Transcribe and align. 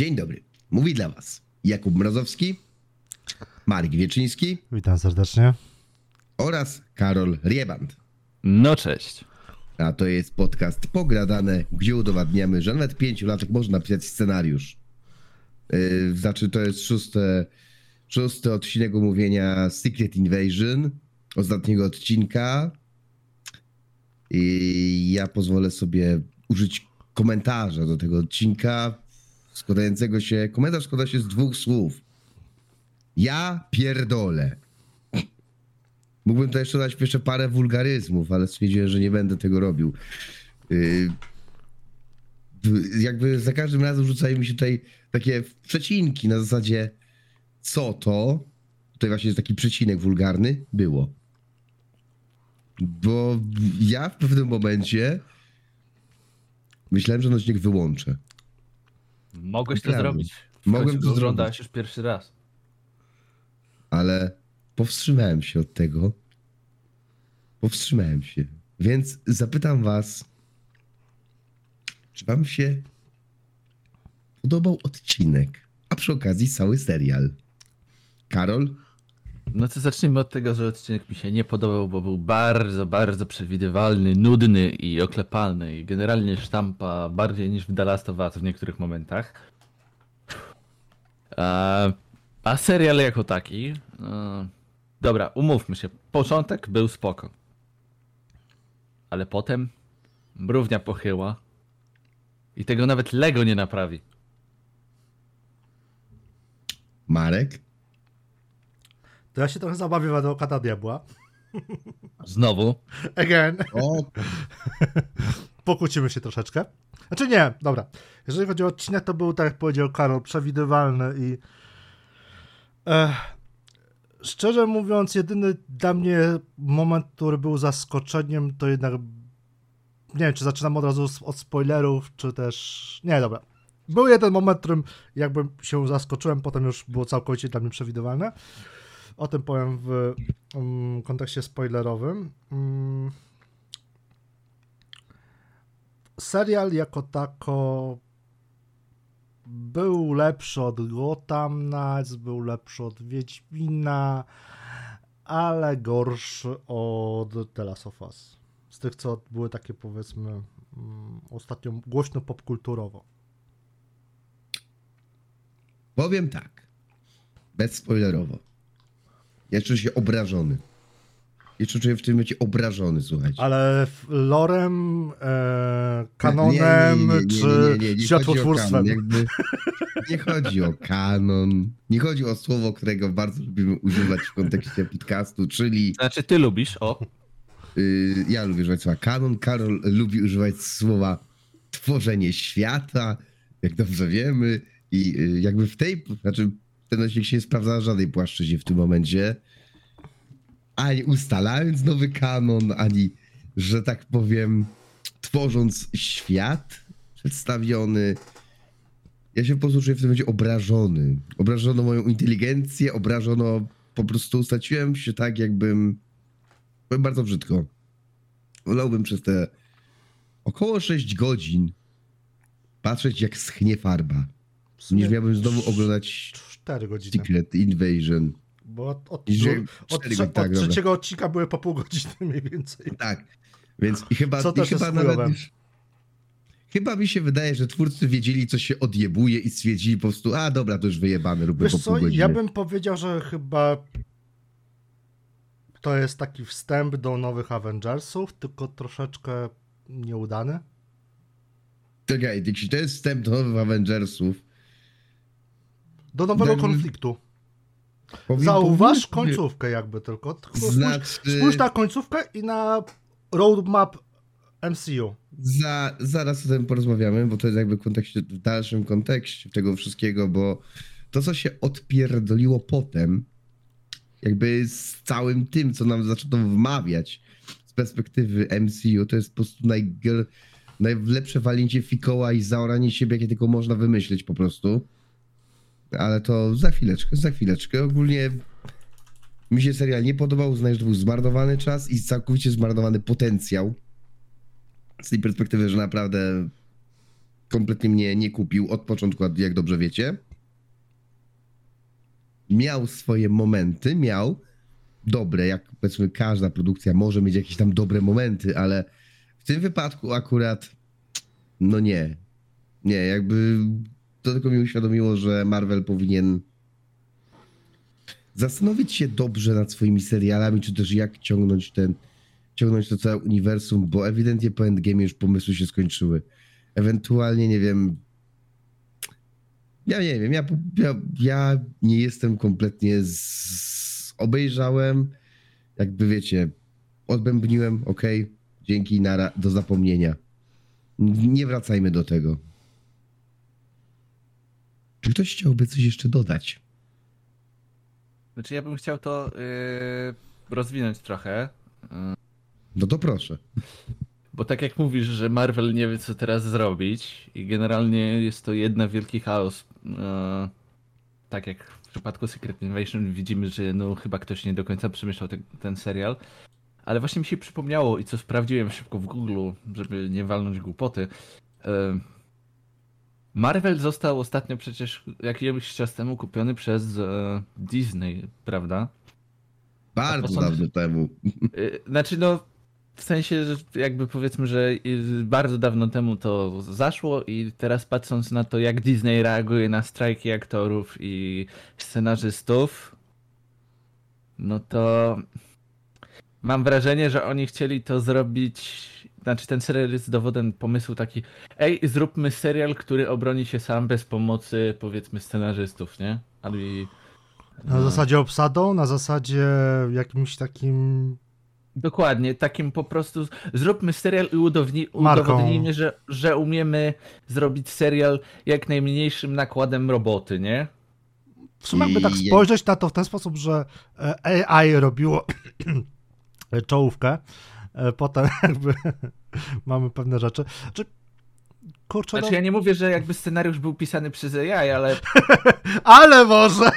Dzień 0.00 0.16
dobry. 0.16 0.42
Mówi 0.70 0.94
dla 0.94 1.08
Was 1.08 1.42
Jakub 1.64 1.94
Mrozowski, 1.94 2.58
Marek 3.66 3.90
Wieczyński 3.90 4.58
Witam 4.72 4.98
serdecznie. 4.98 5.54
oraz 6.38 6.82
Karol 6.94 7.38
Rieband. 7.44 7.96
No 8.42 8.76
cześć. 8.76 9.24
A 9.78 9.92
to 9.92 10.06
jest 10.06 10.34
podcast 10.34 10.86
Pogradane, 10.86 11.64
gdzie 11.72 11.96
udowadniamy, 11.96 12.62
że 12.62 12.74
nawet 12.74 12.96
pięciu 12.96 13.26
latach 13.26 13.48
można 13.48 13.78
napisać 13.78 14.04
scenariusz. 14.04 14.76
Yy, 15.72 16.16
znaczy, 16.16 16.48
to 16.48 16.60
jest 16.60 16.80
szóste, 16.80 17.46
szósty 18.08 18.52
odcinek 18.52 18.94
omówienia 18.94 19.70
Secret 19.70 20.16
Invasion, 20.16 20.90
ostatniego 21.36 21.84
odcinka. 21.84 22.70
I 24.30 25.12
ja 25.12 25.26
pozwolę 25.26 25.70
sobie 25.70 26.20
użyć 26.48 26.86
komentarza 27.14 27.86
do 27.86 27.96
tego 27.96 28.18
odcinka, 28.18 29.02
składającego 29.52 30.20
się, 30.20 30.48
komentarz 30.52 30.84
składa 30.84 31.06
się 31.06 31.20
z 31.20 31.28
dwóch 31.28 31.56
słów. 31.56 32.00
Ja 33.16 33.64
pierdolę. 33.70 34.56
Mógłbym 36.24 36.50
to 36.50 36.58
jeszcze 36.58 36.78
dać 36.78 36.96
jeszcze 37.00 37.20
parę 37.20 37.48
wulgaryzmów, 37.48 38.32
ale 38.32 38.46
stwierdziłem, 38.46 38.88
że 38.88 39.00
nie 39.00 39.10
będę 39.10 39.36
tego 39.36 39.60
robił. 39.60 39.92
W- 42.62 43.00
jakby 43.00 43.40
za 43.40 43.52
każdym 43.52 43.82
razem 43.82 44.04
rzucają 44.04 44.38
mi 44.38 44.46
się 44.46 44.52
tutaj 44.52 44.80
takie 45.10 45.42
przecinki 45.62 46.28
na 46.28 46.40
zasadzie 46.40 46.90
co 47.60 47.92
to, 47.92 48.44
tutaj 48.92 49.10
właśnie 49.10 49.28
jest 49.28 49.36
taki 49.36 49.54
przecinek 49.54 50.00
wulgarny, 50.00 50.64
było. 50.72 51.12
Bo 52.80 53.40
ja 53.80 54.08
w 54.08 54.16
pewnym 54.16 54.48
momencie 54.48 55.20
myślałem, 56.90 57.22
że 57.22 57.28
ten 57.28 57.36
odcinek 57.38 57.62
wyłączę. 57.62 58.16
Mogłeś 59.34 59.82
to 59.82 59.92
zrobić. 59.92 60.32
Mogłem 60.66 61.00
to 61.00 61.14
zrobić. 61.14 61.58
już 61.58 61.68
pierwszy 61.68 62.02
raz. 62.02 62.32
ale 63.90 64.36
powstrzymałem 64.76 65.42
się 65.42 65.60
od 65.60 65.74
tego. 65.74 66.12
Powstrzymałem 67.60 68.22
się. 68.22 68.44
Więc 68.80 69.18
zapytam 69.26 69.82
was, 69.82 70.24
czy 72.12 72.24
wam 72.24 72.44
się 72.44 72.82
podobał 74.42 74.78
odcinek, 74.82 75.68
a 75.88 75.96
przy 75.96 76.12
okazji 76.12 76.48
cały 76.48 76.78
serial? 76.78 77.30
Karol? 78.28 78.74
No 79.54 79.68
to 79.68 79.80
zacznijmy 79.80 80.20
od 80.20 80.30
tego, 80.30 80.54
że 80.54 80.66
odcinek 80.66 81.08
mi 81.08 81.14
się 81.14 81.32
nie 81.32 81.44
podobał, 81.44 81.88
bo 81.88 82.00
był 82.00 82.18
bardzo, 82.18 82.86
bardzo 82.86 83.26
przewidywalny, 83.26 84.14
nudny 84.16 84.70
i 84.70 85.02
oklepalny. 85.02 85.78
I 85.78 85.84
generalnie 85.84 86.36
sztampa 86.36 87.08
bardziej 87.08 87.50
niż 87.50 87.66
w 87.66 87.74
The 87.74 88.30
w 88.30 88.42
niektórych 88.42 88.78
momentach. 88.78 89.32
A, 91.36 91.86
a 92.44 92.56
serial 92.56 92.96
jako 92.96 93.24
taki... 93.24 93.72
No, 93.98 94.46
dobra, 95.00 95.30
umówmy 95.34 95.76
się. 95.76 95.88
Początek 96.12 96.68
był 96.68 96.88
spoko. 96.88 97.30
Ale 99.10 99.26
potem 99.26 99.68
mrównia 100.36 100.78
pochyła. 100.78 101.36
I 102.56 102.64
tego 102.64 102.86
nawet 102.86 103.12
Lego 103.12 103.44
nie 103.44 103.54
naprawi. 103.54 104.00
Marek? 107.08 107.60
To 109.32 109.40
ja 109.40 109.48
się 109.48 109.60
trochę 109.60 109.76
zabawię 109.76 110.08
w 110.08 110.14
adwokata 110.14 110.60
diabła. 110.60 111.00
Znowu. 112.24 112.74
Again. 113.16 113.56
O, 113.72 114.04
Pokłócimy 115.64 116.10
się 116.10 116.20
troszeczkę. 116.20 116.64
Znaczy 117.08 117.28
nie, 117.28 117.54
dobra. 117.62 117.84
Jeżeli 118.26 118.46
chodzi 118.46 118.64
o 118.64 118.66
odcinek, 118.66 119.04
to 119.04 119.14
był, 119.14 119.32
tak 119.32 119.44
jak 119.44 119.58
powiedział 119.58 119.90
Karol, 119.90 120.22
przewidywalny 120.22 121.14
i 121.18 121.38
e, 122.86 123.14
szczerze 124.22 124.66
mówiąc, 124.66 125.14
jedyny 125.14 125.56
dla 125.68 125.94
mnie 125.94 126.18
moment, 126.58 127.06
który 127.16 127.38
był 127.38 127.58
zaskoczeniem, 127.58 128.56
to 128.56 128.68
jednak 128.68 128.92
nie 130.14 130.24
wiem, 130.24 130.34
czy 130.34 130.44
zaczynam 130.44 130.76
od 130.76 130.84
razu 130.84 131.06
od 131.24 131.38
spoilerów, 131.38 132.16
czy 132.16 132.32
też... 132.32 133.00
Nie, 133.04 133.20
dobra. 133.20 133.40
Był 133.88 134.08
jeden 134.08 134.32
moment, 134.32 134.58
w 134.58 134.60
którym 134.60 134.84
jakby 135.16 135.46
się 135.62 135.88
zaskoczyłem, 135.88 136.40
potem 136.40 136.64
już 136.64 136.84
było 136.88 137.04
całkowicie 137.04 137.48
dla 137.48 137.60
mnie 137.60 137.70
przewidywalne. 137.70 138.32
O 139.20 139.28
tym 139.28 139.42
powiem 139.42 139.78
w 139.78 140.14
mm, 140.54 141.02
kontekście 141.02 141.42
spoilerowym. 141.42 142.30
Mm. 142.52 143.10
Serial 146.20 146.72
jako 146.72 147.02
tako 147.02 147.98
był 149.46 150.12
lepszy 150.12 150.62
od 150.62 150.88
Gotham 150.88 151.70
Knights, 151.70 152.16
był 152.16 152.40
lepszy 152.40 152.84
od 152.84 153.02
Wiedźmina, 153.02 154.24
ale 155.24 155.76
gorszy 155.76 156.56
od 156.66 157.54
The 157.54 157.64
Last 157.64 157.86
of 157.86 158.02
Us. 158.02 158.36
Z 158.70 158.78
tych, 158.78 158.96
co 158.96 159.20
były 159.30 159.48
takie 159.48 159.74
powiedzmy 159.74 160.30
mm, 160.30 161.20
ostatnio 161.30 161.72
głośno 161.72 162.20
popkulturowo. 162.20 163.04
powiem 165.94 166.28
tak. 166.28 166.66
Bezspoilerowo. 167.54 168.49
Ja 169.52 169.60
czuję 169.60 169.78
się 169.78 169.94
obrażony. 169.94 170.58
Ja 171.58 171.66
czuję 171.66 171.82
się 171.82 171.96
w 171.96 172.02
tym 172.02 172.14
momencie 172.14 172.38
obrażony, 172.38 173.02
słuchajcie. 173.02 173.42
Ale 173.42 173.86
lorem, 174.08 175.10
e, 175.20 176.06
kanonem, 176.16 177.10
czy 177.28 177.78
światłotwórstwem? 178.04 178.84
Nie 180.10 180.18
chodzi 180.18 180.62
o 180.62 180.72
kanon, 180.72 181.70
nie 181.90 181.98
chodzi 181.98 182.24
o 182.24 182.34
słowo, 182.34 182.72
którego 182.72 183.08
bardzo 183.08 183.42
lubimy 183.44 183.76
używać 183.76 184.20
w 184.20 184.32
kontekście 184.34 184.84
podcastu, 184.84 185.46
czyli 185.46 185.94
Znaczy, 185.94 186.22
ty 186.22 186.38
lubisz, 186.38 186.76
o. 186.80 187.00
y, 187.78 188.24
ja 188.28 188.44
lubię 188.44 188.60
używać 188.60 188.82
słowa 188.82 188.96
kanon, 188.96 189.38
Karol 189.38 189.80
lubi 189.84 190.22
używać 190.22 190.56
słowa 190.60 191.24
tworzenie 191.70 192.32
świata, 192.32 193.16
jak 193.62 193.74
dobrze 193.74 194.08
wiemy 194.08 194.60
i 194.90 195.20
y, 195.20 195.40
jakby 195.40 195.66
w 195.66 195.76
tej, 195.76 196.04
znaczy 196.20 196.50
ten 196.90 197.02
odcinek 197.02 197.26
się 197.26 197.36
nie 197.36 197.40
sprawdza 197.40 197.70
na 197.70 197.80
żadnej 197.80 198.08
płaszczyźnie 198.08 198.58
w 198.58 198.64
tym 198.64 198.76
momencie, 198.76 199.36
ani 200.76 201.04
ustalając 201.04 201.84
nowy 201.84 202.08
kanon, 202.08 202.72
ani, 202.76 203.10
że 203.56 203.82
tak 203.82 204.04
powiem, 204.04 204.66
tworząc 205.20 205.88
świat 205.94 206.80
przedstawiony. 207.14 208.14
Ja 209.34 209.44
się 209.44 209.54
po 209.54 209.60
prostu 209.60 209.82
czuję 209.82 209.94
w 209.94 209.98
tym 209.98 210.08
momencie 210.08 210.26
obrażony. 210.26 211.16
Obrażono 211.38 211.82
moją 211.82 212.02
inteligencję, 212.02 212.92
obrażono 212.92 213.66
po 213.94 214.04
prostu 214.04 214.44
straciłem 214.44 214.96
się 214.96 215.12
tak, 215.12 215.38
jakbym. 215.38 215.98
Powiem 216.88 217.02
bardzo 217.02 217.22
brzydko. 217.22 217.64
Wolałbym 218.66 219.02
przez 219.02 219.22
te 219.22 219.48
około 220.44 220.80
6 220.80 221.14
godzin 221.14 221.72
patrzeć, 222.82 223.20
jak 223.20 223.36
schnie 223.36 223.76
farba. 223.76 224.26
Niż 224.90 225.08
miałbym 225.08 225.36
znowu 225.36 225.70
oglądać 225.70 226.32
4 226.70 226.88
godziny. 226.88 227.24
Secret 227.24 227.54
Invasion. 227.54 228.32
Bo 228.64 228.88
od, 228.88 228.98
od, 229.08 229.20
od, 229.90 230.02
godziny, 230.02 230.16
tak, 230.16 230.28
od 230.28 230.52
dobra. 230.52 230.60
trzeciego 230.60 230.92
odcinka 230.92 231.28
były 231.28 231.46
po 231.46 231.58
pół 231.58 231.74
godziny 231.74 232.14
mniej 232.20 232.42
więcej. 232.42 232.92
Tak. 232.98 233.24
Więc 233.78 234.04
i 234.10 234.14
chyba, 234.14 234.42
Co 234.42 234.54
i 234.62 234.66
chyba 234.66 234.92
nawet 234.92 235.28
już, 235.28 235.50
Chyba 236.72 236.96
mi 236.96 237.08
się 237.08 237.20
wydaje, 237.20 237.54
że 237.54 237.66
twórcy 237.66 238.08
wiedzieli, 238.08 238.46
co 238.46 238.58
się 238.58 238.80
odjebuje 238.80 239.38
i 239.38 239.50
stwierdzili 239.50 239.96
po 239.96 240.00
prostu, 240.00 240.34
a 240.34 240.50
dobra, 240.50 240.78
to 240.78 240.86
już 240.86 240.98
wyjebane, 240.98 241.46
róbmy 241.46 241.64
Wiesz 241.64 241.72
po 241.72 241.78
co, 241.78 241.90
pół 241.90 242.00
godziny. 242.00 242.20
ja 242.20 242.28
bym 242.28 242.48
powiedział, 242.48 242.96
że 242.96 243.20
chyba 243.20 243.76
to 245.80 245.96
jest 245.96 246.18
taki 246.18 246.44
wstęp 246.44 246.96
do 246.96 247.16
nowych 247.16 247.52
Avengersów, 247.52 248.32
tylko 248.32 248.68
troszeczkę 248.68 249.48
nieudany. 249.88 250.58
Czekaj, 252.06 252.42
jeśli 252.46 252.68
to 252.68 252.76
jest 252.76 252.94
wstęp 252.94 253.24
do 253.24 253.30
nowych 253.30 253.56
Avengersów, 253.56 254.42
Do 256.14 256.26
nowego 256.26 256.56
konfliktu. 256.56 257.16
powiem- 258.28 258.44
Zauważ 258.44 259.06
powiem- 259.06 259.26
końcówkę 259.36 259.70
jakby 259.70 260.00
tylko. 260.00 260.40
Spójrz, 260.56 260.74
Znaczy, 260.74 261.36
spójrz 261.36 261.56
na 261.56 261.70
końcówkę 261.70 262.18
i 262.34 262.42
na 262.42 262.82
roadmap 263.32 263.96
MCU. 264.62 265.14
za, 265.38 265.96
zaraz 266.00 266.46
o 266.46 266.48
tym 266.48 266.66
porozmawiamy, 266.66 267.26
bo 267.26 267.36
to 267.36 267.46
jest 267.46 267.56
jakby 267.58 267.76
w, 267.76 267.80
kontekście, 267.82 268.22
w 268.22 268.38
dalszym 268.38 268.84
kontekście 268.84 269.50
tego 269.50 269.76
wszystkiego, 269.76 270.28
bo 270.28 270.60
to, 271.10 271.22
co 271.22 271.34
się 271.34 271.50
odpierdoliło 271.60 272.60
potem, 272.60 273.24
jakby 274.22 274.68
z 274.68 275.02
całym 275.02 275.46
tym, 275.46 275.74
co 275.74 275.84
nam 275.84 276.04
zaczęto 276.04 276.36
wmawiać 276.36 277.22
z 277.66 277.72
perspektywy 277.72 278.48
MCU, 278.60 279.06
to 279.06 279.16
jest 279.16 279.28
po 279.30 279.34
prostu 279.34 279.66
najgr, 279.66 280.26
najlepsze 280.80 281.40
walnięcie 281.40 281.82
fikoła 281.82 282.32
i 282.32 282.42
zaoranie 282.42 282.90
siebie, 282.90 283.16
jakie 283.16 283.28
tylko 283.28 283.46
można 283.46 283.74
wymyślić 283.74 284.22
po 284.22 284.34
prostu. 284.34 284.86
Ale 285.98 286.20
to 286.20 286.56
za 286.56 286.70
chwileczkę, 286.70 287.16
za 287.16 287.30
chwileczkę. 287.30 287.84
Ogólnie 287.84 288.30
mi 289.50 289.62
się 289.62 289.74
serial 289.74 290.02
nie 290.02 290.14
podobał, 290.14 290.50
uznaję, 290.50 290.74
że 290.74 290.78
to 290.78 290.84
był 290.84 290.94
zmarnowany 290.94 291.58
czas 291.58 291.90
i 291.90 292.02
całkowicie 292.02 292.50
zmarnowany 292.50 293.00
potencjał. 293.00 293.74
Z 295.02 295.10
tej 295.10 295.18
perspektywy, 295.18 295.68
że 295.68 295.76
naprawdę 295.76 296.48
kompletnie 297.48 297.90
mnie 297.90 298.16
nie 298.16 298.30
kupił 298.30 298.68
od 298.68 298.82
początku, 298.82 299.24
jak 299.36 299.54
dobrze 299.54 299.78
wiecie. 299.78 300.16
Miał 302.50 302.86
swoje 302.86 303.28
momenty, 303.28 303.96
miał 303.96 304.40
dobre, 305.06 305.46
jak 305.46 305.72
powiedzmy 305.80 306.08
każda 306.08 306.50
produkcja 306.50 306.94
może 306.94 307.22
mieć 307.22 307.34
jakieś 307.34 307.56
tam 307.56 307.74
dobre 307.74 308.00
momenty, 308.00 308.58
ale 308.58 308.84
w 309.38 309.44
tym 309.44 309.60
wypadku 309.60 310.12
akurat 310.12 310.70
no 311.60 311.80
nie. 311.80 312.16
Nie, 312.84 312.96
jakby 312.96 313.58
to 314.22 314.32
tylko 314.32 314.50
mi 314.50 314.58
uświadomiło, 314.58 315.16
że 315.16 315.44
Marvel 315.44 315.84
powinien 315.84 316.40
zastanowić 318.34 318.92
się 318.92 319.08
dobrze 319.08 319.54
nad 319.54 319.72
swoimi 319.72 320.00
serialami, 320.00 320.60
czy 320.60 320.74
też 320.74 320.92
jak 320.92 321.18
ciągnąć 321.18 321.70
ten, 321.70 321.94
ciągnąć 322.54 322.88
to 322.88 322.96
całe 322.96 323.18
uniwersum, 323.18 323.88
bo 323.88 324.08
ewidentnie 324.08 324.50
po 324.50 324.66
Endgame 324.66 325.02
już 325.02 325.14
pomysły 325.14 325.54
się 325.54 325.66
skończyły. 325.66 326.22
Ewentualnie, 326.74 327.48
nie 327.48 327.60
wiem, 327.60 327.96
ja 329.86 330.02
nie 330.02 330.20
wiem, 330.20 330.32
ja, 330.32 330.46
ja, 330.78 330.94
ja 331.20 331.60
nie 331.82 332.00
jestem 332.00 332.36
kompletnie 332.36 333.02
z... 333.02 334.14
obejrzałem, 334.18 335.10
jakby 335.78 336.08
wiecie, 336.08 336.48
odbębniłem, 337.06 337.82
okej, 337.86 338.32
dzięki, 338.62 339.00
nara, 339.00 339.32
do 339.36 339.50
zapomnienia. 339.50 340.16
Nie 340.98 341.46
wracajmy 341.46 341.90
do 341.90 342.04
tego. 342.04 342.49
Czy 345.00 345.10
ktoś 345.10 345.36
chciałby 345.36 345.66
coś 345.66 345.78
jeszcze 345.78 346.08
dodać? 346.08 346.60
Znaczy 348.34 348.54
ja 348.54 348.62
bym 348.62 348.76
chciał 348.76 348.98
to 348.98 349.30
yy, 349.34 350.14
rozwinąć 350.50 350.98
trochę. 350.98 351.48
No 352.76 352.86
to 352.86 352.98
proszę. 352.98 353.38
Bo 354.34 354.44
tak 354.44 354.62
jak 354.62 354.78
mówisz, 354.78 355.06
że 355.06 355.28
Marvel 355.28 355.74
nie 355.74 355.88
wie 355.88 355.98
co 355.98 356.14
teraz 356.14 356.42
zrobić 356.44 357.30
i 357.34 357.46
generalnie 357.46 358.22
jest 358.22 358.44
to 358.44 358.52
jedna 358.52 358.88
wielki 358.88 359.20
chaos. 359.20 359.64
e, 359.98 360.48
tak 361.28 361.46
jak 361.46 361.64
w 361.64 361.88
przypadku 361.88 362.26
Secret 362.26 362.62
Invasion 362.62 363.12
widzimy, 363.12 363.48
że 363.48 363.72
no 363.72 363.94
chyba 363.94 364.18
ktoś 364.18 364.44
nie 364.44 364.54
do 364.54 364.64
końca 364.64 364.88
przemyślał 364.88 365.28
ten, 365.28 365.42
ten 365.60 365.76
serial. 365.76 366.16
Ale 366.84 367.00
właśnie 367.00 367.20
mi 367.20 367.26
się 367.26 367.36
przypomniało 367.36 367.98
i 367.98 368.04
co 368.04 368.18
sprawdziłem 368.18 368.70
szybko 368.70 368.98
w 368.98 369.06
Google, 369.06 369.50
żeby 369.74 370.10
nie 370.10 370.24
walnąć 370.24 370.60
głupoty. 370.60 371.08
e, 371.64 371.98
Marvel 373.34 373.78
został 373.78 374.20
ostatnio 374.20 374.56
przecież 374.56 375.04
jakiś 375.22 375.74
czas 375.74 375.94
temu 375.94 376.16
kupiony 376.16 376.54
przez 376.54 376.98
e, 376.98 377.42
Disney, 377.56 378.28
prawda? 378.44 378.88
Bardzo 379.94 380.28
są- 380.28 380.40
dawno 380.40 380.68
temu. 380.68 381.08
Y, 381.58 381.80
Znaczy, 381.86 382.18
no, 382.18 382.40
w 382.94 383.02
sensie, 383.02 383.44
że 383.44 383.56
jakby 383.74 384.06
powiedzmy, 384.06 384.46
że 384.46 384.70
bardzo 385.24 385.58
dawno 385.58 385.88
temu 385.88 386.16
to 386.16 386.62
zaszło 386.62 387.24
i 387.24 387.52
teraz 387.58 387.86
patrząc 387.86 388.30
na 388.30 388.44
to, 388.44 388.58
jak 388.58 388.80
Disney 388.80 389.22
reaguje 389.22 389.68
na 389.68 389.82
strajki 389.82 390.32
aktorów 390.32 390.96
i 391.00 391.46
scenarzystów, 391.76 392.96
no 394.38 394.60
to 394.60 395.16
mam 396.42 396.64
wrażenie, 396.64 397.10
że 397.10 397.24
oni 397.24 397.46
chcieli 397.46 397.82
to 397.82 398.00
zrobić. 398.00 398.90
Znaczy, 399.22 399.46
ten 399.46 399.60
serial 399.60 399.90
jest 399.90 400.10
dowodem 400.10 400.52
pomysłu 400.52 400.94
taki, 400.94 401.22
ej, 401.58 401.80
zróbmy 401.82 402.30
serial, 402.30 402.74
który 402.74 403.08
obroni 403.08 403.46
się 403.46 403.60
sam 403.60 403.88
bez 403.88 404.04
pomocy, 404.04 404.74
powiedzmy, 404.80 405.20
scenarzystów, 405.20 405.98
nie? 405.98 406.18
Ale 406.42 406.56
Na 407.64 407.80
zasadzie 407.82 408.18
obsadą, 408.18 408.74
na 408.74 408.86
zasadzie 408.86 409.46
jakimś 409.92 410.36
takim. 410.36 411.16
Dokładnie, 411.76 412.34
takim 412.34 412.72
po 412.72 412.84
prostu 412.84 413.26
zróbmy 413.54 413.92
serial 413.92 414.28
i 414.32 414.36
udowodni, 414.36 414.88
udowodnijmy, 414.88 415.74
że, 415.74 415.92
że 416.08 416.36
umiemy 416.36 416.94
zrobić 417.26 417.68
serial 417.68 418.20
jak 418.46 418.68
najmniejszym 418.68 419.34
nakładem 419.34 419.90
roboty, 419.90 420.40
nie? 420.40 420.66
W 421.58 421.68
sumie 421.68 421.84
jakby 421.84 422.00
tak 422.00 422.12
spojrzeć 422.12 422.64
na 422.66 422.76
to 422.76 422.88
w 422.88 422.92
ten 422.92 423.04
sposób, 423.04 423.36
że 423.36 423.64
e, 423.98 424.50
AI 424.50 424.72
robiło 424.72 425.26
czołówkę, 426.66 427.18
potem 427.96 428.28
jakby 428.42 428.74
mamy 429.66 429.90
pewne 429.90 430.18
rzeczy. 430.18 430.44
Czy, 430.72 430.84
kurczę, 431.88 432.10
Znaczy 432.10 432.32
no, 432.32 432.36
ja 432.36 432.40
nie 432.40 432.52
mówię, 432.52 432.74
że 432.74 432.90
jakby 432.90 433.14
scenariusz 433.14 433.58
był 433.58 433.74
pisany 433.74 434.10
przez 434.10 434.34
AI, 434.34 434.70
ale, 434.70 434.96
ale 435.84 436.24
może! 436.24 436.70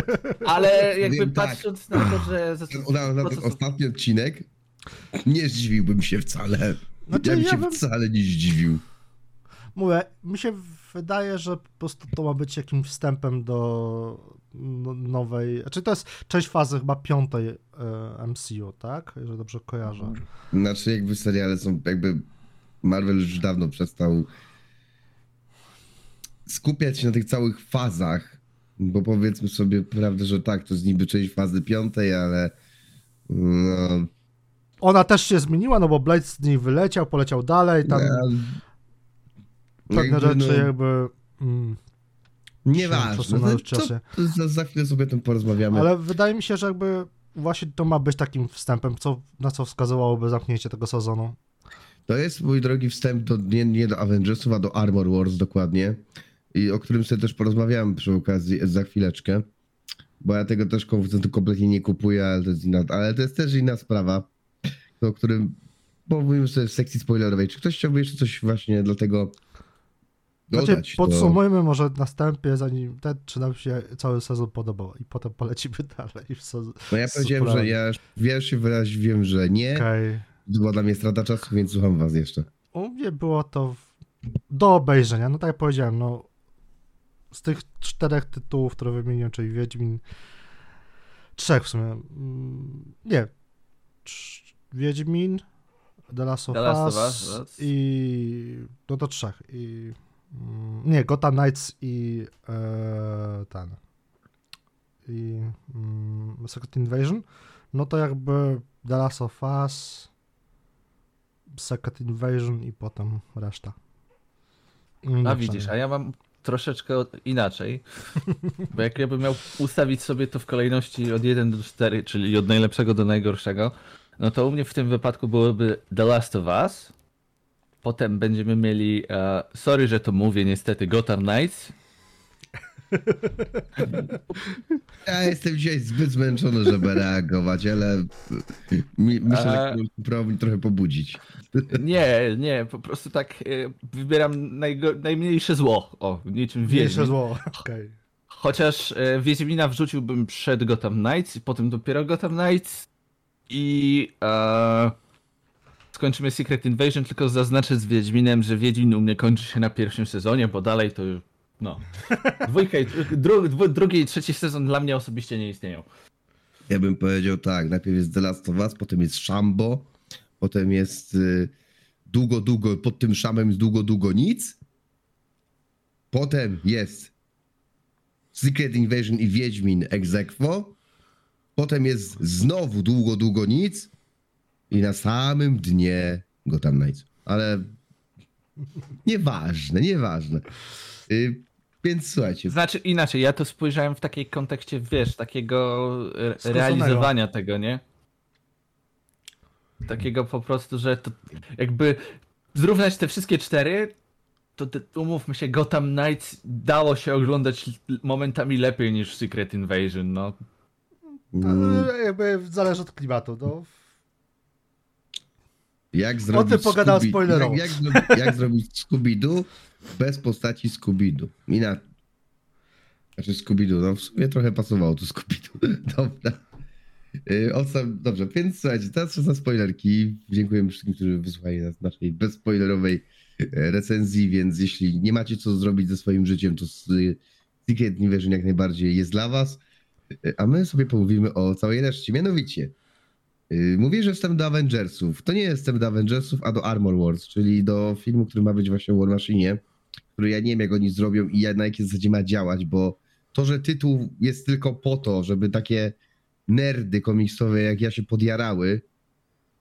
ale 0.46 0.98
jakby 0.98 1.16
Wiem, 1.16 1.32
tak. 1.32 1.48
patrząc 1.48 1.88
na 1.88 2.10
to, 2.10 2.18
że... 2.18 2.56
Na, 2.92 3.12
na 3.12 3.30
ten 3.30 3.38
ostatni 3.44 3.86
odcinek 3.86 4.44
nie 5.26 5.48
zdziwiłbym 5.48 6.02
się 6.02 6.18
wcale. 6.18 6.74
Znaczy, 7.08 7.30
ja 7.30 7.36
bym 7.36 7.44
ja 7.44 7.50
się 7.50 7.58
bym- 7.58 7.72
wcale 7.72 8.08
nie 8.08 8.22
zdziwił. 8.22 8.78
Mówię, 9.74 10.02
mi 10.24 10.38
się 10.38 10.52
wydaje, 10.94 11.38
że 11.38 11.56
po 11.56 11.68
prostu 11.78 12.06
to 12.16 12.22
ma 12.22 12.34
być 12.34 12.56
jakimś 12.56 12.88
wstępem 12.88 13.44
do 13.44 14.39
nowej. 14.54 15.60
Znaczy 15.60 15.82
to 15.82 15.90
jest 15.90 16.06
część 16.28 16.48
fazy 16.48 16.78
chyba 16.78 16.96
piątej 16.96 17.48
e, 17.48 17.56
MCU, 18.26 18.72
tak? 18.78 19.12
Jeżeli 19.16 19.38
dobrze 19.38 19.60
kojarzę. 19.66 20.12
Znaczy 20.52 20.92
jakby 20.92 21.16
seriale 21.16 21.58
są 21.58 21.80
jakby 21.84 22.20
Marvel 22.82 23.16
już 23.16 23.38
dawno 23.38 23.68
przestał 23.68 24.24
skupiać 26.50 26.98
się 26.98 27.06
na 27.06 27.12
tych 27.12 27.24
całych 27.24 27.60
fazach, 27.60 28.36
bo 28.78 29.02
powiedzmy 29.02 29.48
sobie 29.48 29.82
prawdę, 29.82 30.24
że 30.24 30.40
tak, 30.40 30.64
to 30.64 30.74
jest 30.74 30.86
niby 30.86 31.06
część 31.06 31.34
fazy 31.34 31.62
piątej, 31.62 32.14
ale 32.14 32.50
no, 33.30 34.06
Ona 34.80 35.04
też 35.04 35.22
się 35.22 35.40
zmieniła, 35.40 35.78
no 35.78 35.88
bo 35.88 36.00
Blade 36.00 36.22
z 36.22 36.40
niej 36.40 36.58
wyleciał, 36.58 37.06
poleciał 37.06 37.42
dalej, 37.42 37.86
tam 37.86 38.00
no, 38.00 39.96
pewne 39.96 40.04
jakby, 40.04 40.20
rzeczy 40.20 40.58
no, 40.58 40.64
jakby. 40.64 41.08
Mm, 41.40 41.76
Nieważne. 42.66 43.40
To- 43.40 43.60
czasie. 43.60 44.00
to 44.16 44.26
za, 44.26 44.48
za 44.48 44.64
chwilę 44.64 44.86
sobie 44.86 45.04
o 45.04 45.06
tym 45.06 45.20
porozmawiamy. 45.20 45.80
ale 45.80 45.98
wydaje 45.98 46.34
mi 46.34 46.42
się, 46.42 46.56
że 46.56 46.66
jakby 46.66 47.04
właśnie 47.36 47.68
to 47.74 47.84
ma 47.84 47.98
być 47.98 48.16
takim 48.16 48.48
wstępem, 48.48 48.96
co, 49.00 49.22
na 49.40 49.50
co 49.50 49.64
wskazywałoby 49.64 50.30
zamknięcie 50.30 50.68
tego 50.68 50.86
sezonu. 50.86 51.34
To 52.06 52.16
jest 52.16 52.40
mój 52.40 52.60
drogi 52.60 52.90
wstęp 52.90 53.22
do, 53.22 53.36
nie, 53.36 53.64
nie 53.64 53.88
do 53.88 53.98
Avengersów, 53.98 54.52
a 54.52 54.58
do 54.58 54.76
Armor 54.76 55.10
Wars 55.10 55.36
dokładnie. 55.36 55.94
I 56.54 56.70
o 56.70 56.78
którym 56.78 57.04
sobie 57.04 57.20
też 57.20 57.34
porozmawiałem 57.34 57.94
przy 57.94 58.12
okazji 58.12 58.60
za 58.62 58.84
chwileczkę. 58.84 59.42
Bo 60.20 60.34
ja 60.34 60.44
tego 60.44 60.66
też 60.66 60.86
kompletnie 61.32 61.68
nie 61.68 61.80
kupuję, 61.80 62.26
ale 62.26 62.42
to 62.42 62.50
jest, 62.50 62.64
inna, 62.64 62.84
ale 62.88 63.14
to 63.14 63.22
jest 63.22 63.36
też 63.36 63.54
inna 63.54 63.76
sprawa, 63.76 64.28
o 65.00 65.12
którym 65.12 65.54
pomówimy 66.08 66.48
sobie 66.48 66.68
w 66.68 66.72
sekcji 66.72 67.00
spoilerowej. 67.00 67.48
Czy 67.48 67.58
ktoś 67.58 67.76
chciałby 67.76 67.98
jeszcze 67.98 68.16
coś 68.16 68.40
właśnie 68.42 68.82
do 68.82 68.94
tego? 68.94 69.32
Znaczy, 70.50 70.76
do- 70.76 70.82
podsumujmy 70.96 71.62
może 71.62 71.90
następnie, 71.96 72.56
zanim 72.56 73.00
ten, 73.00 73.14
czy 73.26 73.40
nam 73.40 73.54
się 73.54 73.82
cały 73.96 74.20
sezon 74.20 74.50
podobał 74.50 74.94
i 75.00 75.04
potem 75.04 75.34
polecimy 75.34 75.76
dalej. 75.96 76.34
W 76.36 76.42
sezon... 76.42 76.72
No 76.92 76.98
ja 76.98 77.08
powiedziałem, 77.14 77.46
że 77.46 77.52
Super. 77.52 77.66
ja 77.66 77.92
w 78.16 78.22
pierwszy 78.22 78.58
wyraz 78.58 78.88
wiem, 78.88 79.24
że 79.24 79.48
nie. 79.48 79.78
To 80.52 80.58
była 80.58 80.72
dla 80.72 80.82
mnie 80.82 80.94
strata 80.94 81.24
czasu, 81.24 81.54
więc 81.54 81.72
słucham 81.72 81.98
was 81.98 82.14
jeszcze. 82.14 82.44
U 82.72 82.88
mnie 82.88 83.12
było 83.12 83.44
to 83.44 83.74
w... 83.74 83.94
do 84.50 84.74
obejrzenia. 84.74 85.28
No 85.28 85.38
tak 85.38 85.48
jak 85.48 85.56
powiedziałem, 85.56 85.98
no 85.98 86.24
z 87.32 87.42
tych 87.42 87.60
czterech 87.80 88.24
tytułów, 88.24 88.72
które 88.72 88.90
wymieniłem, 88.90 89.30
czyli 89.30 89.50
Wiedźmin, 89.50 89.98
trzech 91.36 91.64
w 91.64 91.68
sumie, 91.68 91.84
mm, 91.84 92.94
nie, 93.04 93.26
Wiedźmin, 94.72 95.38
The 96.16 96.24
Last 96.24 96.48
of 96.48 96.54
The 96.54 96.60
Last 96.60 96.96
of 96.96 97.04
Us 97.04 97.38
Us, 97.38 97.56
i 97.60 98.66
no 98.88 98.96
to 98.96 99.08
trzech 99.08 99.42
i 99.48 99.92
nie, 100.84 101.04
Gotham 101.04 101.36
Knights 101.36 101.76
i 101.80 102.26
e, 102.48 103.44
ten 103.48 103.70
i 105.08 105.40
mm, 105.74 106.48
Second 106.48 106.76
Invasion, 106.76 107.22
no 107.74 107.86
to 107.86 107.96
jakby 107.96 108.60
The 108.88 108.96
Last 108.96 109.22
of 109.22 109.42
Us 109.42 110.08
Second 111.56 112.00
Invasion 112.00 112.62
i 112.62 112.72
potem 112.72 113.20
reszta. 113.36 113.72
Mm, 115.04 115.26
A 115.26 115.30
dobrze. 115.30 115.46
widzisz, 115.46 115.68
a 115.68 115.76
ja 115.76 115.88
mam 115.88 116.12
troszeczkę 116.42 116.94
inaczej. 117.24 117.82
Bo 118.74 118.82
jak 118.82 118.98
ja 118.98 119.06
bym 119.06 119.20
miał 119.20 119.34
ustawić 119.58 120.02
sobie 120.02 120.26
to 120.26 120.38
w 120.38 120.46
kolejności 120.46 121.12
od 121.12 121.24
1 121.24 121.50
do 121.50 121.62
4, 121.62 122.04
czyli 122.04 122.38
od 122.38 122.48
najlepszego 122.48 122.94
do 122.94 123.04
najgorszego, 123.04 123.70
no 124.18 124.30
to 124.30 124.46
u 124.46 124.50
mnie 124.50 124.64
w 124.64 124.74
tym 124.74 124.88
wypadku 124.88 125.28
byłoby 125.28 125.80
The 125.96 126.04
Last 126.04 126.36
of 126.36 126.44
Us. 126.46 126.92
Potem 127.82 128.18
będziemy 128.18 128.56
mieli, 128.56 129.04
e, 129.10 129.42
sorry, 129.54 129.88
że 129.88 130.00
to 130.00 130.12
mówię, 130.12 130.44
niestety, 130.44 130.86
Gotham 130.86 131.20
Knights. 131.26 131.72
Ja 135.06 135.22
jestem 135.22 135.56
dzisiaj 135.56 135.80
zbyt 135.80 136.10
zmęczony, 136.10 136.64
żeby 136.64 136.94
reagować, 136.94 137.66
ale 137.66 138.04
mi, 138.98 139.20
myślę, 139.20 139.42
że 139.42 139.60
A- 139.72 139.74
próbował 140.02 140.24
mnie 140.24 140.38
trochę 140.38 140.58
pobudzić. 140.58 141.18
Nie, 141.80 142.36
nie, 142.38 142.66
po 142.70 142.78
prostu 142.78 143.10
tak 143.10 143.34
e, 143.42 143.44
wybieram 143.92 144.32
najgo- 144.60 145.02
najmniejsze 145.02 145.54
zło. 145.54 145.96
O, 146.00 146.20
niczym 146.24 146.62
Mniejsze 146.62 146.84
Wiedźmin. 146.84 147.06
zło. 147.06 147.38
Okej. 147.60 147.90
Chociaż 148.26 148.92
e, 148.92 149.20
Wiedźmina 149.20 149.68
wrzuciłbym 149.68 150.26
przed 150.26 150.64
Gotham 150.64 151.04
Knights 151.04 151.36
i 151.36 151.40
potem 151.40 151.70
dopiero 151.70 152.04
Gotham 152.04 152.38
Knights 152.38 152.88
i 153.50 154.08
e, 154.24 154.90
skończymy 156.00 156.30
Secret 156.30 156.64
Invasion, 156.64 157.04
tylko 157.04 157.28
zaznaczę 157.28 157.76
z 157.76 157.86
Wiedźminem, 157.86 158.42
że 158.42 158.56
Wiedźmin 158.56 158.94
u 158.94 159.00
mnie 159.00 159.16
kończy 159.16 159.44
się 159.44 159.60
na 159.60 159.70
pierwszym 159.70 160.06
sezonie, 160.06 160.48
bo 160.48 160.62
dalej 160.62 160.92
to 160.92 161.02
już, 161.02 161.20
no. 161.60 161.80
Dwójka 162.48 162.78
i, 162.78 162.86
dru, 163.16 163.48
dwu, 163.48 163.68
drugi 163.68 164.00
i 164.00 164.06
trzeci 164.06 164.34
sezon 164.34 164.66
dla 164.66 164.80
mnie 164.80 164.96
osobiście 164.96 165.38
nie 165.38 165.48
istnieją. 165.48 165.82
Ja 166.68 166.78
bym 166.78 166.96
powiedział 166.96 167.36
tak, 167.38 167.70
najpierw 167.70 167.96
jest 167.96 168.14
The 168.14 168.20
Last 168.20 168.48
of 168.48 168.58
Us, 168.58 168.74
potem 168.74 169.00
jest 169.00 169.14
Shambo, 169.14 169.84
potem 170.38 170.72
jest 170.72 171.14
y, 171.14 171.48
długo, 172.06 172.40
długo, 172.40 172.76
pod 172.76 172.98
tym 172.98 173.14
Szamem 173.14 173.48
jest 173.48 173.60
długo, 173.60 173.82
długo 173.82 174.12
nic. 174.12 174.58
Potem 176.10 176.60
jest 176.64 177.12
Secret 178.32 178.74
Invasion 178.74 179.18
i 179.18 179.28
Wiedźmin 179.28 179.86
ex 179.90 180.14
aequo. 180.14 180.76
Potem 181.54 181.86
jest 181.86 182.16
znowu 182.20 182.82
długo, 182.82 183.16
długo 183.16 183.46
nic. 183.46 183.90
I 184.70 184.80
na 184.80 184.92
samym 184.92 185.56
dnie 185.56 186.22
Gotham 186.46 186.80
Knights. 186.80 187.04
Ale 187.24 187.58
nieważne, 189.06 189.80
nieważne. 189.80 190.40
Y, 191.12 191.40
więc 191.84 192.10
słuchajcie, 192.10 192.50
Znaczy 192.50 192.78
inaczej, 192.78 193.20
ja 193.20 193.32
to 193.32 193.44
spojrzałem 193.44 193.94
w 193.94 194.00
takiej 194.00 194.26
kontekście, 194.26 194.80
wiesz, 194.80 195.16
takiego 195.16 195.96
realizowania 196.44 197.28
tego, 197.28 197.58
nie? 197.58 197.80
Takiego 199.88 200.24
po 200.24 200.40
prostu, 200.40 200.78
że 200.78 200.96
to 200.96 201.10
jakby 201.58 201.96
zrównać 202.54 202.96
te 202.96 203.08
wszystkie 203.08 203.38
cztery, 203.38 203.94
to 204.56 204.66
te, 204.66 204.80
umówmy 204.94 205.34
się, 205.34 205.48
Gotham 205.48 205.96
Knights 205.96 206.40
dało 206.44 206.96
się 206.96 207.14
oglądać 207.14 207.70
momentami 208.02 208.56
lepiej 208.56 208.92
niż 208.92 209.16
Secret 209.16 209.54
Invasion, 209.54 210.12
no. 210.12 210.32
mm, 211.34 211.86
jakby 212.04 212.40
zależy 212.50 212.82
od 212.82 212.92
klimatu, 212.92 213.38
no. 213.40 213.64
Jak 215.92 216.20
zrobić 216.20 216.62
pogadał 216.62 216.98
Scooby- 217.00 217.08
spoilerowo. 217.08 217.56
Jak, 217.56 217.70
jak, 218.08 218.18
jak 218.18 218.36
zrobić 218.36 218.66
Scooby-Doo 218.72 219.44
bez 219.98 220.18
postaci 220.18 220.68
Scooby-Doo? 220.68 221.28
Mina. 221.48 221.76
Znaczy 223.14 223.32
Scooby-Doo, 223.32 223.80
no 223.80 223.94
w 223.94 224.00
sumie 224.00 224.28
trochę 224.28 224.52
pasowało 224.52 224.94
to 224.94 225.04
Scooby-Doo. 225.04 225.76
Dobra. 225.96 226.50
Yy, 227.30 227.54
o 227.54 227.64
sam, 227.64 227.98
dobrze, 228.02 228.26
więc 228.34 228.60
słuchajcie, 228.60 228.88
teraz 228.88 229.14
czas 229.14 229.26
na 229.26 229.34
spoilerki. 229.34 230.16
Dziękujemy 230.28 230.70
wszystkim, 230.70 230.94
którzy 230.94 231.18
wysłuchali 231.18 231.58
nas 231.58 231.80
naszej 231.80 232.12
bezspoilerowej 232.12 233.04
e, 233.40 233.70
recenzji, 233.70 234.28
więc 234.28 234.58
jeśli 234.58 235.00
nie 235.00 235.12
macie 235.12 235.36
co 235.36 235.56
zrobić 235.56 235.88
ze 235.88 235.96
swoim 235.96 236.26
życiem, 236.26 236.56
to 236.56 236.64
Secret 237.70 237.98
Invasion 237.98 238.32
jak 238.32 238.44
najbardziej 238.44 238.96
jest 238.96 239.10
dla 239.10 239.28
was. 239.28 239.58
E, 240.26 240.40
A 240.40 240.46
my 240.46 240.66
sobie 240.66 240.86
pomówimy 240.86 241.34
o 241.34 241.54
całej 241.54 241.80
reszcie. 241.80 242.12
Mianowicie, 242.12 242.70
Yy, 243.50 243.78
Mówię, 243.78 244.02
że 244.02 244.14
wstęp 244.14 244.36
do 244.36 244.46
Avengersów. 244.46 245.22
To 245.22 245.32
nie 245.32 245.40
jest 245.42 245.62
wstęp 245.62 245.78
do 245.78 245.86
Avengersów, 245.86 246.40
a 246.42 246.52
do 246.52 246.64
Armor 246.64 246.98
Wars, 246.98 247.28
czyli 247.28 247.64
do 247.64 247.96
filmu, 248.00 248.26
który 248.26 248.42
ma 248.42 248.54
być 248.54 248.68
właśnie 248.68 248.94
o 248.94 248.96
War 248.96 249.08
Machine, 249.08 249.58
który 250.12 250.30
ja 250.30 250.40
nie 250.40 250.52
wiem, 250.52 250.60
jak 250.60 250.72
oni 250.72 250.90
zrobią 250.90 251.28
i 251.28 251.42
na 251.56 251.64
jakiej 251.64 251.86
zasadzie 251.86 252.10
ma 252.10 252.22
działać, 252.22 252.64
bo 252.64 252.98
to, 253.32 253.44
że 253.44 253.58
tytuł 253.58 254.08
jest 254.20 254.46
tylko 254.46 254.74
po 254.74 254.96
to, 254.96 255.22
żeby 255.24 255.48
takie 255.48 255.92
nerdy 256.48 257.00
komiksowe 257.00 257.62
jak 257.62 257.80
ja 257.80 257.90
się 257.90 258.02
podjarały, 258.02 258.82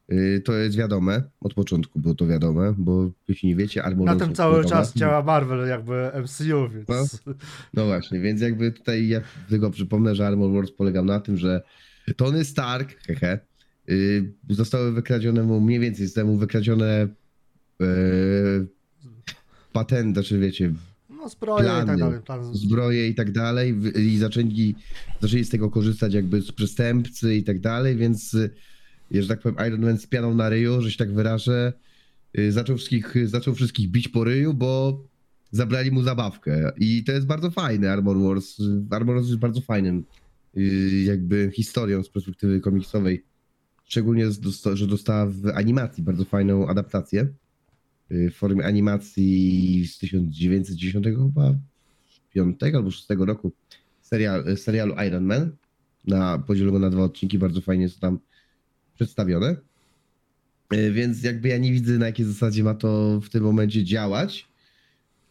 yy, 0.10 0.42
to 0.42 0.54
jest 0.54 0.78
wiadome. 0.78 1.24
Od 1.42 1.54
początku 1.54 2.00
było 2.00 2.16
to 2.16 2.28
wiadome, 2.28 2.76
bo 2.78 3.12
jeśli 3.28 3.50
nie 3.50 3.56
wiecie, 3.56 3.84
Armor 3.84 4.06
Na 4.06 4.16
tym 4.16 4.36
cały 4.36 4.56
początku- 4.64 4.70
czas 4.70 4.96
działa 4.96 5.24
Marvel, 5.24 5.70
jakby 5.70 5.94
MCU, 6.24 6.70
więc... 6.70 7.22
No 7.74 7.86
właśnie, 7.86 8.20
więc 8.20 8.42
jakby 8.42 8.72
tutaj 8.72 9.08
ja 9.08 9.22
tylko 9.50 9.72
przypomnę, 9.72 10.16
że 10.16 10.28
Armor 10.28 10.52
Wars 10.52 10.72
polegał 10.72 11.06
na 11.06 11.20
tym, 11.20 11.38
że 11.38 11.62
Tony 12.18 12.46
Stark, 12.46 12.96
hehe, 13.08 13.40
zostały 14.50 14.92
wykradzione 14.92 15.44
mu 15.44 15.62
mniej 15.62 15.80
więcej 15.80 16.08
z 16.08 16.14
temu 16.14 16.38
wykradzione 16.38 17.08
patenty, 19.74 20.14
znaczy 20.14 20.40
wiecie, 20.40 20.74
No 21.10 21.30
zbroje 21.30 21.64
i 21.64 21.68
tak 21.68 21.86
Plany, 21.86 22.00
dalej. 22.00 22.22
Plan... 22.22 22.56
zbroje 22.56 23.08
i 23.08 23.16
tak 23.16 23.32
dalej 23.32 23.76
i 23.96 24.18
zaczęli, 24.18 24.76
zaczęli 25.22 25.44
z 25.44 25.50
tego 25.50 25.70
korzystać 25.70 26.14
jakby 26.14 26.42
z 26.42 26.52
przestępcy 26.52 27.36
i 27.36 27.44
tak 27.44 27.60
dalej, 27.60 27.96
więc 27.96 28.34
y, 28.34 28.52
że 29.12 29.28
tak 29.28 29.40
powiem 29.40 29.68
Iron 29.68 29.82
Man 29.82 29.98
z 29.98 30.08
pianą 30.08 30.36
na 30.36 30.50
ryju, 30.50 30.82
że 30.82 30.92
się 30.92 30.98
tak 30.98 31.14
wyrażę, 31.14 31.74
y, 32.40 32.52
zaczął 32.52 32.78
wszystkich, 32.78 33.14
zaczął 33.28 33.56
wszystkich 33.56 33.90
bić 33.90 34.08
po 34.08 34.24
ryju, 34.24 34.54
bo 34.54 35.04
zabrali 35.52 35.92
mu 35.92 36.04
zabawkę 36.04 36.72
i 36.78 37.04
to 37.04 37.12
jest 37.12 37.28
bardzo 37.28 37.52
fajne 37.52 37.92
Armor 37.92 38.20
Wars. 38.20 38.58
Armor 38.90 39.16
Wars 39.16 39.28
jest 39.28 39.40
bardzo 39.40 39.62
fajnym 39.62 40.04
y, 40.58 41.04
jakby 41.06 41.52
historią 41.54 42.04
z 42.04 42.10
perspektywy 42.10 42.60
komiksowej, 42.60 43.24
szczególnie, 43.90 44.26
że 44.74 44.88
dostała 44.88 45.26
w 45.26 45.48
animacji 45.48 46.04
bardzo 46.04 46.26
fajną 46.26 46.68
adaptację 46.68 47.28
y, 48.12 48.32
w 48.32 48.36
formie 48.36 48.66
animacji 48.66 49.88
z 49.88 49.98
1910 49.98 51.06
chyba 51.06 51.56
5 52.34 52.60
albo 52.76 52.92
6 52.92 53.08
roku 53.10 53.52
serial, 54.02 54.58
serialu 54.58 54.96
Iron 55.08 55.24
Man. 55.24 55.52
Na, 56.08 56.38
podzielono 56.38 56.80
na 56.80 56.90
dwa 56.90 57.04
odcinki, 57.04 57.38
bardzo 57.38 57.62
fajnie 57.62 57.84
jest 57.84 58.00
tam 58.00 58.20
przedstawione. 58.96 59.56
Y, 60.74 60.92
Więc 60.92 61.24
jakby 61.24 61.48
ja 61.48 61.58
nie 61.58 61.72
widzę 61.72 61.98
na 61.98 62.06
jakiej 62.06 62.26
zasadzie 62.26 62.64
ma 62.64 62.74
to 62.74 63.20
w 63.22 63.30
tym 63.30 63.44
momencie 63.44 63.84
działać. 63.84 64.50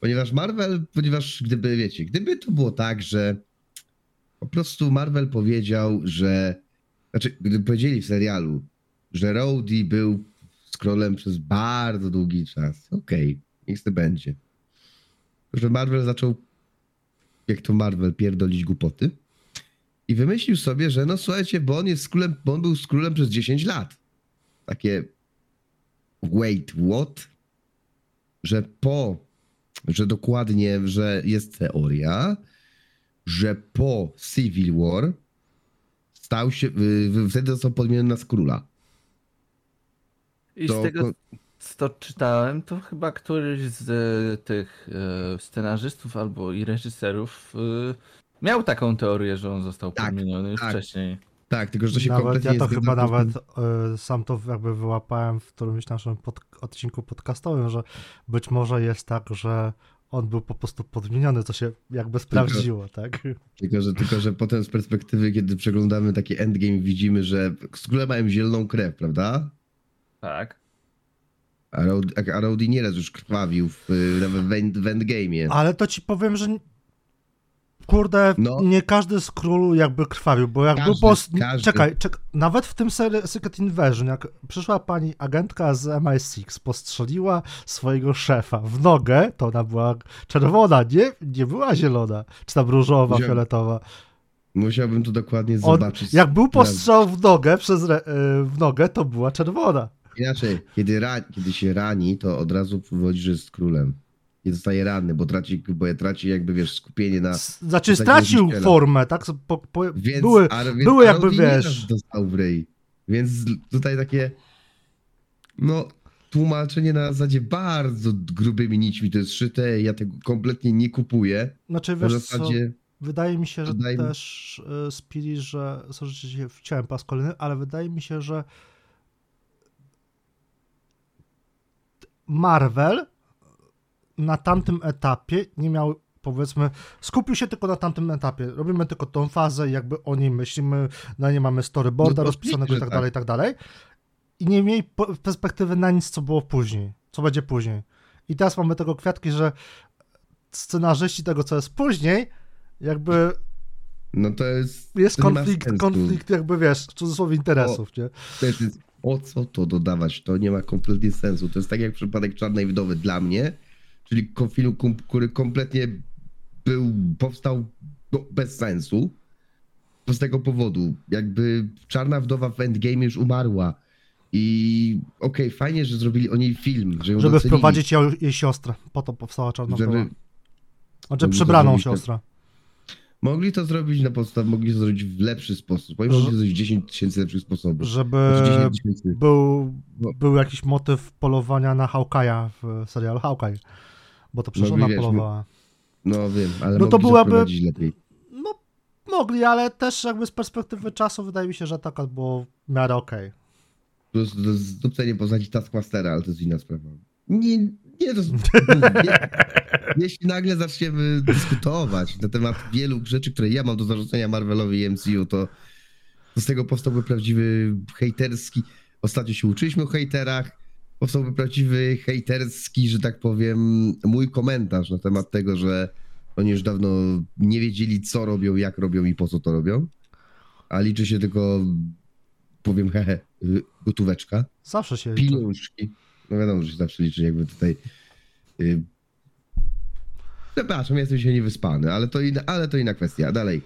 Ponieważ 0.00 0.32
Marvel, 0.32 0.86
ponieważ 0.92 1.42
gdyby, 1.42 1.76
wiecie, 1.76 2.04
gdyby 2.04 2.36
to 2.36 2.50
było 2.50 2.70
tak, 2.70 3.02
że 3.02 3.36
po 4.40 4.46
prostu 4.46 4.90
Marvel 4.90 5.28
powiedział, 5.28 6.00
że 6.04 6.62
znaczy, 7.10 7.36
gdyby 7.40 7.64
powiedzieli 7.64 8.02
w 8.02 8.06
serialu, 8.06 8.62
że 9.12 9.32
Rhodey 9.32 9.84
był 9.84 10.24
scrollem 10.70 11.16
przez 11.16 11.38
bardzo 11.38 12.10
długi 12.10 12.46
czas, 12.46 12.92
okej, 12.92 13.38
niech 13.68 13.82
to 13.82 13.92
będzie. 13.92 14.34
Że 15.52 15.70
Marvel 15.70 16.04
zaczął, 16.04 16.34
jak 17.48 17.60
to 17.60 17.72
Marvel, 17.72 18.14
pierdolić 18.14 18.64
głupoty 18.64 19.10
i 20.08 20.14
wymyślił 20.14 20.56
sobie, 20.56 20.90
że 20.90 21.06
no 21.06 21.16
słuchajcie, 21.16 21.60
bo 21.60 21.78
on 21.78 21.86
jest 21.86 22.08
królem, 22.08 22.34
bo 22.44 22.54
on 22.54 22.62
był 22.62 22.76
z 22.76 22.86
przez 23.14 23.28
10 23.28 23.64
lat. 23.64 23.96
Takie 24.66 25.04
wait, 26.22 26.72
what? 26.72 27.28
Że 28.42 28.62
po, 28.62 29.16
że 29.88 30.06
dokładnie, 30.06 30.80
że 30.88 31.22
jest 31.24 31.58
teoria, 31.58 32.36
że 33.26 33.54
po 33.54 34.12
Civil 34.34 34.74
War 34.74 35.12
stał 36.28 36.50
się, 36.50 36.66
y, 36.66 36.70
y, 37.26 37.28
wtedy 37.28 37.52
został 37.52 37.70
podmieniony 37.70 38.08
na 38.08 38.16
króla. 38.28 38.62
I 40.56 40.66
To 40.66 40.80
z 40.80 40.82
tego, 40.82 41.02
ko- 41.02 41.12
co 41.58 41.88
czytałem, 41.88 42.62
to 42.62 42.80
chyba 42.80 43.12
któryś 43.12 43.60
z 43.60 43.90
e, 43.90 44.36
tych 44.36 44.88
e, 45.34 45.38
scenarzystów 45.38 46.16
albo 46.16 46.52
i 46.52 46.64
reżyserów 46.64 47.54
miał 48.42 48.62
taką 48.62 48.96
teorię, 48.96 49.36
że 49.36 49.52
on 49.52 49.62
został 49.62 49.92
Tak, 49.92 50.06
podmieniony 50.06 50.50
już 50.50 50.60
tak. 50.60 50.70
wcześniej. 50.70 51.18
Tak, 51.48 51.70
tylko 51.70 51.86
że 51.86 51.94
to 51.94 52.00
się 52.00 52.08
Nawet 52.10 52.24
kompletnie 52.24 52.52
ja 52.52 52.58
to 52.58 52.68
chyba 52.68 52.94
nawet 52.94 53.28
y, 53.28 53.98
sam 53.98 54.24
to 54.24 54.40
jakby 54.48 54.74
wyłapałem 54.74 55.40
w 55.40 55.46
którymś 55.52 55.86
naszym 55.86 56.16
pod, 56.16 56.40
odcinku 56.60 57.02
podcastowym, 57.02 57.68
że 57.68 57.82
być 58.28 58.50
może 58.50 58.82
jest 58.82 59.06
tak, 59.06 59.24
że 59.30 59.72
on 60.10 60.28
był 60.28 60.40
po 60.40 60.54
prostu 60.54 60.84
podmieniony, 60.84 61.42
co 61.42 61.52
się 61.52 61.72
jakby 61.90 62.18
sprawdziło, 62.18 62.88
tak? 62.88 63.22
Tylko 63.56 63.82
że, 63.82 63.94
tylko, 63.94 64.20
że 64.20 64.32
potem 64.32 64.64
z 64.64 64.68
perspektywy, 64.68 65.32
kiedy 65.32 65.56
przeglądamy 65.56 66.12
taki 66.12 66.40
endgame, 66.42 66.78
widzimy, 66.78 67.24
że 67.24 67.54
skóre 67.76 68.06
mają 68.06 68.28
zieloną 68.28 68.68
krew, 68.68 68.96
prawda? 68.96 69.50
Tak. 70.20 70.60
A 71.70 72.40
Rhodey 72.40 72.68
nieraz 72.68 72.94
już 72.94 73.10
krwawił 73.10 73.68
w, 73.68 73.84
w, 73.88 74.48
w, 74.48 74.52
end- 74.52 74.78
w 74.78 74.84
endgame'ie. 74.84 75.46
Ale 75.50 75.74
to 75.74 75.86
ci 75.86 76.02
powiem, 76.02 76.36
że 76.36 76.48
kurde, 77.88 78.34
No. 78.38 78.60
nie 78.62 78.82
każdy 78.82 79.20
z 79.20 79.30
królu 79.30 79.74
jakby 79.74 80.06
krwawił, 80.06 80.48
bo 80.48 80.64
jak 80.64 80.76
Każdy, 80.76 80.92
był 80.92 81.00
boss... 81.00 81.28
każdy. 81.38 81.64
Czekaj, 81.64 81.96
czek... 81.98 82.20
nawet 82.34 82.66
w 82.66 82.74
tym 82.74 82.90
Secret 83.24 83.58
Invasion, 83.58 84.06
jak 84.06 84.28
przyszła 84.48 84.78
pani 84.78 85.14
agentka 85.18 85.74
z 85.74 85.86
MI6, 85.86 86.60
postrzeliła 86.62 87.42
swojego 87.66 88.14
szefa 88.14 88.58
w 88.58 88.82
nogę, 88.82 89.32
to 89.36 89.46
ona 89.46 89.64
była 89.64 89.94
czerwona, 90.26 90.82
nie, 90.82 91.12
nie 91.22 91.46
była 91.46 91.74
zielona, 91.76 92.24
czy 92.46 92.54
tam 92.54 92.68
różowa, 92.70 93.16
Wziąłem- 93.16 93.28
fioletowa. 93.30 93.80
Musiałbym 94.54 95.02
to 95.02 95.12
dokładnie 95.12 95.54
On, 95.54 95.60
zobaczyć. 95.60 96.14
jak 96.14 96.32
był 96.32 96.48
postrzał 96.48 97.08
w 97.08 97.22
nogę, 97.22 97.58
przez 97.58 97.82
re, 97.84 97.98
y, 97.98 98.02
w 98.44 98.58
nogę, 98.58 98.88
to 98.88 99.04
była 99.04 99.30
czerwona. 99.32 99.88
Inaczej, 100.16 100.58
kiedy, 100.76 101.00
ra, 101.00 101.20
kiedy 101.20 101.52
się 101.52 101.72
rani, 101.72 102.18
to 102.18 102.38
od 102.38 102.52
razu 102.52 102.80
wywodzi, 102.90 103.20
że 103.20 103.30
jest 103.30 103.50
królem. 103.50 103.94
Nie 104.48 104.54
zostaje 104.54 104.84
ranny, 104.84 105.14
bo 105.14 105.26
traci, 105.26 105.62
bo 105.68 105.94
traci 105.94 106.28
jakby, 106.28 106.52
wiesz, 106.54 106.74
skupienie 106.74 107.20
na... 107.20 107.34
Znaczy 107.34 107.96
stracił 107.96 108.50
formę, 108.62 109.06
tak? 109.06 109.24
Po, 109.46 109.58
po, 109.58 109.92
Więc, 109.92 110.20
były, 110.20 110.48
a, 110.50 110.64
więc 110.64 110.84
były 110.84 111.04
jakby, 111.04 111.30
wiesz- 111.30 111.86
dostał 111.86 112.26
w 112.28 112.34
ryj. 112.34 112.66
Więc 113.08 113.30
tutaj 113.70 113.96
takie... 113.96 114.30
No, 115.58 115.88
tłumaczenie 116.30 116.92
na 116.92 117.12
zasadzie 117.12 117.40
bardzo 117.40 118.10
grubymi 118.14 118.78
nićmi 118.78 119.10
to 119.10 119.18
jest 119.18 119.32
szyte. 119.32 119.80
Ja 119.80 119.94
tego 119.94 120.16
kompletnie 120.24 120.72
nie 120.72 120.90
kupuję. 120.90 121.50
znaczy 121.70 121.96
Na 121.96 121.96
wiesz 122.08 122.12
co, 122.12 122.18
zasadzie... 122.18 122.72
wydaje 123.00 123.38
mi 123.38 123.46
się, 123.46 123.66
że 123.66 123.72
Wydaje 123.72 123.96
mi- 123.98 124.04
też 124.04 124.62
y, 124.88 124.90
Spiri, 124.90 125.36
że, 125.36 125.82
sorry, 125.92 126.10
że 126.12 126.28
się 126.28 126.48
wciąłem 126.48 126.86
po 126.86 126.94
raz 126.94 127.04
kolejny, 127.04 127.32
ale 127.38 127.56
wydaje 127.56 127.90
mi 127.90 128.02
się, 128.02 128.22
że 128.22 128.44
Marvel 132.26 133.06
na 134.18 134.36
tamtym 134.36 134.80
etapie 134.82 135.44
nie 135.56 135.70
miał, 135.70 135.94
powiedzmy, 136.22 136.70
skupił 137.00 137.34
się 137.34 137.46
tylko 137.46 137.66
na 137.66 137.76
tamtym 137.76 138.10
etapie. 138.10 138.46
Robimy 138.46 138.86
tylko 138.86 139.06
tą 139.06 139.28
fazę, 139.28 139.70
jakby 139.70 140.02
o 140.02 140.16
niej 140.16 140.30
myślimy, 140.30 140.88
na 141.18 141.32
nie 141.32 141.40
mamy 141.40 141.62
storyboarda 141.62 142.22
No 142.22 142.26
rozpisanego 142.26 142.76
i 142.76 142.80
tak 142.80 142.90
dalej, 142.90 143.08
i 143.08 143.12
tak 143.12 143.24
dalej. 143.24 143.54
I 144.40 144.46
nie 144.46 144.62
mieli 144.62 144.82
po- 144.82 145.14
perspektywy 145.16 145.76
na 145.76 145.90
nic, 145.90 146.10
co 146.10 146.22
było 146.22 146.42
później, 146.42 146.92
co 147.10 147.22
będzie 147.22 147.42
później. 147.42 147.82
I 148.28 148.36
teraz 148.36 148.56
mamy 148.56 148.74
tego 148.74 148.94
kwiatki, 148.94 149.30
że 149.30 149.52
scenarzyści 150.52 151.24
tego, 151.24 151.44
co 151.44 151.56
jest 151.56 151.74
później, 151.74 152.30
jakby 152.80 153.32
No 154.14 154.30
to 154.30 154.44
jest... 154.44 154.96
jest 154.96 155.18
nie 155.18 155.22
konflikt, 155.22 155.78
konflikt 155.78 156.30
jakby, 156.30 156.58
wiesz, 156.58 156.86
w 156.86 156.94
cudzysłowie 156.94 157.36
interesów, 157.36 157.96
nie? 157.96 158.08
To 158.40 158.46
jest, 158.46 158.62
o 159.02 159.18
co 159.18 159.44
to 159.44 159.66
dodawać? 159.66 160.22
To 160.22 160.36
nie 160.36 160.50
ma 160.50 160.62
kompletnie 160.62 161.12
sensu. 161.12 161.48
To 161.48 161.58
jest 161.58 161.70
tak 161.70 161.80
jak 161.80 161.92
przypadek 161.92 162.34
Czarnej 162.34 162.66
Wdowy 162.66 162.96
dla 162.96 163.20
mnie, 163.20 163.52
czyli 164.08 164.28
ko- 164.28 164.48
film, 164.48 164.76
kum- 164.76 164.94
który 164.96 165.28
kompletnie 165.28 165.88
był, 166.64 166.92
powstał 167.18 167.64
no, 168.12 168.24
bez 168.30 168.56
sensu. 168.56 169.10
Z 170.10 170.18
tego 170.18 170.38
powodu, 170.38 170.94
jakby 171.08 171.68
Czarna 171.88 172.20
Wdowa 172.20 172.48
w 172.50 172.60
Endgame 172.60 173.04
już 173.04 173.16
umarła. 173.16 173.74
I 174.32 175.00
okej, 175.20 175.50
fajnie, 175.50 175.84
że 175.84 175.96
zrobili 175.96 176.30
o 176.30 176.36
niej 176.36 176.54
film, 176.54 176.98
że 177.02 177.12
ją 177.12 177.20
Żeby 177.20 177.32
docenili, 177.32 177.48
wprowadzić 177.58 177.92
jej, 177.92 178.02
jej 178.20 178.32
siostrę. 178.32 178.74
Po 178.92 179.02
to 179.02 179.12
powstała 179.12 179.52
Czarna 179.52 179.76
żeby, 179.76 179.90
Wdowa. 179.92 180.10
Znaczy 181.08 181.28
przybraną 181.28 181.72
tak- 181.72 181.80
siostrę. 181.82 182.18
Mogli 183.22 183.52
to 183.52 183.64
zrobić 183.64 184.02
na 184.02 184.10
podstawie, 184.10 184.50
mogli 184.50 184.72
to 184.72 184.78
zrobić 184.78 185.04
w 185.04 185.20
lepszy 185.20 185.56
sposób. 185.56 186.00
Oni 186.00 186.10
Że- 186.10 186.16
mogli 186.18 186.30
to 186.30 186.36
zrobić 186.36 186.56
10 186.56 186.90
tysięcy 186.92 187.20
lepszych 187.20 187.40
sposobów. 187.40 187.86
Żeby 187.88 188.16
Znaczy 188.36 188.52
10 188.52 188.76
tysięcy. 188.82 189.14
był, 189.20 189.74
No. 190.00 190.10
był 190.12 190.36
jakiś 190.36 190.64
motyw 190.64 191.12
polowania 191.12 191.74
na 191.74 191.86
Hawkeye'a 191.86 192.48
w 192.62 192.90
serialu 192.90 193.20
Hawkeye. 193.20 193.58
Bo 194.34 194.42
to 194.42 194.50
przecież 194.50 194.70
Mogli, 194.70 194.84
ona 194.84 194.94
wiesz, 194.94 195.04
polowała. 195.04 195.44
No 196.04 196.30
wiem, 196.30 196.50
ale 196.60 196.78
No 196.78 196.86
to 196.86 196.98
byłaby- 196.98 197.46
lepiej. 197.64 197.92
No, 198.30 198.54
mogli, 199.10 199.44
ale 199.44 199.70
też 199.70 200.04
jakby 200.04 200.26
z 200.26 200.30
perspektywy 200.30 200.92
czasu 200.92 201.24
wydaje 201.24 201.48
mi 201.48 201.54
się, 201.54 201.66
że 201.66 201.78
taka 201.78 202.06
było 202.06 202.46
w 202.68 202.72
miarę 202.72 202.96
okej. 202.96 203.32
Plus 204.12 204.32
to 204.96 205.02
jest 205.02 205.18
postaci 205.18 205.46
Taskmastera, 205.46 206.12
ale 206.12 206.22
to 206.22 206.30
jest 206.30 206.40
inna 206.40 206.58
sprawa. 206.58 206.84
Nie, 207.28 207.58
nie, 208.00 208.14
to 208.14 208.20
jest... 208.20 208.32
nie, 209.04 209.28
jeśli 210.04 210.26
nagle 210.26 210.56
zaczniemy 210.56 211.22
dyskutować 211.22 212.18
na 212.20 212.28
temat 212.28 212.56
wielu 212.72 213.00
rzeczy, 213.04 213.32
które 213.32 213.48
ja 213.48 213.62
mam 213.62 213.76
do 213.76 213.84
zarzucenia 213.84 214.28
Marvelowi 214.28 214.82
i 214.82 214.90
MCU, 214.90 215.26
to, 215.26 215.48
to 216.34 216.40
z 216.40 216.46
tego 216.46 216.64
powstałby 216.64 217.02
prawdziwy 217.02 217.74
hejterski... 217.94 218.62
Ostatnio 219.02 219.34
się 219.34 219.48
uczyliśmy 219.48 219.82
o 219.82 219.86
hejterach, 219.86 220.57
powstałby 220.98 221.32
prawdziwy 221.32 221.96
hejterski, 221.96 222.88
że 222.88 222.98
tak 222.98 223.20
powiem, 223.20 223.58
mój 224.04 224.30
komentarz 224.30 224.90
na 224.90 224.98
temat 224.98 225.30
tego, 225.30 225.56
że 225.56 225.88
oni 226.36 226.50
już 226.50 226.62
dawno 226.62 226.88
nie 227.36 227.60
wiedzieli, 227.60 228.00
co 228.00 228.24
robią, 228.24 228.56
jak 228.56 228.78
robią 228.78 229.04
i 229.04 229.14
po 229.14 229.28
co 229.28 229.40
to 229.40 229.52
robią. 229.52 229.86
A 230.68 230.80
liczy 230.80 231.06
się 231.06 231.18
tylko, 231.18 231.64
powiem, 232.62 232.90
hehe, 232.90 233.18
gotóweczka, 233.86 234.44
Zawsze 234.62 234.96
się 234.96 235.14
liczy. 235.14 235.28
pieniążki. 235.28 235.90
No 236.30 236.38
wiadomo, 236.38 236.62
że 236.62 236.70
się 236.70 236.76
zawsze 236.76 237.02
liczy, 237.02 237.22
jakby 237.22 237.46
tutaj. 237.46 237.76
Y... 238.60 238.82
Przepraszam, 240.54 240.98
jestem 240.98 241.18
się 241.18 241.32
niewyspany, 241.32 241.92
ale 241.92 242.08
to, 242.08 242.20
inna, 242.20 242.42
ale 242.46 242.68
to 242.68 242.76
inna 242.76 242.94
kwestia. 242.94 243.32
Dalej. 243.32 243.62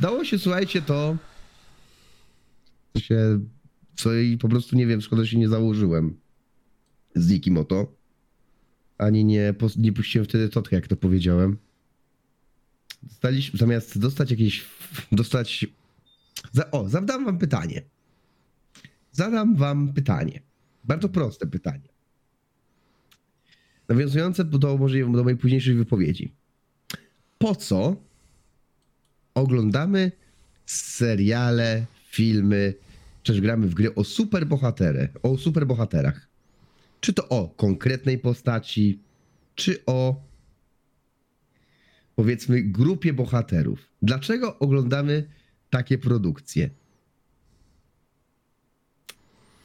Dało 0.00 0.24
się, 0.24 0.38
słuchajcie, 0.38 0.82
to. 0.82 1.16
Się. 2.98 3.40
Co 3.96 4.14
i 4.14 4.38
po 4.38 4.48
prostu 4.48 4.76
nie 4.76 4.86
wiem, 4.86 5.00
szkoda, 5.00 5.22
że 5.22 5.28
się 5.30 5.38
nie 5.38 5.48
założyłem 5.48 6.16
z 7.14 7.30
nikim 7.30 7.58
o 7.58 7.64
to. 7.64 7.94
Ani 8.98 9.24
nie, 9.24 9.54
nie 9.76 9.92
puściłem 9.92 10.26
wtedy 10.26 10.48
totkę, 10.48 10.76
jak 10.76 10.88
to 10.88 10.96
powiedziałem. 10.96 11.58
Dostaliśmy, 13.02 13.58
zamiast 13.58 13.98
dostać 13.98 14.30
jakieś. 14.30 14.64
Dostać. 15.12 15.66
Za, 16.52 16.70
o, 16.70 16.88
zadam 16.88 17.24
wam 17.24 17.38
pytanie. 17.38 17.82
Zadam 19.12 19.56
wam 19.56 19.92
pytanie. 19.92 20.42
Bardzo 20.84 21.08
proste 21.08 21.46
pytanie. 21.46 21.88
Nawiązujące 23.88 24.44
do, 24.44 24.78
może 24.78 24.98
do 24.98 25.24
mojej 25.24 25.38
późniejszej 25.38 25.74
wypowiedzi. 25.74 26.32
Po 27.38 27.54
co 27.54 27.96
oglądamy 29.34 30.12
seriale, 30.66 31.86
filmy, 32.10 32.74
też 33.22 33.40
gramy 33.40 33.66
w 33.66 33.74
gry 33.74 33.94
o 33.94 34.04
superbohaterach, 34.04 35.10
o 35.22 35.38
superbohaterach? 35.38 36.31
Czy 37.02 37.12
to 37.12 37.28
o 37.28 37.48
konkretnej 37.48 38.18
postaci, 38.18 38.98
czy 39.54 39.84
o 39.86 40.22
powiedzmy 42.16 42.62
grupie 42.62 43.12
bohaterów? 43.12 43.78
Dlaczego 44.02 44.58
oglądamy 44.58 45.28
takie 45.70 45.98
produkcje? 45.98 46.70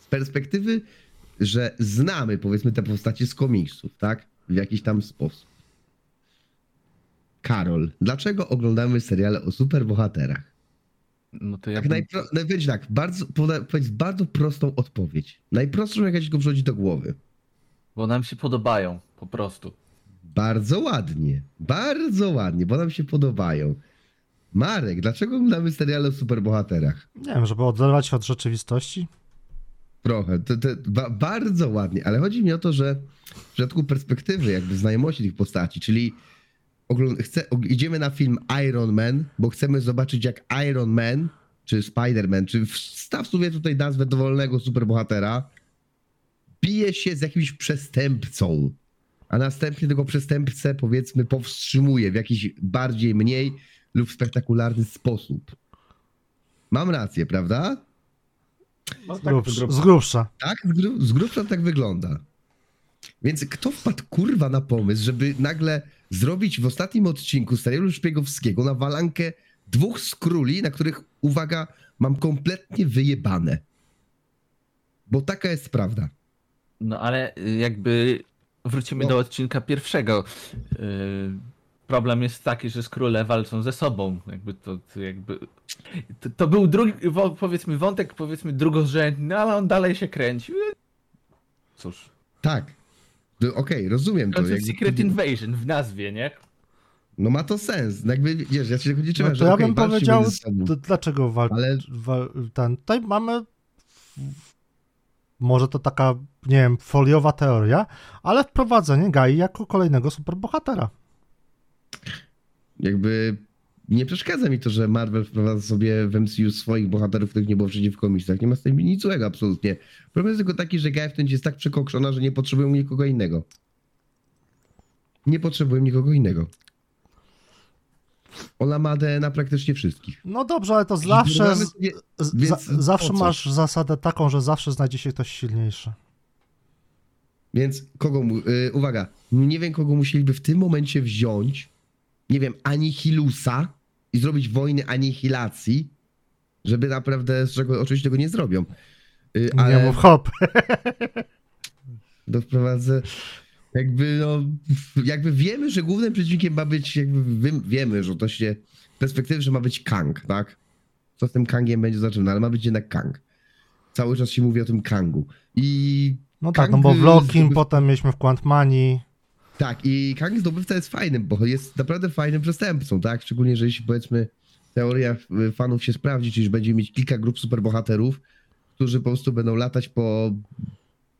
z 0.07 0.09
perspektywy, 0.09 0.81
że 1.39 1.75
znamy 1.79 2.37
powiedzmy 2.37 2.71
te 2.71 2.83
postacie 2.83 3.27
z 3.27 3.35
komiksów, 3.35 3.91
tak? 3.97 4.25
W 4.49 4.53
jakiś 4.53 4.81
tam 4.81 5.01
sposób. 5.01 5.49
Karol, 7.41 7.91
dlaczego 8.01 8.49
oglądamy 8.49 9.01
seriale 9.01 9.41
o 9.41 9.51
superbohaterach? 9.51 10.43
No 11.33 11.57
to 11.57 11.71
ja 11.71 11.75
Tak 11.75 11.83
bym... 11.83 11.89
najpro... 11.89 12.23
Powiedz 12.33 12.65
tak, 12.65 12.85
bardzo, 12.89 13.25
powiedz 13.69 13.87
bardzo 13.89 14.25
prostą 14.25 14.75
odpowiedź. 14.75 15.41
Najprostszą, 15.51 16.05
jaka 16.05 16.19
ci 16.19 16.25
tylko 16.25 16.39
przychodzi 16.39 16.63
do 16.63 16.73
głowy. 16.73 17.13
Bo 17.97 18.07
nam 18.07 18.23
się 18.23 18.35
podobają, 18.35 18.99
po 19.19 19.27
prostu. 19.27 19.71
Bardzo 20.23 20.79
ładnie, 20.79 21.41
bardzo 21.59 22.29
ładnie, 22.29 22.65
bo 22.65 22.77
nam 22.77 22.89
się 22.89 23.03
podobają. 23.03 23.75
Marek, 24.53 25.01
dlaczego 25.01 25.35
oglądamy 25.35 25.71
seriale 25.71 26.09
o 26.09 26.11
superbohaterach? 26.11 27.07
Nie 27.15 27.33
wiem, 27.33 27.45
żeby 27.45 27.63
oderwać 27.63 28.07
się 28.07 28.15
od 28.15 28.25
rzeczywistości. 28.25 29.07
Trochę, 30.03 30.39
to, 30.39 30.57
to, 30.57 30.67
ba, 30.87 31.09
bardzo 31.09 31.69
ładnie, 31.69 32.07
ale 32.07 32.19
chodzi 32.19 32.43
mi 32.43 32.53
o 32.53 32.57
to, 32.57 32.73
że 32.73 32.95
w 33.35 33.53
przypadku 33.53 33.83
perspektywy, 33.83 34.51
jakby 34.51 34.77
znajomości 34.77 35.23
tych 35.23 35.35
postaci, 35.35 35.79
czyli 35.79 36.13
ogląd- 36.89 37.23
chce, 37.23 37.49
og- 37.49 37.65
idziemy 37.65 37.99
na 37.99 38.09
film 38.09 38.37
Iron 38.67 38.93
Man, 38.93 39.23
bo 39.39 39.49
chcemy 39.49 39.81
zobaczyć 39.81 40.25
jak 40.25 40.45
Iron 40.69 40.89
Man, 40.89 41.27
czy 41.65 41.81
Spider-Man, 41.81 42.45
czy 42.45 42.65
wstaw 42.65 43.27
sobie 43.27 43.51
tutaj 43.51 43.75
nazwę 43.75 44.05
dowolnego 44.05 44.59
superbohatera, 44.59 45.49
bije 46.67 46.93
się 46.93 47.15
z 47.15 47.21
jakimś 47.21 47.51
przestępcą, 47.51 48.73
a 49.29 49.37
następnie 49.37 49.87
tego 49.87 50.05
przestępcę 50.05 50.75
powiedzmy 50.75 51.25
powstrzymuje 51.25 52.11
w 52.11 52.15
jakiś 52.15 52.49
bardziej, 52.61 53.15
mniej 53.15 53.53
lub 53.93 54.11
spektakularny 54.11 54.83
sposób. 54.83 55.55
Mam 56.71 56.89
rację, 56.89 57.25
prawda? 57.25 57.85
No, 59.07 59.15
Z, 59.15 59.21
grubsza, 59.21 59.71
z 59.71 59.79
grubsza. 59.79 60.29
Tak, 60.39 60.57
z, 60.65 60.71
gru, 60.71 61.05
z 61.05 61.11
grubsza 61.11 61.43
tak 61.43 61.61
wygląda. 61.61 62.19
Więc 63.21 63.45
kto 63.45 63.71
wpadł 63.71 64.03
kurwa 64.09 64.49
na 64.49 64.61
pomysł, 64.61 65.03
żeby 65.03 65.35
nagle 65.39 65.81
zrobić 66.09 66.61
w 66.61 66.65
ostatnim 66.65 67.07
odcinku 67.07 67.57
serialu 67.57 67.91
szpiegowskiego 67.91 68.63
na 68.63 68.73
walankę 68.73 69.31
dwóch 69.67 69.99
skróli, 69.99 70.61
na 70.61 70.71
których, 70.71 71.01
uwaga, 71.21 71.67
mam 71.99 72.15
kompletnie 72.15 72.85
wyjebane. 72.85 73.57
Bo 75.11 75.21
taka 75.21 75.51
jest 75.51 75.69
prawda. 75.69 76.09
No 76.81 76.99
ale 76.99 77.35
y, 77.37 77.55
jakby 77.55 78.23
wrócimy 78.65 79.03
No. 79.03 79.09
do 79.09 79.17
odcinka 79.17 79.61
pierwszego. 79.61 80.23
Yy, 80.79 80.79
problem 81.87 82.23
jest 82.23 82.43
taki, 82.43 82.69
że 82.69 82.83
skróle 82.83 83.25
walczą 83.25 83.61
ze 83.63 83.71
sobą. 83.71 84.19
Jakby 84.27 84.53
to, 84.53 84.77
to 84.93 84.99
jakby. 85.01 85.39
To, 86.19 86.29
to 86.37 86.47
był 86.47 86.67
drugi, 86.67 86.93
powiedzmy, 87.39 87.77
wątek, 87.77 88.13
powiedzmy, 88.13 88.53
drugorzędny, 88.53 89.37
ale 89.37 89.55
on 89.55 89.67
dalej 89.67 89.95
się 89.95 90.07
kręci. 90.07 90.53
Cóż. 91.75 92.09
Tak. 92.41 92.65
No, 93.41 93.53
Okej, 93.55 93.89
rozumiem 93.89 94.31
W 94.31 94.33
to. 94.33 94.39
końcu 94.41 94.53
jakby- 94.53 94.67
Secret 94.67 94.99
Invasion 94.99 95.55
w 95.55 95.65
nazwie, 95.65 96.11
nie? 96.11 96.31
No 97.17 97.29
ma 97.29 97.43
to 97.43 97.57
sens. 97.57 98.03
No 98.03 98.13
Jakby, 98.13 98.35
wiesz, 98.35 98.69
ja 98.69 98.77
się 98.77 98.89
tego 98.89 99.01
nie 99.01 99.13
No 99.19 99.29
to 99.29 99.35
że 99.35 99.45
ja 99.45 99.53
okej, 99.53 99.65
bym 99.65 99.75
powiedział, 99.75 100.25
dlaczego 100.87 101.31
wal... 101.31 101.49
Ale 101.51 101.77
wa- 101.89 102.27
ten. 102.53 102.77
Tutaj 102.77 103.01
mamy. 103.01 103.43
Może 105.39 105.67
to 105.67 105.79
taka, 105.79 106.15
nie 106.45 106.57
wiem, 106.57 106.77
foliowa 106.77 107.31
teoria, 107.31 107.85
ale 108.23 108.43
wprowadzenie 108.43 109.11
Gai 109.11 109.37
jako 109.37 109.65
kolejnego 109.65 110.11
superbohatera. 110.11 110.89
jakby 112.79 113.37
nie 113.89 114.05
przeszkadza 114.05 114.49
mi 114.49 114.59
to, 114.59 114.69
że 114.69 114.87
Marvel 114.87 115.25
wprowadza 115.25 115.61
sobie 115.61 116.07
w 116.07 116.15
MCU 116.15 116.51
swoich 116.51 116.87
bohaterów, 116.87 117.29
których 117.29 117.47
nie 117.47 117.55
było 117.55 117.69
wcześniej 117.69 117.91
w 117.91 117.97
komiksach. 117.97 118.41
Nie 118.41 118.47
ma 118.47 118.55
z 118.55 118.61
tym 118.61 118.77
nic 118.77 119.01
złego, 119.01 119.25
absolutnie. 119.25 119.75
Problem 120.13 120.27
jest 120.33 120.39
tylko 120.39 120.53
taki, 120.53 120.79
że 120.79 120.91
Gaia 120.91 121.09
w 121.09 121.13
tym 121.13 121.27
jest 121.27 121.43
tak 121.43 121.55
przekokszona, 121.55 122.11
że 122.11 122.21
nie 122.21 122.31
potrzebują 122.31 122.69
nikogo 122.69 123.05
innego. 123.05 123.43
Nie 125.25 125.39
potrzebują 125.39 125.81
nikogo 125.81 126.13
innego. 126.13 126.47
Ona 128.59 128.79
ma 128.79 128.97
DNA 128.97 129.31
praktycznie 129.31 129.73
wszystkich. 129.73 130.21
No 130.25 130.45
dobrze, 130.45 130.75
ale 130.75 130.85
to 130.85 130.97
zawsze. 130.97 131.55
sobie- 131.55 131.91
za, 132.19 132.57
zawsze 132.79 133.13
masz 133.13 133.45
zasadę 133.45 133.97
taką, 133.97 134.29
że 134.29 134.41
zawsze 134.41 134.71
znajdzie 134.71 134.97
się 134.97 135.09
ktoś 135.09 135.31
silniejszy. 135.31 135.91
Więc 137.53 137.83
kogo, 137.97 138.23
mu- 138.23 138.37
y, 138.37 138.71
uwaga, 138.73 139.07
nie 139.31 139.59
wiem 139.59 139.73
kogo 139.73 139.95
musieliby 139.95 140.33
w 140.33 140.41
tym 140.41 140.57
momencie 140.57 141.01
wziąć, 141.01 141.69
nie 142.29 142.39
wiem, 142.39 142.53
Anihilusa 142.63 143.67
i 144.13 144.19
zrobić 144.19 144.49
wojny 144.49 144.85
anihilacji, 144.87 145.87
żeby 146.65 146.87
naprawdę, 146.87 147.47
z 147.47 147.51
czego 147.53 147.81
oczywiście 147.81 148.03
tego 148.09 148.17
nie 148.17 148.29
zrobią. 148.29 148.65
Y, 149.37 149.49
Nie 149.53 149.59
ale 149.61 149.85
mów 149.85 149.95
hop. 149.95 150.29
doprowadzę, 152.27 153.01
jakby 153.77 154.17
no, 154.21 154.43
jakby 155.05 155.31
wiemy, 155.31 155.71
że 155.71 155.83
głównym 155.83 156.13
przeciwnikiem 156.13 156.53
ma 156.53 156.65
być, 156.65 156.95
jakby 156.95 157.51
wiemy, 157.67 158.03
że 158.03 158.15
to 158.15 158.27
się, 158.27 158.55
perspektywy, 158.99 159.41
że 159.41 159.51
ma 159.51 159.59
być 159.59 159.79
Kang, 159.79 160.21
tak? 160.27 160.57
Co 161.17 161.27
z 161.27 161.31
tym 161.31 161.45
Kangiem 161.45 161.81
będzie 161.81 161.99
zaczynane, 161.99 162.31
ale 162.31 162.39
ma 162.39 162.49
być 162.49 162.65
jednak 162.65 162.87
Kang. 162.87 163.21
Cały 163.93 164.17
czas 164.17 164.29
się 164.29 164.41
mówi 164.41 164.61
o 164.61 164.65
tym 164.65 164.81
Kangu. 164.81 165.25
I 165.55 166.15
No 166.41 166.51
tak, 166.51 166.69
Kang, 166.69 166.71
no 166.71 166.77
bo 166.77 166.93
w 166.93 167.01
Lokim, 167.01 167.49
potem 167.49 167.85
mieliśmy 167.85 168.11
w 168.11 168.15
Quantmanii. 168.15 168.99
Tak, 169.57 169.79
i 169.83 170.15
Kang 170.19 170.39
zdobywca 170.39 170.75
jest 170.75 170.89
fajnym, 170.89 171.27
bo 171.27 171.45
jest 171.45 171.77
naprawdę 171.77 172.09
fajnym 172.09 172.41
przestępcą, 172.41 173.01
tak? 173.01 173.21
Szczególnie, 173.21 173.57
że 173.57 173.65
jeśli 173.65 173.85
powiedzmy 173.85 174.27
teoria 174.73 175.15
y, 175.47 175.51
fanów 175.51 175.83
się 175.83 175.93
sprawdzi, 175.93 176.31
czyli 176.31 176.43
że 176.43 176.49
będziemy 176.49 176.77
mieć 176.77 176.91
kilka 176.91 177.17
grup 177.17 177.39
superbohaterów, 177.39 178.21
którzy 178.75 178.99
po 178.99 179.09
prostu 179.09 179.33
będą 179.33 179.55
latać 179.55 179.89
po 179.89 180.31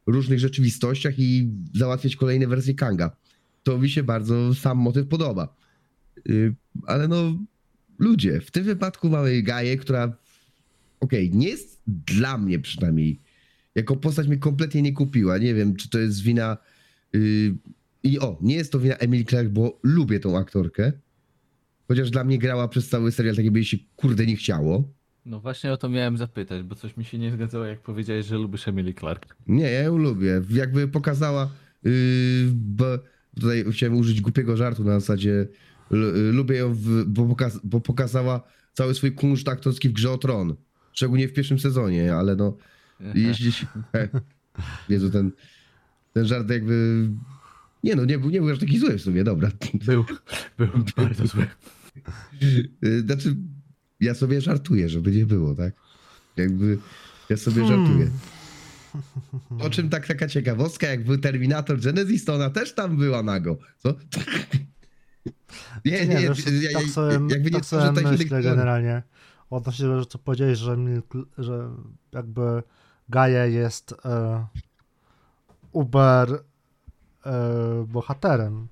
różnych 0.07 0.39
rzeczywistościach 0.39 1.19
i 1.19 1.49
załatwiać 1.73 2.15
kolejne 2.15 2.47
wersje 2.47 2.73
Kanga. 2.73 3.15
To 3.63 3.77
mi 3.77 3.89
się 3.89 4.03
bardzo 4.03 4.55
sam 4.55 4.77
motyw 4.77 5.07
podoba. 5.07 5.55
Y, 6.29 6.55
Ale 6.85 7.07
no, 7.07 7.37
ludzie, 7.99 8.41
w 8.41 8.51
tym 8.51 8.63
wypadku 8.63 9.09
mamy 9.09 9.41
Gaję, 9.41 9.77
która 9.77 10.17
okej, 10.99 11.31
nie 11.33 11.49
jest 11.49 11.81
dla 11.87 12.37
mnie 12.37 12.59
przynajmniej, 12.59 13.19
jako 13.75 13.95
postać 13.95 14.27
mnie 14.27 14.37
kompletnie 14.37 14.81
nie 14.81 14.93
kupiła. 14.93 15.37
Nie 15.37 15.53
wiem, 15.53 15.75
czy 15.75 15.89
to 15.89 15.99
jest 15.99 16.21
wina 16.21 16.57
y, 17.15 17.55
i 18.03 18.19
o, 18.19 18.37
nie 18.41 18.55
jest 18.55 18.71
to 18.71 18.79
wina 18.79 18.95
Emily 18.95 19.25
Clark, 19.25 19.49
bo 19.49 19.79
lubię 19.83 20.19
tą 20.19 20.37
aktorkę. 20.37 20.91
Chociaż 21.87 22.11
dla 22.11 22.23
mnie 22.23 22.37
grała 22.37 22.67
przez 22.67 22.89
cały 22.89 23.11
serial 23.11 23.35
tak 23.35 23.45
jakby 23.45 23.59
jej 23.59 23.65
się 23.65 23.77
kurde 23.95 24.25
nie 24.25 24.35
chciało. 24.35 24.93
No 25.27 25.39
właśnie 25.39 25.71
o 25.73 25.77
to 25.77 25.89
miałem 25.89 26.17
zapytać, 26.17 26.63
bo 26.63 26.75
coś 26.75 26.97
mi 26.97 27.05
się 27.05 27.17
nie 27.17 27.31
zgadzało, 27.31 27.65
jak 27.65 27.79
powiedziałeś, 27.81 28.25
że 28.25 28.35
lubisz 28.37 28.67
Emily 28.67 28.93
Clark. 28.93 29.35
Nie, 29.47 29.63
ja 29.71 29.81
ją 29.81 29.97
lubię. 29.97 30.41
Jakby 30.49 30.87
pokazała, 30.87 31.49
yy, 31.83 31.91
bo 32.53 32.85
tutaj 33.35 33.65
chciałem 33.71 33.97
użyć 33.97 34.21
głupiego 34.21 34.57
żartu 34.57 34.83
na 34.83 34.99
zasadzie 34.99 35.47
l- 35.91 36.15
y, 36.15 36.31
lubię 36.31 36.55
ją, 36.55 36.73
w, 36.73 37.03
bo, 37.05 37.25
pokaz, 37.25 37.59
bo 37.63 37.81
pokazała 37.81 38.41
cały 38.73 38.93
swój 38.95 39.11
kunszt 39.11 39.47
aktorski 39.49 39.89
w 39.89 39.93
Grze 39.93 40.11
o 40.11 40.17
Tron. 40.17 40.55
Szczególnie 40.93 41.27
w 41.27 41.33
pierwszym 41.33 41.59
sezonie, 41.59 42.15
ale 42.15 42.35
no 42.35 42.57
jeśli... 43.15 43.51
E, 43.95 44.09
Jezu, 44.89 45.09
ten, 45.09 45.31
ten 46.13 46.25
żart 46.25 46.49
jakby... 46.49 47.07
Nie 47.83 47.95
no, 47.95 48.05
nie 48.05 48.19
był, 48.19 48.29
nie 48.29 48.39
był 48.41 48.49
aż 48.49 48.59
taki 48.59 48.79
zły 48.79 48.97
w 48.97 49.01
sumie, 49.01 49.23
dobra. 49.23 49.51
Był, 49.85 50.05
był 50.57 50.67
bardzo 50.97 51.27
zły. 51.27 51.47
Y, 52.83 52.99
Znaczy, 53.01 53.35
ja 53.99 54.13
sobie 54.13 54.41
żartuję, 54.41 54.89
żeby 54.89 55.11
nie 55.11 55.25
było, 55.25 55.55
tak? 55.55 55.73
Jakby 56.37 56.77
ja 57.29 57.37
sobie 57.37 57.61
Hmm. 57.61 57.85
żartuję. 57.85 58.09
O 59.59 59.69
czym 59.69 59.89
tak 59.89 60.07
taka 60.07 60.27
ciekawostka, 60.27 60.87
jak 60.87 61.03
był 61.03 61.17
Terminator 61.17 61.79
Genesis, 61.79 62.25
to 62.25 62.35
ona 62.35 62.49
też 62.49 62.73
tam 62.73 62.97
była 62.97 63.23
nago. 63.23 63.57
Co? 63.77 63.93
Nie, 65.85 65.91
nie, 65.91 66.07
Nie, 66.07 66.15
wiesz, 66.29 66.45
ja- 66.71 66.79
tak 66.79 66.89
sobie, 66.89 67.13
jakby 67.13 67.51
nie 67.51 67.57
tak 67.57 67.65
sobie 67.65 68.01
myślę 68.11 68.41
generalnie 68.41 69.03
odnośnie 69.49 69.85
tego, 69.85 70.05
co 70.05 70.17
powiedziałeś, 70.17 70.59
że, 70.59 70.77
że 71.37 71.69
jakby 72.11 72.41
Gaia 73.09 73.45
jest 73.45 73.93
e, 74.05 74.45
uber 75.71 76.43
e, 77.25 77.85
bohaterem. 77.87 78.67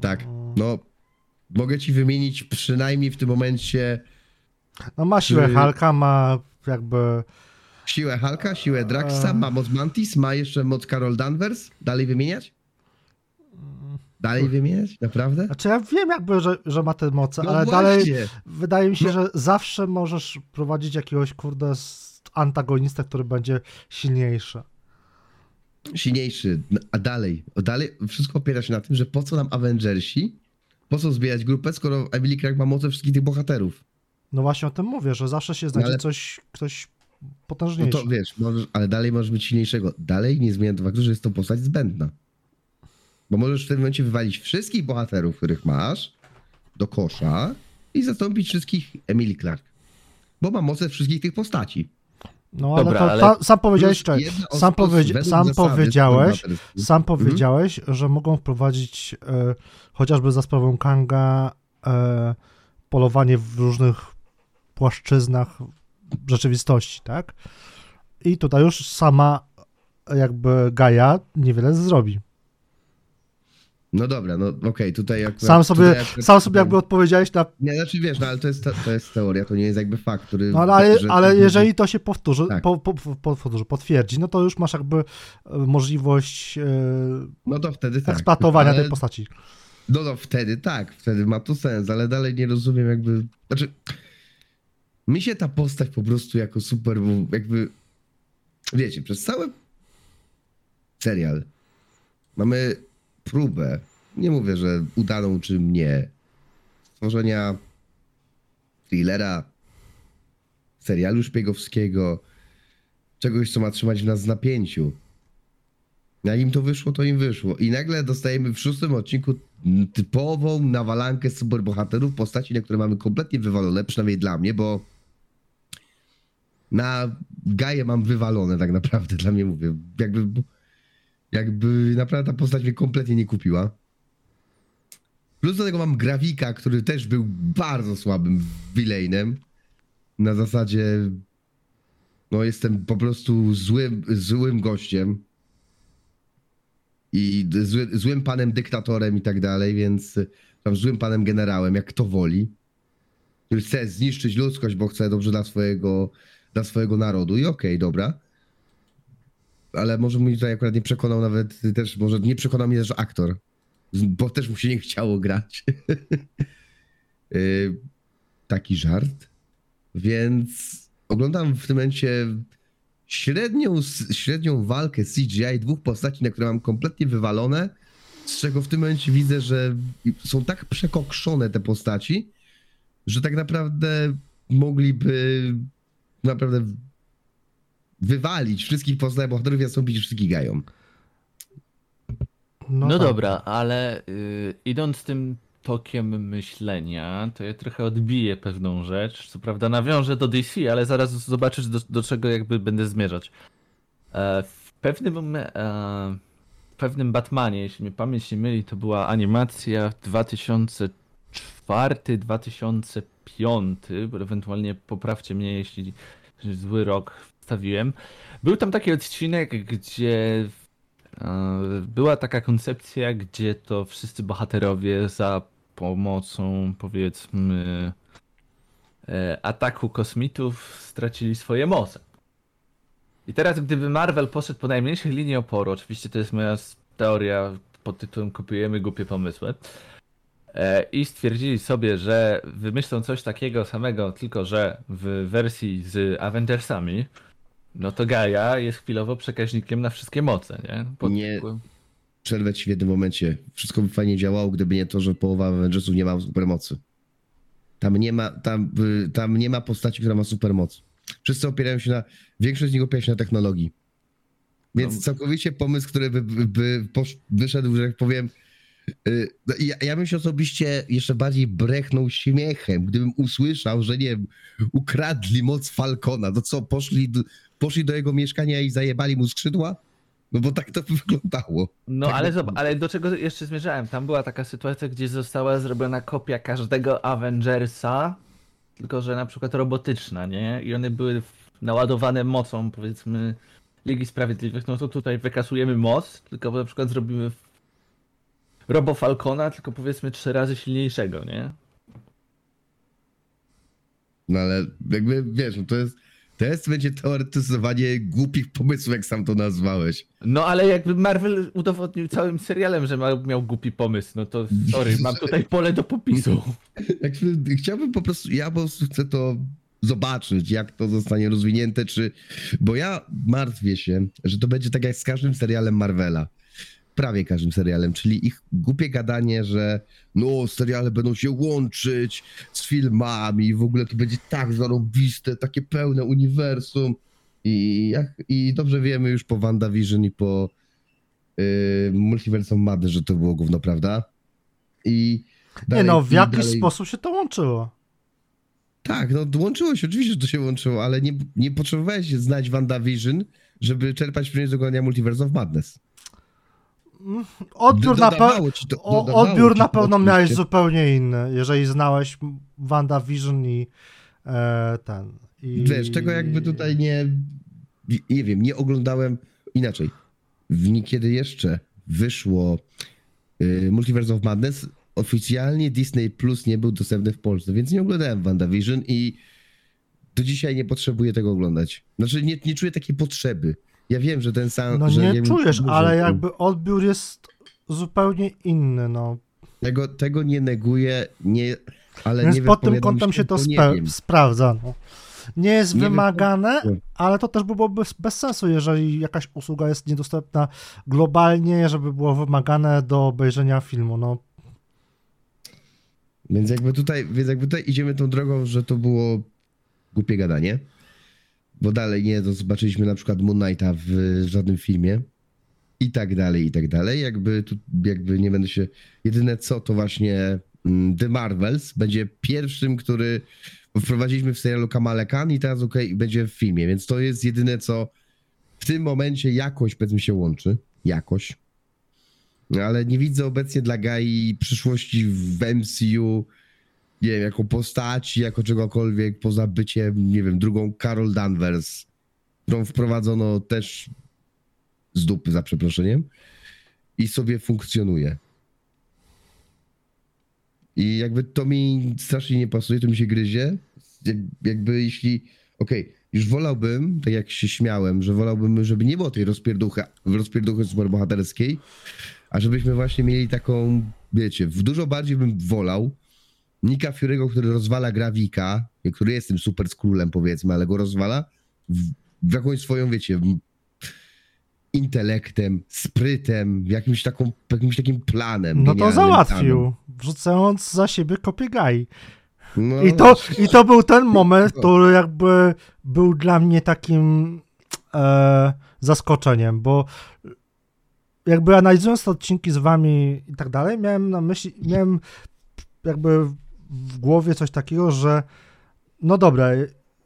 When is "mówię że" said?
34.86-35.28, 104.30-104.84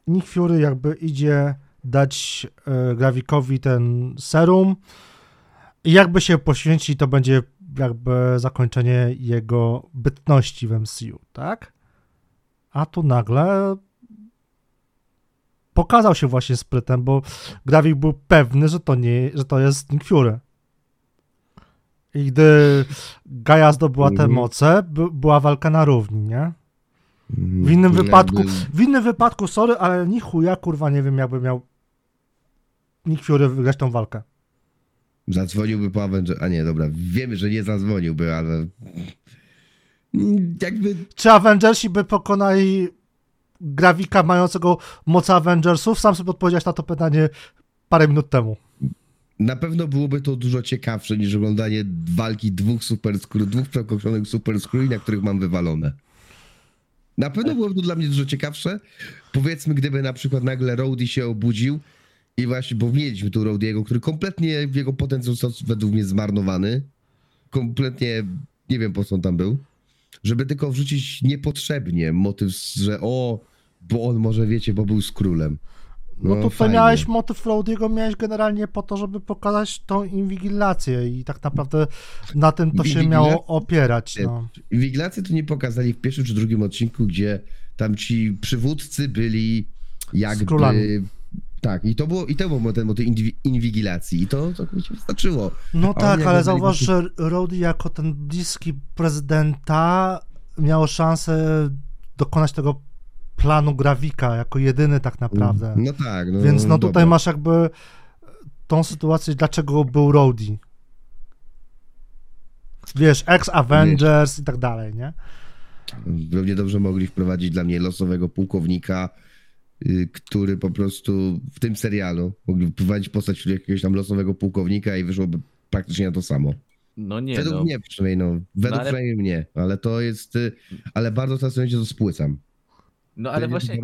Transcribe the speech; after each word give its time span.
Nick 0.07 0.27
Fury 0.27 0.59
jakby 0.59 0.93
idzie 0.93 1.55
dać 1.83 2.47
e, 2.65 2.95
Gravikowi 2.95 3.59
ten 3.59 4.15
serum 4.19 4.75
i 5.83 5.91
jakby 5.91 6.21
się 6.21 6.37
poświęci, 6.37 6.97
to 6.97 7.07
będzie 7.07 7.41
jakby 7.77 8.11
zakończenie 8.37 9.15
jego 9.19 9.89
bytności 9.93 10.67
w 10.67 10.71
MCU, 10.71 11.19
tak? 11.33 11.73
A 12.71 12.85
tu 12.85 13.03
nagle 13.03 13.75
pokazał 15.73 16.15
się 16.15 16.27
właśnie 16.27 16.57
sprytem, 16.57 17.03
bo 17.03 17.21
Gravik 17.65 17.95
był 17.95 18.13
pewny, 18.13 18.69
że 18.69 18.79
to 18.79 18.95
nie, 18.95 19.31
że 19.33 19.45
to 19.45 19.59
jest 19.59 19.91
Nick 19.91 20.03
Fury. 20.03 20.39
I 22.15 22.25
gdy 22.25 22.85
Gaia 23.25 23.71
zdobyła 23.73 24.07
te 24.09 24.13
Mhm. 24.13 24.31
moce, 24.31 24.83
by, 24.83 25.11
była 25.11 25.39
walka 25.39 25.69
na 25.69 25.85
równi, 25.85 26.21
nie? 26.21 26.51
Mhm. 27.37 27.63
W 27.65 27.71
innym 27.71 27.83
Jakby 27.83 28.03
wypadku, 28.03 28.43
w 28.73 28.81
innym 28.81 29.03
wypadku, 29.03 29.47
sorry, 29.47 29.73
ale 29.73 30.07
ni 30.07 30.19
chuja, 30.19 30.55
kurwa, 30.55 30.89
nie 30.89 31.03
wiem, 31.03 31.17
jakby 31.17 31.41
miał 31.41 31.61
Nick 33.05 33.23
Fury 33.23 33.49
wygrać 33.49 33.77
tą 33.77 33.91
walkę. 33.91 34.21
Zadzwoniłby 35.27 35.91
po 35.91 36.03
Avenger. 36.03 36.37
A 36.43 36.47
nie, 36.47 36.63
dobra, 36.63 36.85
wiemy, 36.91 37.35
że 37.37 37.49
nie 37.49 37.63
zadzwoniłby, 37.63 38.33
ale. 38.35 38.65
Jakby. 40.61 40.95
Czy 41.15 41.31
Avengersi 41.31 41.89
by 41.89 42.03
pokonali 42.03 42.87
Gravika 43.61 44.23
mającego 44.23 44.77
moce 45.05 45.35
Avengersów? 45.35 45.99
Sam 45.99 46.15
sobie 46.15 46.29
odpowiedziałeś 46.31 46.65
na 46.65 46.73
to 46.73 46.83
pytanie 46.83 47.29
parę 47.89 48.07
minut 48.07 48.29
temu. 48.29 48.57
Na 49.39 49.55
pewno 49.55 49.87
byłoby 49.87 50.21
to 50.21 50.35
dużo 50.35 50.61
ciekawsze 50.61 51.17
niż 51.17 51.35
oglądanie 51.35 51.85
walki 52.15 52.51
dwóch 52.51 52.83
super 52.83 53.19
skór, 53.19 53.45
dwóch 53.45 53.69
przekroczonych 53.69 54.27
super 54.27 54.59
skóry, 54.61 54.89
na 54.89 54.99
których 54.99 55.23
mam 55.23 55.39
wywalone. 55.39 55.93
Na 57.17 57.29
pewno 57.29 57.55
byłoby 57.55 57.75
to 57.75 57.81
dla 57.81 57.95
mnie 57.95 58.07
dużo 58.07 58.25
ciekawsze. 58.25 58.79
Powiedzmy, 59.31 59.73
gdyby 59.73 60.01
na 60.01 60.13
przykład 60.13 60.43
nagle 60.43 60.75
Rowdy 60.75 61.07
się 61.07 61.25
obudził 61.25 61.79
i 62.37 62.47
właśnie, 62.47 62.77
bo 62.77 62.91
mieliśmy 62.91 63.29
tu 63.29 63.43
Rowdy'ego, 63.43 63.83
który 63.83 63.99
kompletnie, 63.99 64.67
jego 64.73 64.93
potencjał 64.93 65.35
został 65.35 65.67
według 65.67 65.93
mnie 65.93 66.05
zmarnowany. 66.05 66.81
Kompletnie, 67.49 68.23
nie 68.69 68.79
wiem 68.79 68.93
po 68.93 69.03
co 69.03 69.15
on 69.15 69.21
tam 69.21 69.37
był. 69.37 69.57
Żeby 70.23 70.45
tylko 70.45 70.71
wrzucić 70.71 71.21
niepotrzebnie 71.21 72.13
motyw, 72.13 72.51
że 72.75 73.01
o, 73.01 73.39
bo 73.81 74.03
on 74.03 74.15
może, 74.15 74.47
wiecie, 74.47 74.73
bo 74.73 74.85
był 74.85 75.01
z 75.01 75.11
królem. 75.11 75.57
No, 76.17 76.35
No, 76.35 76.41
tutaj 76.41 76.57
fajnie. 76.57 76.73
miałeś 76.73 77.07
motyw 77.07 77.45
Rowdy'ego, 77.45 77.93
miałeś 77.93 78.15
generalnie 78.15 78.67
po 78.67 78.83
to, 78.83 78.97
żeby 78.97 79.19
pokazać 79.19 79.79
tą 79.79 80.03
inwigilację 80.03 81.07
i 81.19 81.23
tak 81.23 81.43
naprawdę 81.43 81.87
na 82.35 82.51
tym 82.51 82.71
to 82.71 82.83
się 82.83 83.07
miało 83.07 83.45
opierać. 83.45 84.17
No. 84.23 84.47
Inwigilację 84.71 85.23
to 85.23 85.33
nie 85.33 85.43
pokazali 85.43 85.93
w 85.93 86.01
pierwszym 86.01 86.25
czy 86.25 86.33
drugim 86.33 86.63
odcinku, 86.63 87.05
gdzie 87.07 87.41
tam 87.77 87.95
ci 87.95 88.37
przywódcy 88.41 89.07
byli 89.07 89.67
jakby... 90.13 91.03
Tak, 91.61 91.85
i 91.85 91.95
to 91.95 92.07
było, 92.07 92.25
i 92.25 92.35
to 92.35 92.49
był 92.49 92.73
ten 92.73 92.87
motyw 92.87 93.05
inwi- 93.05 93.33
inwigilacji 93.43 94.21
i 94.21 94.27
to 94.27 94.53
całkowicie 94.53 94.93
wystarczyło. 94.93 95.51
No 95.73 95.93
tak, 95.93 96.21
ale 96.21 96.43
zauważ, 96.43 96.79
że 96.79 97.03
Rowdy 97.17 97.57
jako 97.57 97.89
ten 97.89 98.13
bliski 98.13 98.73
prezydenta 98.95 100.19
miał 100.57 100.87
szansę 100.87 101.69
dokonać 102.17 102.51
tego 102.51 102.81
planu 103.35 103.75
Gravika 103.75 104.35
jako 104.35 104.59
jedyny 104.59 104.99
tak 104.99 105.21
naprawdę. 105.21 105.73
No 105.77 105.93
tak, 105.93 106.31
no 106.31 106.41
Więc 106.41 106.65
no 106.65 106.77
tutaj 106.77 106.93
dobra. 106.93 107.05
masz 107.05 107.25
jakby 107.25 107.69
tą 108.67 108.83
sytuację, 108.83 109.35
dlaczego 109.35 109.85
był 109.85 110.11
Rowdy. 110.11 110.57
Wiesz, 112.95 113.23
ex-Avengers 113.27 114.39
i 114.39 114.43
tak 114.43 114.57
dalej, 114.57 114.93
nie? 114.93 115.13
Równie 116.31 116.55
dobrze 116.55 116.79
mogli 116.79 117.07
wprowadzić 117.07 117.49
dla 117.49 117.63
mnie 117.63 117.79
losowego 117.79 118.29
pułkownika, 118.29 119.09
y, 119.85 120.09
który 120.13 120.57
po 120.57 120.71
prostu 120.71 121.39
w 121.53 121.59
tym 121.59 121.75
serialu 121.75 122.33
mogli 122.47 122.67
wprowadzić 122.67 123.09
postać 123.09 123.45
jakiegoś 123.45 123.81
tam 123.81 123.93
losowego 123.93 124.33
pułkownika 124.33 124.97
i 124.97 125.03
wyszłoby 125.03 125.39
praktycznie 125.69 126.05
na 126.05 126.11
to 126.11 126.21
samo. 126.21 126.53
No 126.97 127.19
nie, 127.19 127.35
według 127.35 127.55
no. 127.55 127.63
mnie 127.63 127.79
przynajmniej, 127.79 128.17
no. 128.17 128.41
Według 128.55 128.73
ale- 128.79 128.83
przynajmniej 128.83 129.15
mnie, 129.15 129.45
ale 129.55 129.77
to 129.77 130.01
jest, 130.01 130.35
y, 130.35 130.51
ale 130.93 131.11
bardzo 131.11 131.37
fascynujące 131.37 131.77
to 131.77 131.85
spłycam. 131.85 132.37
No 133.17 133.31
ale 133.31 133.41
To 133.41 133.49
właśnie, 133.49 133.77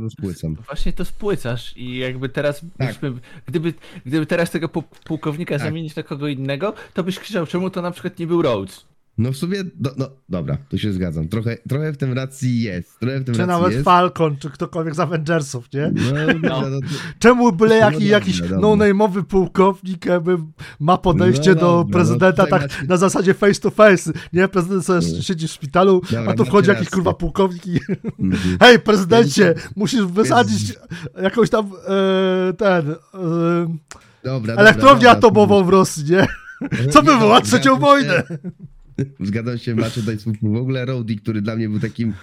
właśnie 0.65 0.93
to 0.93 1.05
spłycasz 1.05 1.77
i 1.77 1.97
jakby 1.97 2.29
teraz, 2.29 2.65
Tak. 2.77 2.87
byśmy, 2.87 3.13
gdyby, 3.45 3.73
gdyby 4.05 4.25
teraz 4.25 4.51
tego 4.51 4.67
pu- 4.67 4.83
pułkownika 5.03 5.55
Tak. 5.55 5.67
zamienić 5.67 5.95
na 5.95 6.03
kogo 6.03 6.27
innego, 6.27 6.73
to 6.93 7.03
byś 7.03 7.19
krzyczał, 7.19 7.45
czemu 7.47 7.69
to 7.69 7.81
na 7.81 7.91
przykład 7.91 8.19
nie 8.19 8.27
był 8.27 8.41
Rhodes. 8.41 8.85
No 9.17 9.31
w 9.31 9.37
sumie, 9.37 9.63
no, 9.79 9.89
no 9.97 10.09
dobra, 10.29 10.57
to 10.69 10.77
się 10.77 10.93
zgadzam. 10.93 11.27
Trochę, 11.27 11.57
trochę 11.69 11.93
w 11.93 11.97
tym 11.97 12.13
racji 12.13 12.61
jest. 12.61 12.99
Trochę 12.99 13.19
w 13.19 13.23
tym 13.25 13.35
Czy 13.35 13.41
racji 13.41 13.53
nawet 13.61 13.71
jest. 13.73 13.85
Falcon, 13.85 14.37
czy 14.37 14.49
ktokolwiek 14.49 14.95
z 14.95 14.99
Avengersów, 14.99 15.73
nie? 15.73 15.91
No, 16.41 16.49
no. 16.49 16.61
no, 16.69 16.79
to- 16.81 16.87
Czemu 17.19 17.51
byle 17.51 17.69
No 17.79 17.85
jaki, 17.85 17.93
dobra, 17.99 18.09
jakiś 18.09 18.41
no-name'owy 18.61 19.23
pułkownik 19.23 20.05
jakby 20.05 20.37
ma 20.79 20.97
podejście 20.97 21.49
No 21.49 21.61
do 21.61 21.85
no 21.87 21.93
prezydenta 21.93 22.47
tak 22.47 22.61
macie- 22.61 22.87
na 22.87 22.97
zasadzie 22.97 23.33
face 23.33 23.61
to 23.61 23.71
face, 23.71 24.11
nie? 24.33 24.47
Prezydent 24.47 24.85
sobie 24.85 24.99
No. 25.15 25.21
siedzi 25.21 25.47
w 25.47 25.51
szpitalu, 25.51 26.01
Dobra, 26.11 26.31
a 26.31 26.33
tu 26.33 26.45
wchodzi 26.45 26.69
jakiś 26.69 26.89
kurwa 26.89 27.13
pułkownik 27.13 27.67
i 27.67 27.79
Mhm. 28.19 28.57
hej 28.59 28.79
prezydencie, 28.79 29.53
musisz 29.75 30.05
wysadzić 30.05 30.73
jakąś 31.21 31.49
tam 31.49 31.65
e, 31.87 32.53
ten 32.53 32.91
e, 32.91 32.95
Dobra, 34.23 34.53
elektrownię 34.55 35.03
dobra, 35.03 35.11
atomową 35.11 35.63
w 35.63 35.69
Rosji, 35.69 36.03
nie? 36.11 36.27
Co 36.91 37.01
wywoła 37.01 37.35
no, 37.35 37.41
trzecią 37.41 37.79
wojnę? 37.79 38.23
Zgadzam 39.19 39.57
się, 39.57 39.75
macie 39.75 39.99
tutaj 39.99 40.19
słów. 40.19 40.35
W 40.41 40.55
ogóle 40.55 40.85
Rowdy, 40.85 41.15
który 41.15 41.41
dla 41.41 41.55
mnie 41.55 41.69
był 41.69 41.79
takim... 41.79 42.13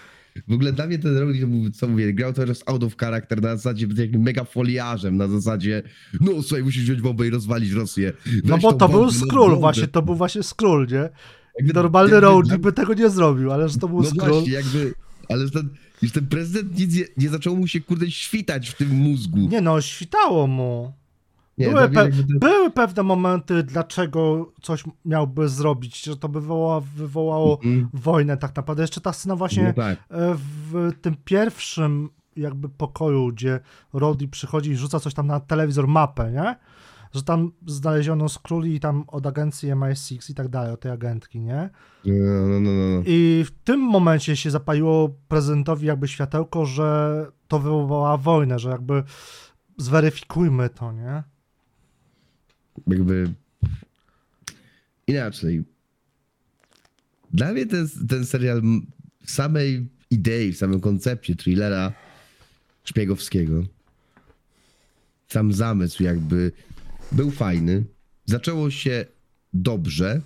W 0.48 0.52
ogóle 0.52 0.72
dla 0.72 0.86
mnie 0.86 0.98
ten 0.98 1.16
Rowdy, 1.18 1.40
to 1.40 1.46
był, 1.46 1.70
co 1.70 1.88
mówię, 1.88 2.12
grał 2.14 2.32
teraz 2.32 2.62
out 2.66 2.82
of 2.84 2.96
character 2.96 3.42
na 3.42 3.56
zasadzie 3.56 3.88
takim 3.88 4.22
mega 4.22 4.44
foliarzem, 4.44 5.16
na 5.16 5.28
zasadzie 5.28 5.82
no 6.20 6.42
słuchaj, 6.42 6.62
musisz 6.64 6.82
wziąć 6.82 7.00
bombę 7.00 7.26
i 7.26 7.30
rozwalić 7.30 7.72
Rosję. 7.72 8.12
No 8.44 8.54
Weź 8.54 8.62
bo 8.62 8.72
tą 8.72 8.78
to 8.78 8.88
był 8.88 9.04
no, 9.04 9.12
Skrull 9.12 9.56
właśnie, 9.56 9.86
to 9.88 10.02
był 10.02 10.14
właśnie 10.14 10.42
Skrull, 10.42 10.86
nie? 10.90 11.08
Jakby- 11.58 11.72
Normalny 11.74 12.10
jakby 12.12 12.26
Rowdy 12.26 12.48
dla- 12.48 12.58
by 12.58 12.72
tego 12.72 12.94
nie 12.94 13.10
zrobił, 13.10 13.52
ale 13.52 13.68
że 13.68 13.78
to 13.78 13.88
był 13.88 14.02
No 14.02 14.04
Skrull. 14.10 14.28
właśnie, 14.32 14.52
jakby... 14.52 14.94
Ale 15.28 15.44
że 15.46 15.50
ten, 15.50 15.68
już 16.02 16.12
ten 16.12 16.26
prezydent 16.26 16.78
nic 16.78 16.94
nie, 16.94 17.04
nie 17.16 17.28
zaczął 17.28 17.56
mu 17.56 17.66
się, 17.66 17.80
kurde, 17.80 18.10
świtać 18.10 18.68
w 18.70 18.74
tym 18.74 18.88
mózgu. 18.88 19.38
Nie 19.38 19.60
no, 19.60 19.80
świtało 19.80 20.46
mu. 20.46 20.92
Nie, 21.58 21.68
były, 21.68 21.80
pe- 21.88 22.10
to- 22.32 22.38
były 22.38 22.70
pewne 22.70 23.02
momenty, 23.02 23.62
dlaczego 23.62 24.52
coś 24.62 24.84
miałby 25.04 25.48
zrobić, 25.48 26.04
że 26.04 26.16
to 26.16 26.28
by 26.28 26.40
wywoła, 26.40 26.80
wywołało 26.80 27.54
Mhm. 27.64 27.88
wojnę 27.92 28.36
tak 28.36 28.56
naprawdę. 28.56 28.82
Jeszcze 28.82 29.00
ta 29.00 29.12
scena 29.12 29.36
właśnie 29.36 29.62
No 29.64 29.72
tak. 29.82 29.98
e, 29.98 30.34
w 30.70 30.92
tym 31.00 31.16
pierwszym 31.24 32.10
jakby 32.36 32.68
pokoju, 32.68 33.28
gdzie 33.32 33.60
Rowdy 33.92 34.28
przychodzi 34.28 34.70
i 34.70 34.76
rzuca 34.76 35.00
coś 35.00 35.14
tam 35.14 35.26
na 35.26 35.40
telewizor, 35.40 35.88
mapę, 35.88 36.32
nie? 36.32 36.56
Że 37.14 37.22
tam 37.22 37.52
znaleziono 37.66 38.28
Skrulli 38.28 38.74
i 38.74 38.80
tam 38.80 39.04
od 39.06 39.26
agencji 39.26 39.70
MI6 39.72 40.30
i 40.30 40.34
tak 40.34 40.48
dalej, 40.48 40.72
od 40.72 40.80
tej 40.80 40.92
agentki, 40.92 41.40
nie? 41.40 41.70
No, 42.04 42.48
no, 42.48 42.60
no, 42.60 42.70
no. 42.70 43.02
I 43.06 43.44
w 43.46 43.50
tym 43.64 43.80
momencie 43.80 44.36
się 44.36 44.50
zapaliło 44.50 45.08
prezydentowi 45.28 45.86
jakby 45.86 46.08
światełko, 46.08 46.66
że 46.66 47.26
to 47.48 47.58
wywołała 47.58 48.16
wojnę, 48.16 48.58
że 48.58 48.70
jakby 48.70 49.02
zweryfikujmy 49.76 50.68
to, 50.70 50.92
nie? 50.92 51.22
Jakby 52.86 53.34
inaczej. 55.06 55.64
Dla 57.32 57.52
mnie 57.52 57.66
ten, 57.66 57.88
ten 58.08 58.26
serial 58.26 58.62
w 59.26 59.30
samej 59.30 59.88
idei, 60.10 60.52
w 60.52 60.56
samym 60.56 60.80
koncepcie 60.80 61.36
thrillera 61.36 61.92
szpiegowskiego, 62.84 63.64
sam 65.28 65.52
zamysł 65.52 66.02
jakby 66.02 66.52
był 67.12 67.30
fajny. 67.30 67.84
Zaczęło 68.26 68.70
się 68.70 69.06
dobrze. 69.52 70.20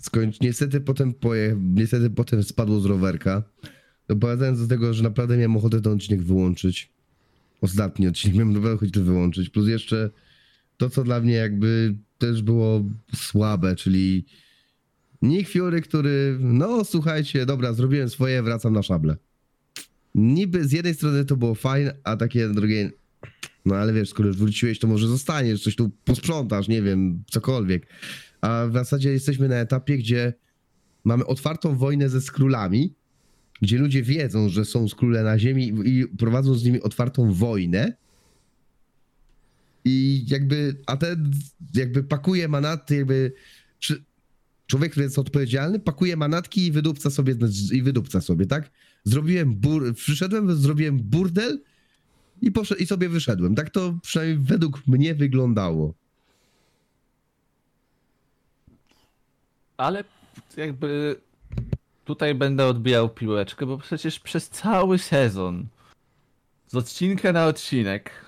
Skończ, 0.00 0.40
niestety 0.40 0.80
potem 0.80 1.14
poje, 1.14 1.56
niestety 1.74 2.10
potem 2.10 2.42
spadło 2.42 2.80
z 2.80 2.86
rowerka. 2.86 3.42
Doprowadzając 4.08 4.60
do 4.60 4.66
tego, 4.66 4.94
że 4.94 5.02
naprawdę 5.02 5.36
miałem 5.36 5.56
ochotę 5.56 5.80
ten 5.80 5.92
odcinek 5.92 6.22
wyłączyć. 6.22 6.92
Ostatni 7.60 8.08
odcinek 8.08 8.36
miałem 8.36 8.52
naprawdę 8.52 8.74
ochotę 8.74 9.00
wyłączyć. 9.00 9.50
Plus 9.50 9.68
jeszcze 9.68 10.10
to, 10.76 10.90
co 10.90 11.04
dla 11.04 11.20
mnie 11.20 11.32
jakby 11.34 11.94
też 12.18 12.42
było 12.42 12.84
słabe, 13.14 13.76
czyli 13.76 14.26
Nick 15.22 15.50
Fury, 15.50 15.80
który, 15.80 16.38
no 16.40 16.84
słuchajcie, 16.84 17.46
dobra, 17.46 17.72
zrobiłem 17.72 18.08
swoje, 18.08 18.42
wracam 18.42 18.72
na 18.72 18.82
szable. 18.82 19.16
Niby 20.14 20.68
z 20.68 20.72
jednej 20.72 20.94
strony 20.94 21.24
to 21.24 21.36
było 21.36 21.54
fajne, 21.54 21.96
a 22.04 22.16
takie 22.16 22.48
drugiej, 22.48 22.90
No 23.64 23.76
ale 23.76 23.92
wiesz, 23.92 24.08
skoro 24.08 24.28
już 24.28 24.36
wróciłeś, 24.36 24.78
to 24.78 24.86
może 24.86 25.08
zostaniesz, 25.08 25.62
coś 25.62 25.76
tu 25.76 25.90
posprzątasz, 26.04 26.68
nie 26.68 26.82
wiem, 26.82 27.24
cokolwiek. 27.30 27.86
A 28.40 28.66
w 28.70 28.72
zasadzie 28.72 29.12
jesteśmy 29.12 29.48
na 29.48 29.56
etapie, 29.56 29.98
gdzie 29.98 30.34
mamy 31.04 31.26
otwartą 31.26 31.76
wojnę 31.76 32.08
ze 32.08 32.20
skrólami, 32.20 32.94
gdzie 33.62 33.78
ludzie 33.78 34.02
wiedzą, 34.02 34.48
że 34.48 34.64
są 34.64 34.88
skróle 34.88 35.22
na 35.22 35.38
ziemi 35.38 35.72
i 35.84 36.06
prowadzą 36.18 36.54
z 36.54 36.64
nimi 36.64 36.82
otwartą 36.82 37.32
wojnę. 37.32 37.96
I 39.88 40.24
jakby, 40.28 40.76
a 40.86 40.96
ten 40.96 41.30
jakby 41.74 42.04
pakuje 42.04 42.48
manaty, 42.48 42.96
jakby 42.96 43.32
czy, 43.78 44.04
człowiek, 44.66 44.90
który 44.90 45.04
jest 45.04 45.18
odpowiedzialny, 45.18 45.80
pakuje 45.80 46.16
manatki 46.16 46.66
i 46.66 46.72
wydupca 46.72 47.10
sobie, 47.10 47.34
i 47.72 47.82
wydupca 47.82 48.20
sobie, 48.20 48.46
tak? 48.46 48.70
Zrobiłem 49.04 49.54
bur, 49.54 49.94
przyszedłem, 49.94 50.56
zrobiłem 50.56 50.98
burdel 50.98 51.62
i, 52.42 52.52
poszedł, 52.52 52.80
i 52.80 52.86
sobie 52.86 53.08
wyszedłem. 53.08 53.54
Tak 53.54 53.70
to 53.70 53.98
przynajmniej 54.02 54.38
według 54.38 54.86
mnie 54.86 55.14
wyglądało. 55.14 55.94
Ale 59.76 60.04
jakby 60.56 61.20
tutaj 62.04 62.34
będę 62.34 62.66
odbijał 62.66 63.08
piłeczkę, 63.08 63.66
bo 63.66 63.78
przecież 63.78 64.20
przez 64.20 64.48
cały 64.48 64.98
sezon, 64.98 65.66
z 66.66 66.74
odcinka 66.74 67.32
na 67.32 67.46
odcinek, 67.46 68.25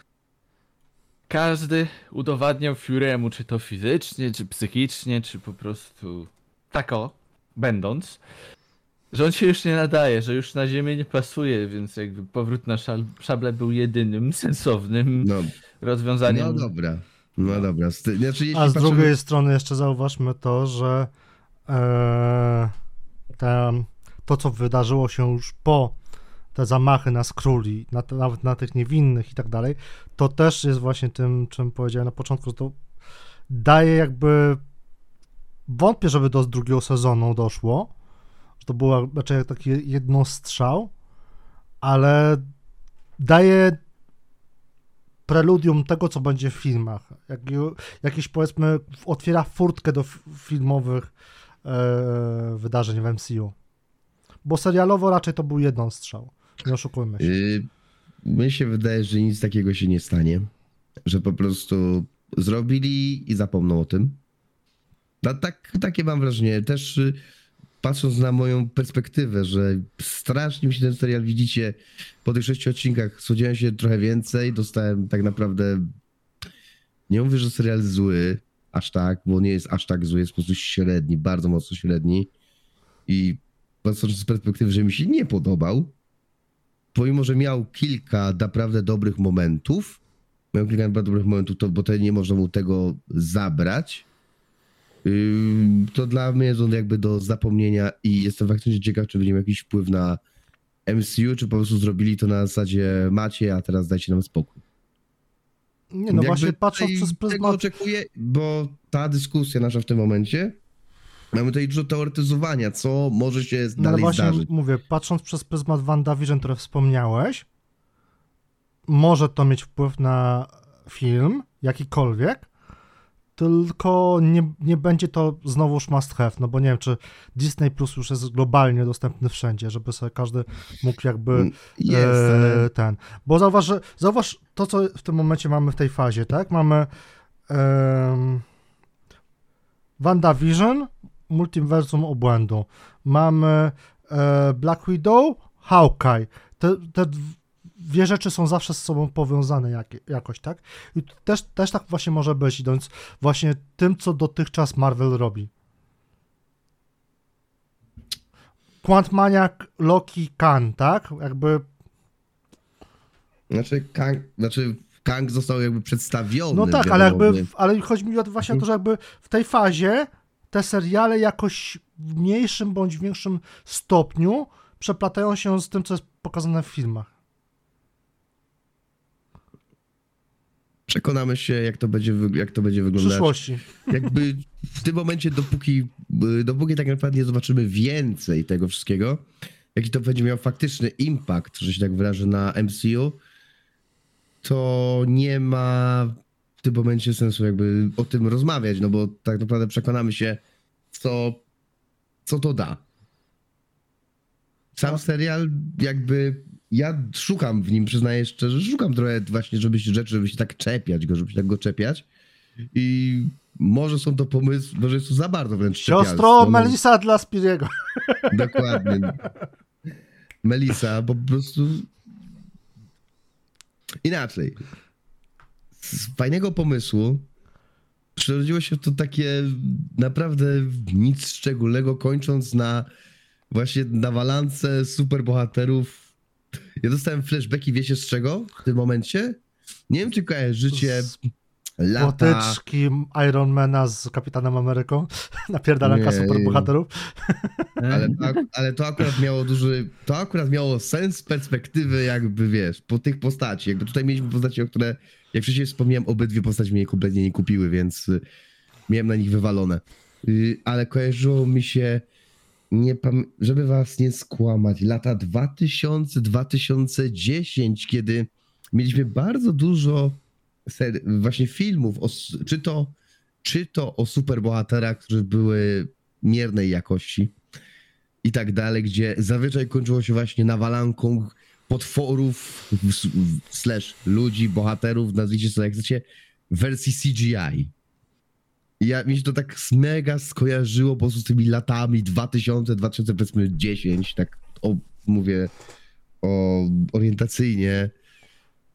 każdy 1.29 1.87
udowadniał 2.13 2.75
Fury'emu, 2.75 3.31
czy 3.31 3.45
to 3.45 3.59
fizycznie, 3.59 4.33
czy 4.33 4.47
psychicznie, 4.47 5.21
czy 5.21 5.39
po 5.39 5.53
prostu 5.53 6.27
tako, 6.73 7.11
będąc, 7.57 8.19
że 9.13 9.25
on 9.25 9.33
się 9.33 9.47
już 9.47 9.65
nie 9.65 9.77
nadaje, 9.77 10.23
że 10.23 10.35
już 10.35 10.55
na 10.55 10.67
ziemię 10.67 10.97
nie 10.97 11.05
pasuje, 11.05 11.69
więc 11.69 11.97
jakby 11.97 12.23
powrót 12.25 12.67
na 12.67 12.75
szal- 12.77 13.05
szable 13.21 13.53
był 13.53 13.71
jedynym 13.73 14.33
sensownym 14.33 15.25
No, 15.27 15.35
rozwiązaniem. 15.81 16.47
no 16.47 16.53
dobra. 16.53 16.99
No 17.37 17.61
dobra. 17.61 17.91
Z 17.91 18.03
ty- 18.03 18.17
Znaczy, 18.17 18.47
jeśli 18.47 18.55
A 18.57 18.69
z 18.69 18.75
patrzymy- 18.75 18.97
drugiej 18.97 19.17
strony 19.17 19.53
jeszcze 19.53 19.77
zauważmy 19.77 20.35
to, 20.35 20.67
że 20.67 21.07
e, 21.69 22.69
te, 23.37 23.85
to, 24.25 24.37
co 24.37 24.51
wydarzyło 24.51 25.09
się 25.09 25.33
już 25.33 25.55
po 25.63 25.95
te 26.59 26.67
zamachy 26.67 27.11
na 27.11 27.25
skróli, 27.25 27.87
na, 27.93 28.03
nawet 28.13 28.45
na 28.45 28.57
tych 28.57 28.75
niewinnych 28.75 29.33
i 29.33 29.35
tak 29.35 29.49
dalej, 29.49 29.75
to 30.17 30.29
też 30.29 30.65
jest 30.65 30.79
właśnie 30.79 31.09
tym, 31.09 31.47
czym 31.47 31.73
powiedziałem 31.73 32.05
na 32.05 32.13
początku, 32.13 32.51
że 32.51 32.55
to 32.55 32.73
daje 33.51 33.95
jakby 33.95 34.57
wątpię, 35.69 36.09
żeby 36.09 36.31
do 36.31 36.45
drugiego 36.45 36.81
sezonu 36.81 37.35
doszło, 37.35 37.95
że 38.59 38.67
to 38.67 38.75
było 38.75 39.09
raczej 39.15 39.45
taki 39.45 39.91
jednostrzał, 39.91 40.89
ale 41.81 42.37
daje 43.19 43.77
preludium 45.27 45.85
tego, 45.85 46.09
co 46.09 46.21
będzie 46.21 46.51
w 46.51 46.55
filmach. 46.55 47.13
Jak, 47.29 47.41
jakiś 48.03 48.29
powiedzmy 48.29 48.79
otwiera 49.07 49.43
furtkę 49.43 49.93
do 49.93 50.05
filmowych 50.37 51.13
e, 51.65 52.57
wydarzeń 52.57 53.01
w 53.01 53.05
MCU. 53.05 53.53
Bo 54.45 54.57
serialowo 54.57 55.11
raczej 55.11 55.35
to 55.35 55.43
był 55.43 55.59
jeden 55.59 55.91
strzał. 55.91 56.38
Nie 56.67 56.73
oszukujmy 56.73 57.19
się. 57.19 57.27
Mnie 58.25 58.51
się 58.51 58.67
wydaje, 58.67 59.05
że 59.05 59.21
nic 59.23 59.41
takiego 59.41 59.75
się 59.75 59.87
nie 59.87 60.01
stanie. 60.01 60.41
Że 61.07 61.21
po 61.21 61.33
prostu 61.33 62.05
zrobili 62.37 63.31
i 63.33 63.35
zapomną 63.35 63.81
o 63.81 63.85
tym. 63.85 64.11
No, 65.23 65.35
tak, 65.35 65.73
takie 65.81 66.05
mam 66.05 66.21
wrażenie. 66.21 66.63
Też 66.63 66.99
y, 66.99 67.13
patrząc 67.81 68.19
na 68.19 68.33
moją 68.33 68.69
perspektywę, 68.69 69.45
że 69.45 69.81
strasznie 70.03 70.69
mi 70.69 70.75
się 70.75 70.81
ten 70.81 70.95
serial 70.95 71.23
widzicie 71.23 71.75
po 72.25 72.33
tych 72.33 72.45
sześciu 72.45 72.71
odcinkach. 72.71 73.21
Spodziewałem 73.21 73.57
się 73.57 73.73
trochę 73.73 73.99
więcej. 73.99 74.53
Dostałem 74.53 75.09
tak 75.09 75.23
naprawdę. 75.23 75.87
Nie 77.11 77.23
mówię, 77.23 77.39
że 77.39 77.51
serial 77.51 77.83
zły, 77.83 78.39
aż 78.73 78.91
tak, 78.91 79.21
bo 79.27 79.41
nie 79.41 79.51
jest 79.51 79.73
aż 79.73 79.87
tak 79.87 80.07
zły, 80.07 80.21
jest 80.21 80.33
po 80.33 80.35
prostu 80.35 80.55
średni, 80.55 81.17
bardzo 81.17 81.49
mocno 81.49 81.77
średni. 81.77 82.29
I 83.09 83.37
patrząc 83.83 84.17
z 84.17 84.25
perspektywy, 84.25 84.73
że 84.73 84.85
mi 84.85 84.93
się 84.93 85.07
nie 85.07 85.27
podobał, 85.27 85.93
pomimo, 86.93 87.25
że 87.25 87.37
miał 87.37 87.65
kilka 87.65 88.33
naprawdę 88.41 88.83
dobrych 88.83 89.19
momentów, 89.19 90.01
miał 90.55 90.67
kilka 90.67 90.83
naprawdę 90.83 91.11
dobrych 91.11 91.27
momentów, 91.27 91.57
to, 91.57 91.69
bo 91.69 91.83
to 91.83 91.97
nie 91.97 92.13
można 92.13 92.37
mu 92.37 92.49
tego 92.49 92.95
zabrać, 93.11 94.05
ym, 95.07 95.87
to 95.95 96.07
dla 96.07 96.33
mnie 96.33 96.47
jest 96.47 96.61
on 96.61 96.73
jakby 96.73 96.99
do 96.99 97.21
zapomnienia 97.21 97.91
i 98.05 98.23
jestem 98.23 98.49
faktycznie 98.49 98.81
ciekaw, 98.81 99.07
czy 99.07 99.19
będzie 99.19 99.33
miał 99.33 99.41
jakiś 99.41 99.61
wpływ 99.61 99.89
na 99.89 100.19
MCU, 100.95 101.37
czy 101.37 101.49
po 101.49 101.57
prostu 101.57 101.79
zrobili 101.79 102.17
to 102.17 102.27
na 102.27 102.47
zasadzie 102.47 103.09
macie, 103.11 103.55
a 103.55 103.63
teraz 103.63 103.89
dajcie 103.89 104.13
nam 104.13 104.23
spokój. 104.23 104.63
Nie, 105.93 106.01
no 106.01 106.07
Jakby 106.07 106.27
właśnie 106.27 106.53
patrząc 106.53 106.93
przez 106.97 107.09
Tego 107.09 107.29
pryzmat... 107.29 107.55
oczekuję, 107.55 108.05
bo 108.17 108.69
ta 108.91 109.09
dyskusja 109.09 109.61
nasza 109.61 109.81
w 109.81 109.85
tym 109.85 109.99
momencie, 109.99 110.53
mamy 111.33 111.47
tutaj 111.51 111.69
dużo 111.69 111.85
teoretyzowania, 111.85 112.71
co 112.71 113.11
może 113.13 113.45
się 113.45 113.57
No 113.57 113.65
ale 113.77 113.83
dalej 113.85 114.01
właśnie 114.01 114.25
zdarzyć. 114.25 114.49
mówię, 114.49 114.79
patrząc 114.89 115.23
przez 115.23 115.45
pryzmat 115.45 115.81
WandaVision, 115.81 116.39
które 116.39 116.57
wspomniałeś, 116.57 117.47
może 118.89 119.29
to 119.29 119.45
mieć 119.45 119.63
wpływ 119.63 120.01
na 120.01 120.47
film, 120.91 121.43
jakikolwiek, 121.63 122.49
tylko 123.35 124.19
nie, 124.23 124.53
nie 124.61 124.77
będzie 124.77 125.09
to 125.09 125.39
znowuż 125.45 125.89
must 125.89 126.15
have, 126.15 126.31
no 126.41 126.49
bo 126.49 126.61
nie 126.61 126.69
wiem, 126.69 126.79
czy 126.79 126.97
Disney 127.37 127.71
Plus 127.71 127.97
już 127.97 128.11
jest 128.11 128.29
globalnie 128.29 128.85
dostępny 128.85 129.29
wszędzie, 129.29 129.71
żeby 129.71 129.93
sobie 129.93 130.11
każdy 130.11 130.45
mógł 130.83 131.07
jakby 131.07 131.33
Mm, 131.33 131.53
Jest, 131.79 132.05
ale... 132.05 132.65
e, 132.65 132.71
ten. 132.71 132.97
Bo 133.27 133.39
zauważ, 133.39 133.65
że, 133.65 133.81
zauważ 133.97 134.39
to, 134.55 134.67
co 134.67 134.79
w 134.97 135.03
tym 135.03 135.15
momencie 135.15 135.49
mamy 135.49 135.73
w 135.73 135.77
tej 135.77 135.89
fazie, 135.89 136.27
tak? 136.27 136.51
Mamy 136.51 136.87
um, 137.51 138.41
WandaVision, 140.01 140.87
multiversum 141.31 142.05
obłędu. 142.05 142.65
Mamy 143.05 143.73
e, 144.11 144.55
Black 144.55 144.91
Widow, 144.91 145.37
Hawkeye. 145.57 146.27
Te, 146.59 146.77
te 146.93 147.07
dwie 147.77 148.07
rzeczy 148.07 148.31
są 148.31 148.47
zawsze 148.47 148.75
z 148.75 148.83
sobą 148.83 149.09
powiązane 149.09 149.71
jak, 149.71 150.09
jakoś, 150.09 150.41
tak? 150.41 150.63
I 150.97 151.03
też, 151.25 151.43
też 151.43 151.71
tak 151.71 151.85
właśnie 151.89 152.13
może 152.13 152.35
być, 152.35 152.61
idąc 152.61 152.91
właśnie 153.23 153.55
tym, 153.77 153.97
co 153.97 154.15
dotychczas 154.15 154.77
Marvel 154.77 155.11
robi. 155.11 155.49
Quantmaniac, 158.83 159.53
Loki, 159.79 160.31
Khan, 160.37 160.73
tak? 160.73 161.09
Jakby 161.21 161.61
Znaczy, 163.51 163.81
Kang, 163.93 164.19
znaczy 164.39 164.77
Kang 165.03 165.31
został 165.31 165.61
jakby 165.61 165.81
przedstawiony. 165.81 166.55
No 166.55 166.67
tak, 166.67 166.91
ale 166.91 167.05
jakby, 167.05 167.47
ale 167.57 167.81
chodzi 167.81 168.05
mi 168.05 168.17
właśnie 168.25 168.55
o 168.55 168.59
to, 168.59 168.67
że 168.67 168.73
jakby 168.73 168.99
w 169.23 169.29
tej 169.29 169.45
fazie 169.45 170.07
te 170.51 170.63
seriale 170.63 171.19
jakoś 171.19 171.79
w 171.99 172.17
mniejszym 172.17 172.73
bądź 172.75 172.99
większym 172.99 173.41
stopniu 173.65 174.47
przeplatają 174.79 175.37
się 175.37 175.61
z 175.61 175.69
tym, 175.69 175.83
co 175.83 175.95
jest 175.95 176.05
pokazane 176.23 176.63
w 176.63 176.67
filmach. 176.67 177.19
Przekonamy 180.87 181.37
się, 181.37 181.55
jak 181.55 181.77
to 181.77 181.89
będzie, 181.89 182.15
jak 182.35 182.51
to 182.51 182.63
będzie 182.63 182.83
W 182.83 182.85
wyglądać. 182.85 183.11
przyszłości. 183.13 183.59
Jakby 183.93 184.37
w 184.75 184.83
tym 184.83 184.95
momencie, 184.97 185.31
dopóki, 185.31 185.87
y, 186.41 186.45
dopóki 186.45 186.75
tak 186.75 186.87
naprawdę 186.87 187.19
nie 187.19 187.25
zobaczymy 187.25 187.67
więcej 187.67 188.45
tego 188.45 188.69
wszystkiego, 188.69 189.19
jaki 189.77 189.91
to 189.91 190.01
będzie 190.01 190.25
miał 190.25 190.37
faktyczny 190.37 190.89
impact, 190.89 191.59
że 191.59 191.73
się 191.73 191.81
tak 191.81 191.95
wyrażę, 191.97 192.27
na 192.27 192.53
MCU, 192.63 193.13
to 194.43 195.03
nie 195.09 195.41
ma 195.41 196.07
w 196.59 196.63
tym 196.63 196.75
momencie 196.75 197.15
sensu 197.15 197.45
jakby 197.45 197.91
o 197.97 198.05
tym 198.05 198.27
rozmawiać, 198.27 198.81
no 198.81 198.91
bo 198.91 199.09
tak 199.23 199.41
naprawdę 199.41 199.67
przekonamy 199.67 200.13
się, 200.13 200.37
co, 200.91 201.33
co 202.25 202.39
to 202.39 202.55
da. 202.55 202.77
Sam 204.77 204.99
serial 204.99 205.51
jakby, 205.79 206.43
ja 206.71 207.03
szukam 207.15 207.63
w 207.63 207.73
nim, 207.73 207.85
przyznaję 207.85 208.27
szczerze, 208.27 208.61
szukam 208.61 208.95
trochę 208.95 209.21
właśnie 209.21 209.59
żeby 209.59 209.81
się 209.81 209.95
rzeczy, 209.95 210.11
żeby 210.11 210.29
się 210.29 210.37
tak 210.37 210.57
czepiać 210.57 211.07
go, 211.07 211.17
żeby 211.17 211.31
się 211.31 211.37
tak 211.37 211.47
go 211.47 211.59
czepiać 211.59 212.05
i 212.75 213.27
może 213.59 213.99
są 213.99 214.17
to 214.17 214.27
pomysły, 214.27 214.79
może 214.81 214.95
jest 214.95 215.09
to 215.09 215.15
za 215.15 215.29
bardzo 215.29 215.57
wręcz 215.57 215.79
Siostro 215.79 216.05
czepialstwo. 216.05 216.51
Melissa 216.51 216.99
dla 216.99 217.19
Spiriego. 217.19 217.69
Dokładnie. 218.33 219.01
Melisa, 220.45 221.03
bo 221.03 221.15
po 221.15 221.29
prostu 221.29 221.69
inaczej. 224.05 224.55
Z 225.81 226.17
fajnego 226.17 226.53
pomysłu 226.53 227.19
przerodziło 228.15 228.61
się 228.61 228.77
w 228.77 228.81
to 228.81 228.91
takie 228.91 229.43
naprawdę 229.99 230.47
nic 230.95 231.29
szczególnego, 231.29 231.97
kończąc 231.97 232.55
na 232.55 232.85
właśnie 233.51 233.85
nawalance 233.85 234.85
superbohaterów. 234.85 236.13
Ja 236.83 236.91
dostałem 236.91 237.23
flashbacki, 237.23 237.73
wiecie 237.73 237.97
z 237.97 238.07
czego 238.07 238.47
w 238.61 238.65
tym 238.65 238.77
momencie? 238.77 239.35
Nie 239.91 240.01
wiem, 240.01 240.11
czy 240.11 240.23
kojarzycie 240.23 241.03
Z 241.03 241.19
lata. 241.79 242.35
Potyczki 242.35 242.89
Ironmana 243.29 243.87
z 243.87 244.11
Kapitanem 244.11 244.57
Ameryką, 244.57 245.07
napierdalanka 245.49 246.13
superbohaterów. 246.13 246.87
Ale 247.77 248.09
to, 248.09 248.43
ale 248.53 248.73
to 248.73 248.87
akurat 248.87 249.21
miało 249.21 249.45
duży, 249.45 249.91
to 250.07 250.17
akurat 250.17 250.51
miało 250.51 250.81
sens 250.81 251.17
z 251.17 251.23
perspektywy 251.23 252.05
jakby, 252.05 252.49
wiesz, 252.49 252.83
po 252.83 252.99
tych 252.99 253.21
postaci. 253.21 253.71
Jakby 253.71 253.85
tutaj 253.85 254.05
mieliśmy 254.05 254.31
postaci, 254.31 254.63
o 254.63 254.67
które, 254.67 254.97
jak 255.35 255.43
wcześniej 255.43 255.67
wspomniałem, 255.67 256.09
obydwie 256.09 256.43
postaci 256.43 256.73
mnie 256.73 256.87
kompletnie 256.87 257.23
nie 257.23 257.33
kupiły, 257.33 257.71
więc 257.71 258.09
y, 258.09 258.21
miałem 258.91 259.07
na 259.07 259.17
nich 259.17 259.31
wywalone. 259.31 259.81
Y, 260.29 260.61
ale 260.65 260.87
kojarzyło 260.87 261.47
mi 261.47 261.63
się, 261.63 262.01
nie 262.73 262.95
pam- 262.95 263.25
żeby 263.41 263.67
was 263.67 263.99
nie 263.99 264.13
skłamać, 264.13 264.81
lata 264.81 265.17
2000-2010, 265.17 267.87
kiedy 267.87 268.27
mieliśmy 268.73 269.05
bardzo 269.05 269.53
dużo 269.53 270.11
ser- 270.71 271.21
właśnie 271.21 271.47
filmów, 271.47 271.99
o, 271.99 272.09
czy, 272.47 272.59
to, 272.59 272.93
czy 273.43 273.67
to 273.67 273.97
o 273.97 274.07
superbohaterach, 274.07 274.99
które 274.99 275.23
były 275.23 275.89
miernej 276.23 276.71
jakości 276.71 277.33
i 278.25 278.33
tak 278.33 278.53
dalej, 278.53 278.83
gdzie 278.83 279.15
zazwyczaj 279.19 279.69
kończyło 279.69 280.03
się 280.03 280.13
właśnie 280.13 280.45
nawalanką 280.45 281.29
potworów 281.69 282.69
slash 283.51 283.95
ludzi, 284.07 284.49
bohaterów, 284.49 285.15
nazwijcie 285.15 285.51
to 285.51 285.65
jak 285.65 285.73
chcecie, 285.73 286.03
wersji 286.51 286.93
CGI. 286.93 287.69
I 288.81 288.87
ja, 288.87 289.05
mi 289.05 289.17
się 289.17 289.23
to 289.23 289.33
tak 289.33 289.57
mega 289.73 290.19
skojarzyło 290.19 290.97
po 290.97 291.01
prostu 291.01 291.21
z 291.21 291.25
tymi 291.25 291.45
latami 291.45 292.03
2000, 292.03 292.77
2010, 292.77 294.15
tak 294.15 294.39
o, 294.63 294.77
mówię 295.07 295.49
o 296.23 296.63
orientacyjnie, 296.93 297.91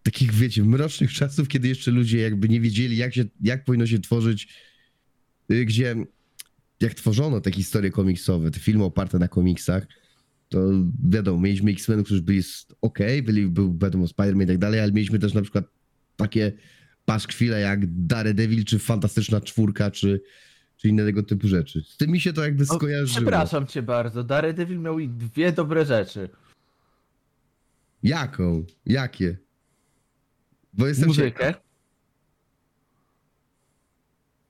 takich 0.03 0.33
wiecie, 0.33 0.63
mrocznych 0.63 1.13
czasów, 1.13 1.47
kiedy 1.47 1.67
jeszcze 1.67 1.91
ludzie 1.91 2.19
jakby 2.19 2.49
nie 2.49 2.61
wiedzieli 2.61 2.97
jak, 2.97 3.15
się, 3.15 3.25
jak 3.41 3.65
powinno 3.65 3.87
się 3.87 3.99
tworzyć, 3.99 4.47
y, 5.51 5.65
gdzie 5.65 5.95
jak 6.79 6.93
tworzono 6.93 7.41
te 7.41 7.51
historie 7.51 7.91
komiksowe, 7.91 8.51
te 8.51 8.59
filmy 8.59 8.83
oparte 8.83 9.19
na 9.19 9.27
komiksach, 9.27 9.87
to 10.53 10.59
wiadomo, 11.09 11.39
mieliśmy 11.39 11.71
X-Men, 11.71 12.03
którzy 12.03 12.21
byli 12.21 12.41
ok, 12.81 12.99
byli, 13.23 13.47
był 13.47 13.77
wiadomo 13.77 14.05
Spider-Man 14.05 14.43
i 14.43 14.47
tak 14.47 14.57
dalej, 14.57 14.79
ale 14.79 14.91
mieliśmy 14.91 15.19
też 15.19 15.33
na 15.33 15.41
przykład 15.41 15.65
takie 16.15 16.51
paszkwile 17.05 17.59
jak 17.59 17.79
Daredevil, 18.05 18.65
czy 18.65 18.79
Fantastyczna 18.79 19.41
Czwórka, 19.41 19.91
czy, 19.91 20.21
czy 20.77 20.87
inne 20.87 21.05
tego 21.05 21.23
typu 21.23 21.47
rzeczy. 21.47 21.83
Z 21.87 21.97
tym 21.97 22.11
mi 22.11 22.19
się 22.19 22.33
to 22.33 22.43
jakby 22.43 22.63
O, 22.63 22.65
skojarzyło. 22.65 23.17
Przepraszam 23.17 23.67
cię 23.67 23.81
bardzo, 23.81 24.23
Daredevil 24.23 24.79
miał 24.79 24.99
i 24.99 25.09
dwie 25.09 25.51
dobre 25.51 25.85
rzeczy. 25.85 26.29
Jaką? 28.03 28.65
Jakie? 28.85 29.37
Bo 30.73 30.87
jestem 30.87 31.07
Muzykę. 31.07 31.53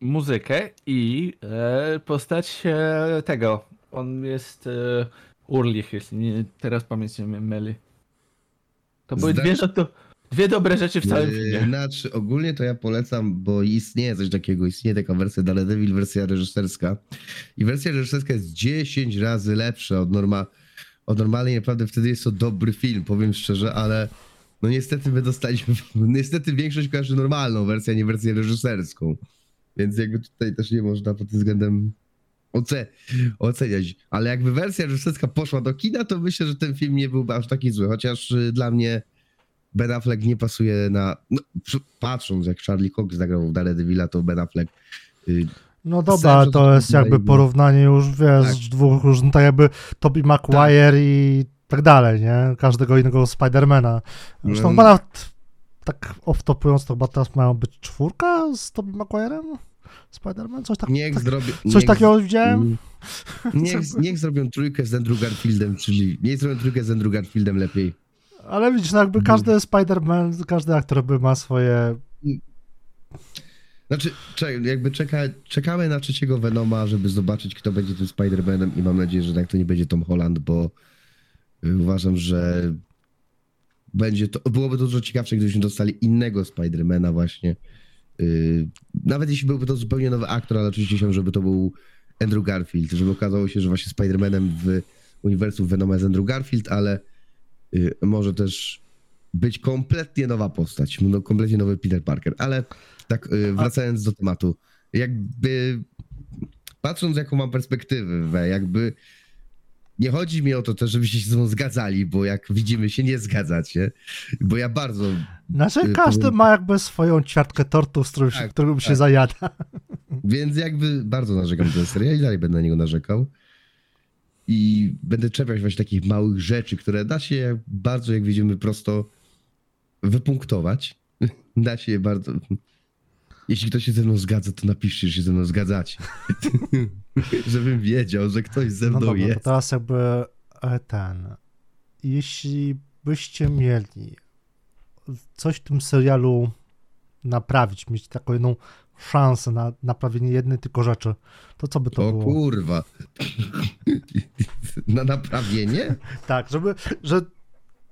Muzykę 0.02 0.70
i 0.86 1.34
e, 1.42 2.00
postać 2.00 2.64
e, 2.66 3.22
tego. 3.26 3.66
On 3.92 4.26
jest 4.26 4.68
e, 4.68 5.06
Urlich, 5.48 5.94
jeśli 5.94 6.18
nie, 6.18 6.46
teraz 6.60 6.84
pamięć 6.84 7.20
nie 7.20 7.26
myli. 7.26 7.76
To 9.08 9.16
były 9.16 9.34
dwie, 9.34 9.56
do, 9.56 9.94
dwie 10.32 10.48
dobre 10.48 10.78
rzeczy 10.78 11.02
w 11.02 11.08
całym 11.08 11.30
filmie. 11.30 11.66
Znaczy, 11.68 12.12
ogólnie 12.12 12.54
to 12.54 12.64
ja 12.64 12.76
polecam, 12.76 13.44
bo 13.44 13.64
istnieje 13.64 14.16
coś 14.16 14.30
takiego, 14.30 14.66
istnieje 14.66 14.96
taka 14.96 15.14
wersja 15.14 15.44
Daredevil, 15.44 15.94
wersja 15.94 16.26
reżyserska. 16.26 16.98
I 17.58 17.66
wersja 17.66 17.92
reżyserska 17.92 18.34
jest 18.34 18.54
10 18.54 19.16
razy 19.16 19.56
lepsza 19.56 20.02
od, 20.02 20.12
norma, 20.12 20.46
od 21.06 21.18
normalnej. 21.18 21.56
Naprawdę 21.56 21.88
wtedy 21.88 22.10
jest 22.10 22.24
to 22.24 22.32
dobry 22.32 22.74
film, 22.74 23.04
powiem 23.04 23.34
szczerze, 23.34 23.74
ale 23.74 24.10
no 24.62 24.70
niestety 24.70 25.12
my 25.12 25.22
dostaliśmy, 25.22 25.76
niestety 25.96 26.54
większość 26.54 26.88
kojarzy 26.88 27.16
normalną 27.16 27.66
wersję, 27.66 27.94
a 27.94 27.96
nie 27.96 28.06
wersję 28.06 28.34
reżyserską. 28.34 29.18
Więc 29.78 29.98
jakby 29.98 30.20
tutaj 30.20 30.56
też 30.56 30.72
nie 30.72 30.82
można 30.82 31.14
pod 31.14 31.30
tym 31.30 31.40
względem 31.40 31.92
oce, 32.54 32.88
oceniać. 33.40 33.96
Ale 34.10 34.30
jakby 34.30 34.52
wersja 34.52 34.86
reżyserska 34.86 35.28
poszła 35.28 35.62
do 35.62 35.74
kina, 35.74 36.06
to 36.06 36.20
myślę, 36.20 36.48
że 36.48 36.56
ten 36.56 36.76
film 36.76 36.96
nie 36.96 37.10
byłby 37.10 37.34
aż 37.34 37.48
taki 37.48 37.72
zły. 37.72 37.88
Chociaż 37.88 38.32
y, 38.32 38.52
dla 38.52 38.72
mnie 38.72 39.02
Ben 39.76 39.92
Affleck 39.92 40.24
nie 40.24 40.38
pasuje 40.38 40.90
na. 40.90 41.18
No, 41.32 41.40
patrząc, 42.00 42.48
jak 42.48 42.60
Charlie 42.60 42.92
Cox 42.92 43.16
zagrał 43.16 43.48
w 43.48 43.52
Daredevila, 43.52 44.08
to 44.08 44.24
Ben 44.24 44.40
Affleck. 44.40 44.72
y, 45.30 45.48
No 45.86 46.04
dobra, 46.04 46.34
Sergio 46.44 46.52
to 46.52 46.74
jest 46.76 46.92
jakby 46.92 47.20
porównanie 47.20 47.82
już, 47.84 48.10
wiesz, 48.10 48.46
Tak. 48.48 48.70
dwóch 48.72 49.04
różnych, 49.04 49.34
tak 49.34 49.44
jakby 49.44 49.70
Tobey 50.00 50.24
Maguire 50.24 50.96
i 50.98 51.46
tak 51.68 51.82
dalej, 51.82 52.22
nie? 52.22 52.56
Każdego 52.58 52.98
innego 52.98 53.28
Spidermana. 53.28 54.02
Zresztą 54.44 54.64
No. 54.64 54.70
chyba 54.70 54.84
nawet, 54.84 55.30
tak 55.84 56.16
off-topując, 56.26 56.86
to 56.86 56.94
chyba 56.94 57.08
teraz 57.08 57.36
mają 57.36 57.54
być 57.54 57.80
czwórka 57.80 58.56
z 58.56 58.72
Tobey 58.72 58.94
Maguirem? 58.96 59.58
Spiderman? 60.12 60.64
Coś, 60.64 60.78
tak, 60.78 60.90
niech 60.90 61.14
tak, 61.14 61.24
zrobią. 61.24 61.54
coś 61.64 61.76
niech, 61.76 61.86
takiego 61.86 62.20
widziałem? 62.22 62.62
Mm. 62.62 62.78
Niech, 63.64 63.98
niech 64.00 64.18
zrobią 64.18 64.50
trójkę 64.50 64.86
z 64.86 64.94
Andrew 64.94 65.22
Garfieldem, 65.22 65.76
czyli. 65.76 66.18
Niech 66.22 66.38
zrobią 66.38 66.60
trójkę 66.60 66.84
z 66.84 66.92
Andrew 66.92 67.14
Garfieldem 67.14 67.58
lepiej. 67.58 67.94
Ale 68.48 68.74
widzisz, 68.74 68.92
no 68.92 69.00
jakby 69.00 69.22
każdy 69.22 69.52
Spider-Man, 69.52 70.46
każdy 70.46 70.76
aktor 70.76 71.04
by 71.04 71.20
ma 71.20 71.36
swoje... 71.36 71.96
Znaczy, 73.88 74.12
cze- 74.36 74.54
jakby 74.54 74.92
czeka, 74.92 75.18
czekamy 75.44 75.90
na 75.90 76.00
trzeciego 76.00 76.38
Venoma, 76.38 76.88
żeby 76.88 77.10
zobaczyć, 77.10 77.56
kto 77.56 77.72
będzie 77.72 77.94
tym 77.96 78.08
Spider-Manem 78.08 78.78
i 78.78 78.82
mam 78.82 78.98
nadzieję, 78.98 79.24
że 79.24 79.34
tak 79.34 79.52
to 79.52 79.58
nie 79.58 79.66
będzie 79.66 79.86
Tom 79.86 80.04
Holland, 80.04 80.40
bo 80.40 80.70
uważam, 81.80 82.18
że 82.18 82.74
będzie 83.94 84.28
to, 84.28 84.50
byłoby 84.50 84.78
to 84.78 84.84
dużo 84.84 85.02
ciekawsze, 85.02 85.36
gdybyśmy 85.36 85.62
dostali 85.62 86.06
innego 86.06 86.42
Spider-Mana 86.42 87.14
właśnie. 87.14 87.56
Y, 88.22 88.68
Nawet 89.06 89.30
jeśli 89.30 89.48
byłby 89.48 89.66
to 89.66 89.76
zupełnie 89.76 90.10
nowy 90.10 90.28
aktor, 90.28 90.58
ale 90.58 90.68
oczywiście 90.68 90.96
chciałbym, 90.96 91.14
żeby 91.14 91.32
to 91.32 91.42
był 91.42 91.74
Andrew 92.20 92.44
Garfield, 92.44 92.92
żeby 92.92 93.12
okazało 93.12 93.48
się, 93.48 93.62
że 93.62 93.68
właśnie 93.68 93.92
Spider-Manem 93.94 94.50
w 94.64 94.82
uniwersum 95.22 95.68
Venoma 95.68 95.94
jest 95.94 96.06
Andrew 96.06 96.26
Garfield, 96.26 96.68
ale 96.68 97.00
y, 97.76 97.96
może 98.02 98.34
też 98.34 98.82
być 99.34 99.60
kompletnie 99.60 100.28
nowa 100.28 100.50
postać, 100.50 101.02
no, 101.02 101.22
kompletnie 101.22 101.58
nowy 101.58 101.78
Peter 101.78 102.04
Parker, 102.04 102.34
ale 102.38 102.64
tak 103.08 103.34
y, 103.34 103.54
wracając 103.54 104.04
do 104.04 104.12
tematu, 104.12 104.56
jakby 104.94 105.84
patrząc 106.82 107.18
jaką 107.18 107.36
mam 107.36 107.52
perspektywę, 107.52 108.48
jakby 108.48 108.94
nie 110.00 110.12
chodzi 110.12 110.44
mi 110.44 110.54
o 110.54 110.62
to 110.62 110.74
też, 110.74 110.92
żebyście 110.92 111.20
się 111.20 111.30
ze 111.30 111.36
mną 111.36 111.48
zgadzali, 111.48 112.06
bo 112.06 112.26
jak 112.26 112.46
widzimy 112.50 112.90
się 112.90 113.04
nie 113.04 113.20
zgadzacie, 113.20 113.92
bo 114.42 114.58
ja 114.58 114.70
bardzo 114.70 115.04
Znaczy 115.50 115.80
Y, 115.80 115.94
każdy 115.94 116.22
powiem- 116.22 116.36
ma 116.38 116.52
jakby 116.52 116.80
swoją 116.80 117.22
ćwiartkę 117.24 117.66
tortu, 117.66 118.04
z 118.04 118.16
się- 118.16 118.30
Tak, 118.32 118.54
się 118.80 118.88
tak. 118.88 118.98
zajada. 118.98 119.36
Więc 120.24 120.58
jakby 120.58 121.04
bardzo 121.06 121.36
narzekam 121.36 121.68
na 121.68 121.74
ten 121.74 121.86
serial 121.86 122.16
i 122.18 122.20
dalej 122.22 122.38
będę 122.38 122.58
na 122.58 122.62
niego 122.62 122.76
narzekał. 122.76 123.26
I 124.48 124.94
będę 125.04 125.30
czepiał 125.30 125.56
się 125.56 125.62
właśnie 125.62 125.78
takich 125.86 126.06
małych 126.06 126.40
rzeczy, 126.42 126.78
które 126.78 127.06
da 127.06 127.20
się 127.20 127.60
bardzo, 127.68 128.14
jak 128.14 128.24
widzimy, 128.24 128.58
prosto 128.58 129.10
wypunktować. 130.04 131.00
Da 131.58 131.78
się 131.78 131.92
je 131.92 132.00
bardzo. 132.00 132.34
Jeśli 133.48 133.70
ktoś 133.70 133.84
się 133.84 133.92
ze 133.92 134.02
mną 134.02 134.18
zgadza, 134.18 134.52
to 134.52 134.68
napiszcie, 134.68 135.08
że 135.08 135.14
się 135.14 135.22
ze 135.22 135.32
mną 135.32 135.46
zgadzacie. 135.46 135.98
Żebym 137.48 137.82
wiedział, 137.82 138.30
że 138.30 138.42
ktoś 138.42 138.72
ze 138.72 138.86
No 138.90 138.98
mną 138.98 139.08
dobra, 139.08 139.22
to 139.24 139.28
jest. 139.28 139.44
teraz 139.44 139.72
jakby 139.72 140.26
e, 140.62 140.80
ten. 140.80 141.36
Jeśli 142.04 142.76
byście 143.04 143.50
mieli 143.50 144.16
coś 145.36 145.58
w 145.58 145.64
tym 145.64 145.82
serialu 145.82 146.52
naprawić, 147.24 147.90
mieć 147.90 148.08
taką 148.08 148.34
jedną 148.34 148.56
szansę 148.98 149.52
na 149.52 149.72
naprawienie 149.84 150.32
jednej 150.32 150.58
tylko 150.60 150.84
rzeczy, 150.84 151.16
to 151.58 151.68
co 151.68 151.80
by 151.80 151.90
to 151.90 152.08
O 152.08 152.12
było? 152.12 152.24
kurwa. 152.24 152.84
Na 154.88 155.04
naprawienie? 155.04 155.96
Tak, 156.28 156.50
żeby, 156.50 156.76
że 157.04 157.22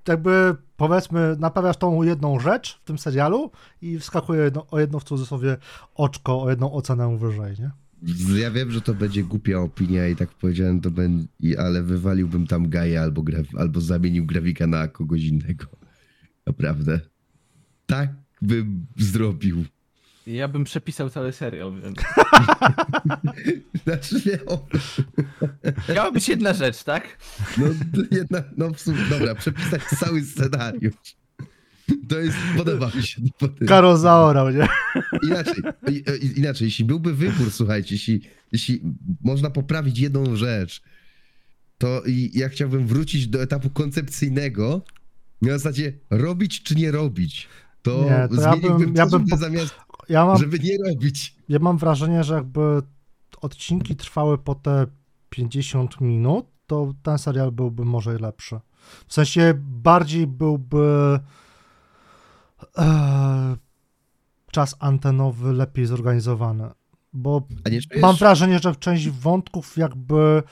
jakby 0.07 0.55
powiedzmy 0.77 1.35
naprawiasz 1.39 1.77
tą 1.77 2.03
jedną 2.03 2.39
rzecz 2.39 2.79
w 2.81 2.83
tym 2.83 2.97
serialu 2.97 3.51
i 3.81 3.99
wskakuje 3.99 4.43
jedno, 4.43 4.67
o 4.67 4.79
jedno 4.79 4.99
w 4.99 5.03
cudzysłowie 5.03 5.57
oczko, 5.95 6.41
o 6.41 6.49
jedną 6.49 6.73
ocenę 6.73 7.17
wyżej, 7.17 7.55
nie? 7.59 7.71
Ja 8.41 8.51
wiem, 8.51 8.71
że 8.71 8.81
to 8.81 8.93
będzie 8.93 9.23
głupia 9.23 9.57
opinia 9.57 10.07
i 10.07 10.15
tak 10.15 10.29
powiedziałem, 10.29 10.81
to 10.81 10.91
będzie, 10.91 11.27
ale 11.59 11.83
wywaliłbym 11.83 12.47
tam 12.47 12.69
Gaję 12.69 13.01
albo, 13.01 13.21
gra, 13.23 13.39
albo 13.57 13.81
zamienił 13.81 14.25
grafika 14.25 14.67
na 14.67 14.87
kogoś 14.87 15.23
innego. 15.23 15.65
Naprawdę. 16.47 16.99
Tak 17.85 18.09
bym 18.41 18.85
zrobił. 18.97 19.63
Ja 20.27 20.47
bym 20.47 20.63
przepisał 20.63 21.09
cały 21.09 21.31
serial. 21.31 21.73
Znaczy, 23.83 24.15
nie, 24.25 24.45
o, 24.45 24.67
Miała 25.95 26.11
być 26.11 26.29
jedna 26.29 26.53
rzecz, 26.53 26.83
tak? 26.83 27.17
no, 27.57 27.65
jedna, 28.11 28.43
no 28.57 28.69
w 28.73 28.81
sumie, 28.81 28.97
dobra, 29.09 29.35
przepisać 29.35 29.81
cały 29.99 30.23
scenariusz. 30.23 30.93
To 32.09 32.19
jest, 32.19 32.37
podoba 32.57 32.91
mi 32.95 33.03
się. 33.03 33.21
to 33.21 33.27
Podoba. 33.39 33.65
Karo 33.67 33.97
zaorał, 33.97 34.49
nie? 34.49 34.67
Inaczej, 35.23 35.55
inaczej, 36.35 36.65
jeśli 36.65 36.85
byłby 36.85 37.13
wybór, 37.13 37.51
słuchajcie, 37.51 37.95
jeśli, 37.95 38.21
jeśli 38.51 38.81
można 39.23 39.49
poprawić 39.49 39.99
jedną 39.99 40.35
rzecz, 40.35 40.81
to 41.77 42.01
i 42.07 42.31
ja 42.33 42.49
chciałbym 42.49 42.87
wrócić 42.87 43.27
do 43.27 43.41
etapu 43.41 43.69
koncepcyjnego, 43.69 44.81
na 45.41 45.51
zasadzie 45.57 45.93
robić 46.09 46.63
czy 46.63 46.75
nie 46.75 46.91
robić. 46.91 47.47
To, 47.81 48.03
Nie, 48.03 48.27
to 48.35 48.41
ja 48.41 48.51
zmieniłbym 48.53 48.87
bym- 48.87 48.95
ja 48.95 49.05
bym 49.05 49.25
po- 49.27 49.37
zamiast... 49.37 49.75
Ja 50.11 50.25
mam, 50.25 50.37
żeby 50.37 50.59
nie 50.59 50.77
robić. 50.87 51.35
ja 51.49 51.59
mam 51.59 51.77
wrażenie, 51.77 52.23
że 52.23 52.33
jakby 52.33 52.81
odcinki 53.41 53.95
trwały 53.95 54.37
po 54.37 54.55
te 54.55 54.85
50 55.29 56.01
minut, 56.01 56.45
to 56.67 56.93
ten 57.03 57.17
serial 57.17 57.51
byłby 57.51 57.85
może 57.85 58.17
lepszy. 58.17 58.59
W 59.07 59.13
sensie 59.13 59.53
bardziej 59.57 60.27
byłby 60.27 61.19
e, 62.77 63.57
czas 64.51 64.75
antenowy 64.79 65.53
lepiej 65.53 65.85
zorganizowany. 65.85 66.69
Bo 67.13 67.47
mam 68.01 68.15
wrażenie, 68.15 68.59
że 68.59 68.75
część 68.75 69.09
wątków 69.09 69.77
jakby 69.77 70.43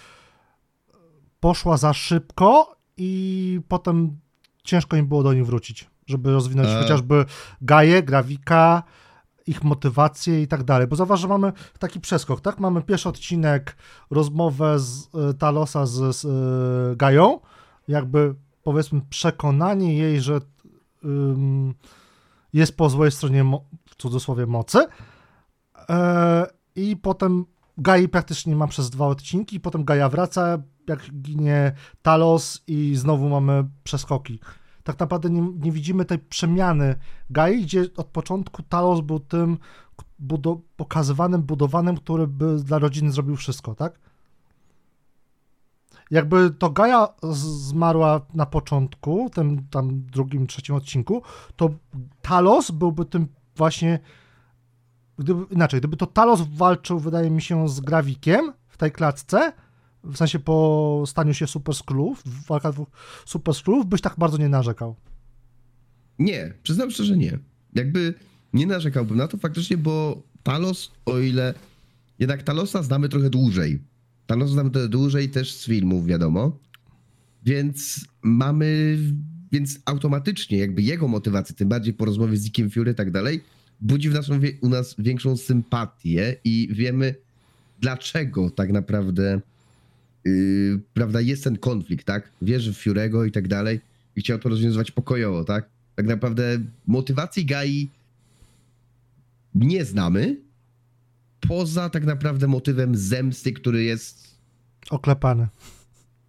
poszła 1.39 1.77
za 1.77 1.93
szybko 1.93 2.75
i 2.97 3.61
potem 3.67 4.19
ciężko 4.63 4.97
im 4.97 5.07
było 5.07 5.23
do 5.23 5.33
nich 5.33 5.45
wrócić, 5.45 5.89
żeby 6.07 6.31
rozwinąć 6.31 6.69
A. 6.69 6.81
chociażby 6.81 7.25
Gaję, 7.61 8.03
Grawika, 8.03 8.83
ich 9.49 9.63
motywację 9.63 10.41
i 10.41 10.47
tak 10.47 10.63
dalej. 10.63 10.87
Bo 10.87 10.95
zauważ, 10.95 11.19
że 11.19 11.27
mamy 11.27 11.53
taki 11.79 11.99
przeskok, 11.99 12.41
tak? 12.41 12.59
Mamy 12.59 12.81
pierwszy 12.81 13.09
odcinek, 13.09 13.75
rozmowę 14.11 14.79
z 14.79 15.09
y, 15.31 15.33
Talosa 15.33 15.85
z, 15.85 16.15
z 16.15 16.25
y, 16.25 16.95
Gają, 16.95 17.39
jakby 17.87 18.35
powiedzmy 18.63 19.01
przekonanie 19.09 19.97
jej, 19.97 20.21
że 20.21 20.39
ym, 21.05 21.73
jest 22.53 22.77
po 22.77 22.89
złej 22.89 23.11
stronie 23.11 23.43
w 23.89 23.95
cudzysłowie 23.95 24.45
mocy. 24.45 24.85
E, 25.89 26.47
I 26.75 26.97
potem 26.97 27.45
Gai 27.77 28.09
praktycznie 28.09 28.55
ma 28.55 28.67
przez 28.67 28.89
dwa 28.89 29.07
odcinki, 29.07 29.59
potem 29.59 29.85
Gaja 29.85 30.09
wraca, 30.09 30.57
jak 30.87 31.11
ginie 31.21 31.71
Talos 32.01 32.63
i 32.67 32.95
znowu 32.95 33.29
mamy 33.29 33.63
przeskoki. 33.83 34.39
Tak 34.83 34.99
naprawdę 34.99 35.29
nie, 35.29 35.41
nie 35.41 35.71
widzimy 35.71 36.05
tej 36.05 36.19
przemiany 36.19 36.95
Gai, 37.29 37.61
gdzie 37.61 37.85
od 37.97 38.07
początku 38.07 38.63
Talos 38.63 39.01
był 39.01 39.19
tym 39.19 39.57
budo- 40.19 40.61
pokazywanym, 40.77 41.41
budowanym, 41.41 41.97
który 41.97 42.27
by 42.27 42.63
dla 42.63 42.79
rodziny 42.79 43.11
zrobił 43.11 43.35
wszystko, 43.35 43.75
tak? 43.75 43.99
Jakby 46.11 46.51
to 46.51 46.69
Gaja 46.69 47.07
zmarła 47.31 48.21
na 48.33 48.45
początku, 48.45 49.29
tym 49.33 49.67
tam 49.71 50.01
drugim, 50.01 50.47
trzecim 50.47 50.75
odcinku, 50.75 51.21
to 51.55 51.69
Talos 52.21 52.71
byłby 52.71 53.05
tym 53.05 53.27
właśnie 53.55 53.99
gdyby, 55.19 55.45
inaczej, 55.55 55.79
gdyby 55.79 55.97
to 55.97 56.07
Talos 56.07 56.41
walczył, 56.41 56.99
wydaje 56.99 57.31
mi 57.31 57.41
się, 57.41 57.69
z 57.69 57.79
Gravikiem 57.79 58.53
w 58.67 58.77
tej 58.77 58.91
klatce, 58.91 59.53
w 60.03 60.17
sensie 60.17 60.39
po 60.39 61.03
staniu 61.07 61.33
się 61.33 61.47
Super 61.47 61.75
Skrullów, 61.75 62.23
walka 62.47 62.71
dwóch 62.71 62.87
Super 63.25 63.53
Skrullów, 63.53 63.85
byś 63.85 64.01
tak 64.01 64.15
bardzo 64.17 64.37
nie 64.37 64.49
narzekał. 64.49 64.95
Nie, 66.19 66.53
przyznam 66.63 66.91
szczerze 66.91 67.17
nie. 67.17 67.39
Jakby 67.73 68.13
nie 68.53 68.65
narzekałbym 68.65 69.17
na 69.17 69.27
to 69.27 69.37
faktycznie, 69.37 69.77
bo 69.77 70.23
Talos, 70.43 70.91
o 71.05 71.19
ile 71.19 71.53
jednak 72.19 72.43
Talosa 72.43 72.83
znamy 72.83 73.09
trochę 73.09 73.29
dłużej. 73.29 73.79
Talosa 74.27 74.53
znamy 74.53 74.69
trochę 74.69 74.89
dłużej 74.89 75.29
też 75.29 75.53
z 75.53 75.65
filmów, 75.65 76.05
wiadomo. 76.05 76.59
Więc 77.45 78.05
mamy, 78.21 78.97
więc 79.51 79.79
automatycznie 79.85 80.57
jakby 80.57 80.81
jego 80.81 81.07
motywację, 81.07 81.55
tym 81.55 81.69
bardziej 81.69 81.93
po 81.93 82.05
rozmowie 82.05 82.37
z 82.37 82.43
Dickiem 82.43 82.69
Fury 82.69 82.91
i 82.91 82.95
tak 82.95 83.11
dalej, 83.11 83.43
budzi 83.81 84.09
w 84.09 84.13
nas, 84.13 84.29
u 84.61 84.69
nas 84.69 84.95
większą 84.97 85.37
sympatię 85.37 86.35
i 86.43 86.69
wiemy 86.71 87.15
dlaczego 87.79 88.49
tak 88.49 88.71
naprawdę 88.71 89.41
yy, 90.25 90.79
prawda, 90.93 91.21
jest 91.21 91.43
ten 91.43 91.57
konflikt, 91.57 92.05
tak? 92.05 92.29
Wierzy 92.41 92.73
w 92.73 92.77
Furego 92.77 93.25
i 93.25 93.31
tak 93.31 93.47
dalej 93.47 93.79
i 94.15 94.21
chciał 94.21 94.39
to 94.39 94.49
rozwiązywać 94.49 94.91
pokojowo, 94.91 95.43
tak? 95.43 95.69
Tak 95.95 96.05
naprawdę 96.05 96.59
motywacji 96.87 97.45
Gai 97.45 97.89
nie 99.55 99.85
znamy, 99.85 100.37
poza 101.47 101.89
tak 101.89 102.05
naprawdę 102.05 102.47
motywem 102.47 102.95
zemsty, 102.95 103.53
który 103.53 103.83
jest, 103.83 104.29
Oklepany. 104.89 105.47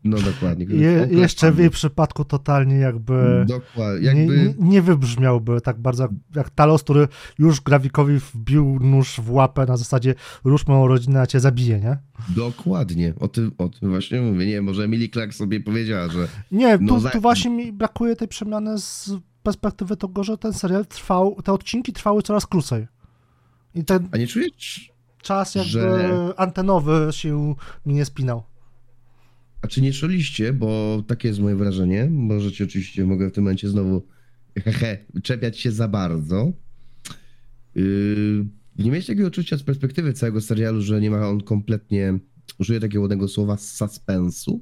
No 0.04 0.16
dokładnie. 0.18 0.64
Je, 0.64 1.08
jeszcze 1.10 1.52
w 1.52 1.58
jej 1.58 1.70
przypadku 1.70 2.24
totalnie 2.24 2.76
jakby 2.76 3.44
Dokładnie, 3.48 4.14
nie, 4.14 4.20
jakby... 4.20 4.54
nie, 4.58 4.68
nie 4.68 4.82
wybrzmiałby 4.82 5.60
tak 5.60 5.78
bardzo 5.80 6.02
jak, 6.02 6.10
jak 6.34 6.50
Talos, 6.50 6.82
który 6.82 7.08
już 7.38 7.60
Gravikowi 7.60 8.18
wbił 8.34 8.78
nóż 8.80 9.20
w 9.20 9.30
łapę 9.32 9.66
na 9.66 9.76
zasadzie 9.76 10.14
rusz 10.44 10.66
moją 10.66 10.86
rodzinę, 10.88 11.20
a 11.20 11.26
cię 11.26 11.40
zabiję, 11.40 11.80
nie? 11.80 11.98
Dokładnie, 12.36 13.14
o 13.20 13.28
tym, 13.28 13.52
o 13.58 13.68
tym 13.68 13.90
właśnie 13.90 14.20
mówię. 14.20 14.46
Nie, 14.46 14.62
może 14.62 14.84
Emily 14.84 15.08
Clark 15.08 15.34
sobie 15.34 15.60
powiedziała, 15.60 16.08
że 16.08 16.28
Nie, 16.52 16.78
tu, 16.78 16.84
No 16.84 17.00
za- 17.00 17.10
tu 17.10 17.20
właśnie 17.20 17.50
mi 17.50 17.72
brakuje 17.72 18.16
tej 18.16 18.28
przemiany 18.28 18.78
z 18.78 19.10
perspektywy 19.42 19.96
tego, 19.96 20.24
że 20.24 20.38
ten 20.38 20.52
serial 20.52 20.86
trwał, 20.86 21.42
te 21.44 21.52
odcinki 21.52 21.92
trwały 21.92 22.22
coraz 22.22 22.46
krócej. 22.46 22.86
I 23.74 23.84
ten 23.84 24.08
a 24.12 24.16
nie 24.16 24.26
czujesz, 24.26 24.92
czas 25.22 25.54
jakby 25.54 25.70
że- 25.70 26.32
antenowy 26.36 27.08
się 27.10 27.54
mi 27.86 27.94
nie 27.94 28.04
spinał. 28.04 28.42
A 29.62 29.68
czy 29.68 29.82
nie 29.82 29.92
czuliście, 29.92 30.52
bo 30.52 31.02
takie 31.06 31.28
jest 31.28 31.40
moje 31.40 31.56
wrażenie, 31.56 32.08
możecie 32.10 32.64
oczywiście, 32.64 33.04
mogę 33.04 33.30
w 33.30 33.32
tym 33.32 33.44
momencie 33.44 33.68
znowu 33.68 34.06
hehe, 34.64 34.98
czepiać 35.22 35.58
się 35.58 35.72
za 35.72 35.88
bardzo. 35.88 36.52
Yy, 37.74 38.46
nie 38.78 38.90
mieliście 38.90 39.12
takiego 39.12 39.28
uczucia 39.28 39.56
z 39.56 39.62
perspektywy 39.62 40.12
całego 40.12 40.40
serialu, 40.40 40.82
że 40.82 41.00
nie 41.00 41.10
ma 41.10 41.28
on 41.28 41.40
kompletnie, 41.40 42.18
użyję 42.58 42.80
takiego 42.80 43.00
ładnego 43.00 43.28
słowa, 43.28 43.56
suspensu? 43.56 44.60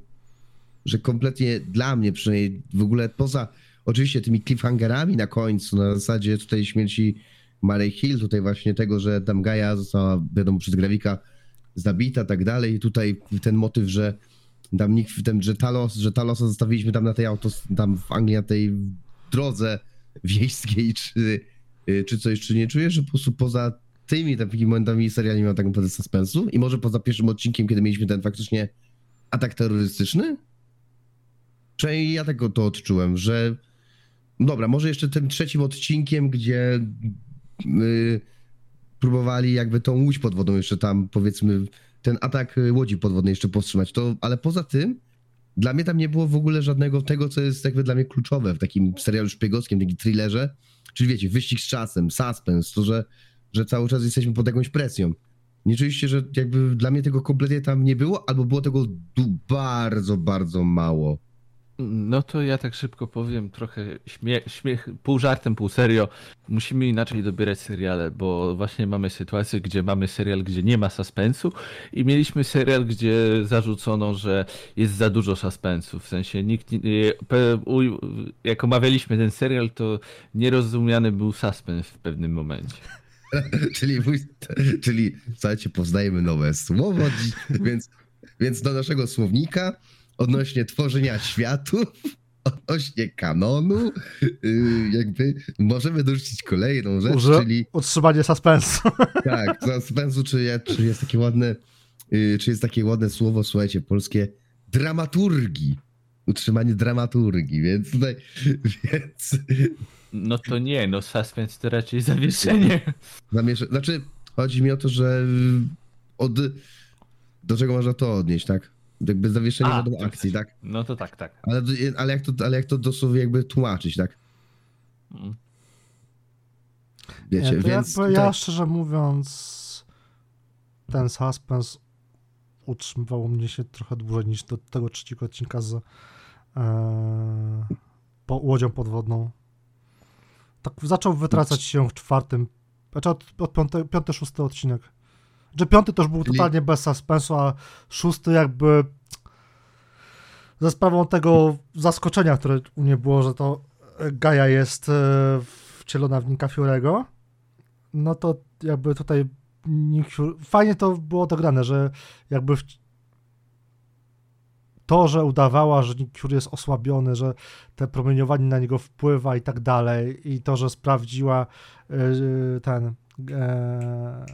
Że 0.85 0.99
kompletnie 0.99 1.61
dla 1.61 1.97
mnie 1.97 2.13
przynajmniej 2.13 2.63
w 2.75 2.83
ogóle 2.83 3.09
poza 3.09 3.49
oczywiście 3.85 4.21
tymi 4.21 4.43
cliffhangerami 4.43 5.17
na 5.17 5.27
końcu, 5.27 5.77
na 5.77 5.95
zasadzie 5.95 6.39
tutaj 6.39 6.65
śmierci 6.65 7.19
Mary 7.63 7.91
Hill, 7.91 8.19
tutaj 8.19 8.41
właśnie 8.41 8.75
tego, 8.75 9.01
że 9.01 9.21
tam 9.21 9.43
Gaia 9.43 9.77
została, 9.77 10.27
wiadomo, 10.37 10.59
przez 10.59 10.75
Gravika 10.75 11.19
zabita, 11.75 12.25
tak 12.25 12.45
dalej. 12.45 12.75
I 12.75 12.79
tutaj 12.79 13.21
ten 13.43 13.57
motyw, 13.57 13.89
że 13.89 14.19
tam 14.79 14.95
nikt, 14.95 15.25
ten, 15.25 15.43
że 15.43 15.55
Talos, 15.55 15.95
że 15.95 16.13
Talosa 16.13 16.47
zostawiliśmy 16.47 16.93
tam 16.93 17.05
na 17.05 17.15
tej 17.15 17.27
autos, 17.27 17.63
tam 17.77 17.99
w 17.99 18.13
Anglii 18.13 18.37
na 18.37 18.43
tej 18.43 18.73
drodze 19.31 19.79
wiejskiej, 20.25 20.95
czy, 21.01 21.41
y, 21.89 22.05
czy 22.05 22.19
coś, 22.19 22.41
czy 22.41 22.55
nie 22.55 22.67
czujesz, 22.67 22.95
że 22.95 23.03
po 23.03 23.11
prostu 23.11 23.33
poza 23.33 23.73
tymi 24.07 24.37
takimi 24.37 24.67
momentami 24.67 25.11
serial 25.11 25.37
nie 25.37 25.43
miał 25.43 25.55
tak 25.55 25.67
naprawdę 25.67 25.91
suspensu 25.91 26.49
i 26.49 26.59
może 26.59 26.79
poza 26.79 26.99
pierwszym 26.99 27.29
odcinkiem, 27.29 27.69
kiedy 27.69 27.83
mieliśmy 27.83 28.07
ten 28.07 28.23
faktycznie 28.23 28.69
atak 29.31 29.55
terrorystyczny? 29.55 30.37
Przynajmniej 31.77 32.13
ja 32.13 32.25
tego 32.25 32.49
to 32.49 32.67
odczułem, 32.67 33.17
że 33.17 33.57
dobra, 34.41 34.69
może 34.69 34.89
jeszcze 34.89 35.09
tym 35.09 35.29
trzecim 35.29 35.61
odcinkiem, 35.61 36.31
gdzie 36.31 36.81
y, 37.67 38.21
próbowali 39.01 39.53
jakby 39.53 39.81
tą 39.81 39.93
łódź 39.93 40.19
podwodną 40.19 40.57
jeszcze 40.57 40.77
tam, 40.77 41.09
powiedzmy, 41.09 41.65
ten 42.03 42.19
atak 42.21 42.59
y, 42.59 42.73
łodzi 42.73 42.99
podwodnej 42.99 43.33
jeszcze 43.33 43.49
powstrzymać, 43.49 43.93
to, 43.93 44.17
ale 44.21 44.37
poza 44.37 44.65
tym 44.65 45.01
dla 45.57 45.73
mnie 45.73 45.85
tam 45.85 45.97
nie 45.97 46.09
było 46.09 46.27
w 46.27 46.35
ogóle 46.35 46.63
żadnego 46.63 47.03
tego, 47.03 47.29
co 47.29 47.41
jest 47.41 47.65
jakby 47.65 47.83
dla 47.83 47.95
mnie 47.95 48.05
kluczowe 48.05 48.55
w 48.55 48.59
takim 48.59 48.95
serialu 48.99 49.29
szpiegowskim, 49.29 49.81
takim 49.81 49.97
thrillerze, 49.97 50.57
czyli 50.95 51.11
wiecie, 51.11 51.29
wyścig 51.29 51.61
z 51.61 51.67
czasem, 51.67 52.11
suspense, 52.11 52.75
to, 52.75 52.85
że, 52.85 53.05
że 53.53 53.65
cały 53.65 53.89
czas 53.89 54.05
jesteśmy 54.05 54.33
pod 54.33 54.47
jakąś 54.47 54.69
presją. 54.69 55.13
Nie 55.67 55.77
czuliście, 55.77 56.09
że 56.09 56.23
jakby 56.37 56.77
dla 56.77 56.91
mnie 56.91 57.03
tego 57.03 57.23
kompletnie 57.23 57.61
tam 57.61 57.85
nie 57.85 57.97
było, 57.97 58.29
albo 58.29 58.45
było 58.45 58.61
tego 58.61 58.87
bardzo, 59.49 60.17
bardzo 60.17 60.65
mało. 60.65 61.19
No 61.79 62.23
to 62.23 62.43
ja 62.43 62.59
tak 62.59 62.75
szybko 62.75 63.07
powiem, 63.07 63.51
trochę 63.51 63.99
śmie 64.07 64.41
śmiech, 64.47 64.89
pół 65.03 65.19
żartem, 65.19 65.55
pół 65.55 65.69
serio. 65.69 66.09
Musimy 66.49 66.87
inaczej 66.87 67.23
dobierać 67.23 67.59
seriale, 67.61 68.11
bo 68.11 68.57
właśnie 68.57 68.87
mamy 68.87 69.11
sytuację, 69.11 69.61
gdzie 69.61 69.83
mamy 69.83 70.09
serial, 70.09 70.43
gdzie 70.45 70.63
nie 70.63 70.79
ma 70.79 70.91
suspensu 70.91 71.53
i 71.93 72.05
mieliśmy 72.05 72.45
serial, 72.45 72.85
gdzie 72.85 73.15
zarzucono, 73.45 74.15
że 74.15 74.45
jest 74.77 74.95
za 74.95 75.11
dużo 75.11 75.37
suspensu. 75.37 75.99
W 76.01 76.09
sensie 76.09 76.43
nikt, 76.43 76.73
nie- 76.73 77.13
jak 78.45 78.65
omawialiśmy 78.65 79.17
ten 79.17 79.31
serial, 79.31 79.71
to 79.71 80.01
nierozumiany 80.35 81.13
był 81.13 81.33
suspens 81.33 81.87
w 81.87 81.99
pewnym 81.99 82.33
momencie. 82.33 82.77
czyli, 83.77 83.99
czyli 84.83 85.17
słuchajcie, 85.33 85.71
poznajemy 85.71 86.23
nowe 86.23 86.55
słowo, 86.55 87.03
więc, 87.67 87.91
więc 88.41 88.63
do 88.63 88.73
naszego 88.73 89.07
słownika 89.07 89.77
odnośnie 90.19 90.65
tworzenia 90.65 91.19
światów, 91.19 91.85
odnośnie 92.45 93.09
kanonu, 93.09 93.93
yy, 94.43 94.91
jakby 94.93 95.35
możemy 95.59 96.05
dorzucić 96.05 96.43
kolejną 96.43 97.01
rzecz, 97.01 97.15
Uży- 97.15 97.41
czyli 97.41 97.67
Utrzymanie 97.73 98.23
suspensu. 98.25 98.89
tak, 99.25 99.65
suspensu, 99.65 100.25
czy, 100.25 100.61
czy 100.65 100.83
jest 100.83 101.01
takie 101.01 101.19
ładne, 101.19 101.57
yy, 102.11 102.39
czy 102.39 102.51
jest 102.51 102.63
takie 102.63 102.85
ładne 102.85 103.11
słowo, 103.11 103.45
słuchajcie, 103.45 103.81
polskie, 103.81 104.29
dramaturgii. 104.69 105.79
Utrzymanie 106.27 106.75
dramaturgii, 106.75 107.63
więc 107.63 107.91
tutaj, 107.91 108.17
więc 108.85 109.37
No 110.13 110.39
to 110.39 110.59
nie, 110.59 110.87
no 110.87 111.03
suspens 111.03 111.59
to 111.59 111.69
raczej 111.69 112.01
zawieszenie. 112.01 112.81
Zamierza... 113.33 113.67
Znaczy, 113.67 114.01
chodzi 114.37 114.63
mi 114.63 114.71
o 114.71 114.77
to, 114.77 114.89
że 114.89 115.27
od... 116.19 116.33
Do 117.43 117.57
czego 117.57 117.73
można 117.73 117.95
to 117.95 118.15
odnieść, 118.15 118.47
tak? 118.47 118.71
Jakby 119.01 119.31
zawieszenie 119.31 119.71
A, 119.71 119.83
to 119.83 119.91
akcji, 120.05 120.33
tak? 120.33 120.55
No 120.63 120.85
to 120.85 120.97
tak, 120.97 121.17
tak. 121.17 121.33
Ale, 121.43 121.63
ale, 121.97 122.13
jak 122.13 122.23
to, 122.23 122.33
ale 122.45 122.57
jak 122.57 122.67
to 122.67 122.79
dosłownie 122.79 123.21
jakby 123.21 123.45
tłumaczyć, 123.45 123.97
tak? 123.97 124.19
Mm. 125.15 125.35
Wiecie, 127.31 127.51
Nie, 127.51 127.57
więc 127.57 127.97
jakby 127.97 128.13
tutaj... 128.13 128.13
ja 128.13 128.33
szczerze 128.33 128.67
mówiąc 128.67 129.85
ten 130.93 131.09
suspens 131.09 131.79
utrzymywał 132.67 133.29
mnie 133.29 133.49
się 133.49 133.65
trochę 133.65 133.97
dłużej 133.97 134.27
niż 134.27 134.43
do 134.43 134.57
tego 134.57 134.89
trzeciego 134.89 135.27
odcinka 135.27 135.61
z 135.61 135.75
e, 135.75 135.81
po, 138.27 138.37
łodzią 138.37 138.71
podwodną. 138.71 139.31
Tak 140.63 140.75
zaczął 140.83 141.15
wytracać 141.15 141.63
się 141.63 141.89
w 141.89 141.95
czwartym, 141.95 142.47
znaczy 142.93 143.11
od, 143.11 143.25
od 143.39 143.53
piąty, 143.53 143.85
piąty, 143.85 144.13
szósty 144.13 144.43
odcinek. 144.43 144.83
Że 145.59 145.67
piąty 145.67 145.93
już 145.99 146.09
był 146.09 146.25
Czyli- 146.25 146.37
totalnie 146.37 146.63
bez 146.63 146.81
suspensu, 146.81 147.35
a 147.35 147.55
szósty 147.89 148.33
jakby 148.33 148.85
za 150.61 150.71
sprawą 150.71 151.07
tego 151.07 151.57
zaskoczenia, 151.75 152.37
które 152.37 152.61
u 152.77 152.83
mnie 152.83 152.97
było, 152.97 153.23
że 153.23 153.35
to 153.35 153.61
Gaia 154.13 154.47
jest 154.47 154.89
e, 154.89 154.93
wcielona 155.79 156.21
w 156.21 156.31
Nika 156.31 156.49
Fiorego, 156.49 157.05
no 157.95 158.15
to 158.15 158.35
jakby 158.63 158.95
tutaj 158.95 159.25
Nick 159.67 160.11
Fury, 160.11 160.35
fajnie 160.45 160.75
to 160.75 160.97
było 160.97 161.27
dograne, 161.27 161.65
że 161.65 161.91
jakby 162.31 162.57
w, 162.57 162.63
to, 164.87 165.09
że 165.09 165.25
udawała, 165.25 165.83
że 165.83 165.95
Nick 165.95 166.19
Fury 166.19 166.35
jest 166.35 166.49
osłabiony, 166.51 167.17
że 167.17 167.35
te 167.77 167.89
promieniowanie 167.89 168.45
na 168.45 168.59
niego 168.59 168.79
wpływa 168.79 169.37
i 169.37 169.41
tak 169.41 169.61
dalej 169.61 170.33
i 170.33 170.43
to, 170.43 170.57
że 170.57 170.71
sprawdziła 170.71 171.47
e, 171.91 172.61
ten 172.61 172.95
e, 173.31 174.27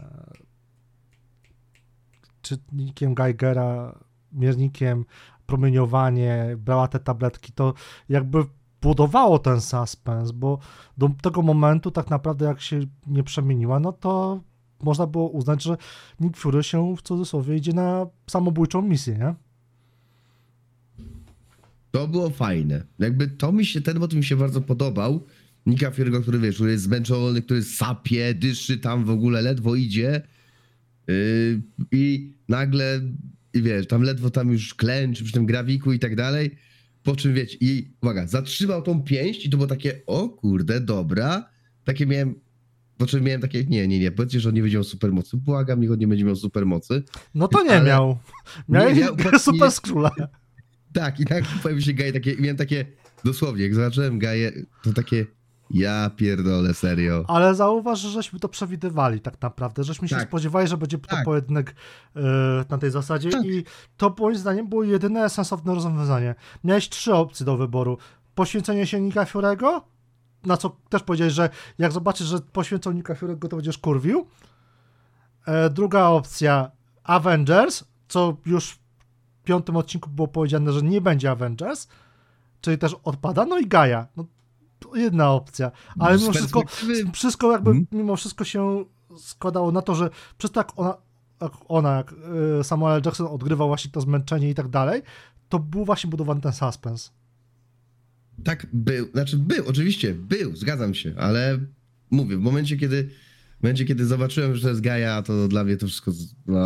czytnikiem 2.44 3.14
Geigera, 3.14 3.98
miernikiem 4.32 5.04
promieniowanie, 5.46 6.56
brała 6.58 6.88
te 6.88 6.98
tabletki, 6.98 7.52
to 7.52 7.74
jakby 8.08 8.44
budowało 8.82 9.38
ten 9.38 9.60
suspens, 9.60 10.32
bo 10.32 10.58
do 10.98 11.10
tego 11.22 11.42
momentu 11.42 11.90
tak 11.90 12.10
naprawdę 12.10 12.44
jak 12.46 12.60
się 12.60 12.80
nie 13.06 13.22
przemieniła, 13.22 13.80
no 13.80 13.92
to 13.92 14.40
można 14.82 15.06
było 15.06 15.28
uznać, 15.28 15.62
że 15.62 15.76
Nick 16.20 16.36
Fury 16.36 16.62
się 16.62 16.96
w 16.96 17.02
cudzysłowie 17.02 17.56
idzie 17.56 17.72
na 17.72 18.06
samobójczą 18.26 18.82
misję, 18.82 19.18
nie? 19.18 19.34
To 21.90 22.08
było 22.08 22.30
fajne. 22.30 22.84
Jakby 22.98 23.28
to 23.28 23.52
mi 23.52 23.66
się, 23.66 23.80
ten 23.80 23.98
motyw 23.98 24.16
mi 24.16 24.24
się 24.24 24.36
bardzo 24.36 24.60
podobał. 24.60 25.20
Nika 25.66 25.90
Fury'ego, 25.90 26.22
który 26.22 26.38
wiesz, 26.38 26.54
który 26.54 26.70
jest 26.70 26.84
zmęczony, 26.84 27.42
który 27.42 27.62
sapie, 27.62 28.34
dyszy 28.34 28.78
tam 28.78 29.04
w 29.04 29.10
ogóle, 29.10 29.42
ledwo 29.42 29.74
idzie. 29.74 30.22
Yy, 31.08 31.62
I 31.92 32.32
nagle, 32.48 33.00
i 33.54 33.62
wiesz, 33.62 33.86
tam 33.86 34.02
ledwo 34.02 34.30
tam 34.30 34.52
już 34.52 34.74
klęczy 34.74 35.24
przy 35.24 35.32
tym 35.32 35.46
grawiku 35.46 35.92
i 35.92 35.98
tak 35.98 36.16
dalej. 36.16 36.56
Po 37.02 37.16
czym 37.16 37.34
wiecie, 37.34 37.56
i 37.60 37.90
uwaga, 38.02 38.26
zatrzymał 38.26 38.82
tą 38.82 39.02
pięść 39.02 39.46
i 39.46 39.50
to 39.50 39.56
było 39.56 39.66
takie, 39.66 40.00
o 40.06 40.28
kurde, 40.28 40.80
dobra. 40.80 41.48
Takie 41.84 42.06
miałem, 42.06 42.34
po 42.98 43.06
czym 43.06 43.24
miałem 43.24 43.40
takie, 43.40 43.64
nie, 43.64 43.88
nie, 43.88 43.98
nie, 43.98 44.10
powiedzcie, 44.10 44.40
że 44.40 44.48
on 44.48 44.54
nie 44.54 44.62
będzie 44.62 44.76
miał 44.76 44.84
supermocy. 44.84 45.36
Błagam, 45.36 45.80
niech 45.80 45.90
on 45.90 45.98
nie 45.98 46.08
będzie 46.08 46.24
miał 46.24 46.36
supermocy. 46.36 47.02
No 47.34 47.48
to 47.48 47.62
nie 47.64 47.70
Ale- 47.70 47.86
miał. 47.86 48.18
Miał 48.68 48.94
miał, 48.94 48.94
nie, 49.16 49.24
bo- 49.30 49.38
super 49.38 49.70
skróla. 49.72 50.10
Tak, 50.92 51.20
i 51.20 51.24
tak 51.24 51.44
pojawił 51.62 51.82
się 51.84 51.92
Gaje 51.92 52.12
takie, 52.12 52.36
miałem 52.36 52.56
takie, 52.56 52.86
dosłownie, 53.24 53.62
jak 53.64 53.74
zobaczyłem 53.74 54.18
Gaję, 54.18 54.52
to 54.82 54.92
takie, 54.92 55.26
ja 55.70 56.10
pierdolę, 56.16 56.74
serio. 56.74 57.24
Ale 57.28 57.54
zauważ, 57.54 57.98
że 58.00 58.08
żeśmy 58.08 58.40
to 58.40 58.48
przewidywali 58.48 59.20
tak 59.20 59.42
naprawdę, 59.42 59.84
żeśmy 59.84 60.08
się 60.08 60.16
Tak. 60.16 60.28
spodziewali, 60.28 60.68
że 60.68 60.76
będzie 60.76 60.98
to 60.98 61.08
Tak. 61.16 61.24
pojedynek 61.24 61.74
e, 62.16 62.20
na 62.70 62.78
tej 62.78 62.90
zasadzie 62.90 63.30
Tak. 63.30 63.44
i 63.44 63.64
to 63.96 64.14
moim 64.18 64.36
zdaniem 64.36 64.68
było 64.68 64.82
jedyne 64.84 65.30
sensowne 65.30 65.74
rozwiązanie. 65.74 66.34
Miałeś 66.64 66.88
trzy 66.88 67.14
opcje 67.14 67.46
do 67.46 67.56
wyboru. 67.56 67.98
Poświęcenie 68.34 68.86
się 68.86 69.00
Nika 69.00 69.24
Fiorego, 69.24 69.84
na 70.46 70.56
co 70.56 70.76
też 70.88 71.02
powiedziałeś, 71.02 71.32
że 71.32 71.48
jak 71.78 71.92
zobaczysz, 71.92 72.26
że 72.26 72.38
poświęcą 72.40 72.92
Nika 72.92 73.14
Fiorego, 73.14 73.48
to 73.48 73.56
będziesz 73.56 73.78
kurwił. 73.78 74.26
E, 75.46 75.70
druga 75.70 76.04
opcja 76.06 76.70
Avengers, 77.04 77.84
co 78.08 78.36
już 78.46 78.70
w 78.70 78.78
piątym 79.44 79.76
odcinku 79.76 80.10
było 80.10 80.28
powiedziane, 80.28 80.72
że 80.72 80.82
nie 80.82 81.00
będzie 81.00 81.30
Avengers, 81.30 81.88
czyli 82.60 82.78
też 82.78 82.96
odpada, 83.04 83.44
no 83.44 83.58
i 83.58 83.66
Gaia. 83.66 84.06
No, 84.16 84.24
to 84.24 84.28
jedna 84.94 85.30
opcja, 85.30 85.70
ale 85.98 86.18
mimo 86.18 86.32
wszystko 86.32 86.62
wszystko 87.12 87.52
jakby, 87.52 87.70
Mhm. 87.70 87.86
mimo 87.92 88.16
wszystko 88.16 88.44
się 88.44 88.84
składało 89.16 89.72
na 89.72 89.82
to, 89.82 89.94
że 89.94 90.10
przez 90.38 90.50
to 90.50 90.60
jak 90.60 90.78
ona, 90.78 90.96
jak, 91.40 91.52
ona, 91.68 91.96
jak 91.96 92.14
y, 92.60 92.64
Samuel 92.64 93.02
Jackson 93.04 93.26
odgrywał 93.26 93.68
właśnie 93.68 93.90
to 93.90 94.00
zmęczenie 94.00 94.50
i 94.50 94.54
tak 94.54 94.68
dalej, 94.68 95.02
to 95.48 95.58
był 95.58 95.84
właśnie 95.84 96.10
budowany 96.10 96.40
ten 96.40 96.52
suspens. 96.52 97.12
Tak, 98.44 98.66
był, 98.72 99.10
znaczy 99.12 99.36
był, 99.38 99.68
oczywiście, 99.68 100.14
był, 100.14 100.56
zgadzam 100.56 100.94
się, 100.94 101.14
ale 101.18 101.58
mówię, 102.10 102.36
w 102.36 102.40
momencie, 102.40 102.76
kiedy, 102.76 103.10
momencie, 103.64 103.84
kiedy 103.84 104.06
zobaczyłem, 104.06 104.54
że 104.56 104.62
to 104.62 104.68
jest 104.68 104.80
Gaja, 104.80 105.22
to 105.22 105.48
dla 105.48 105.64
mnie 105.64 105.76
to 105.76 105.86
wszystko, 105.86 106.12
no, 106.46 106.58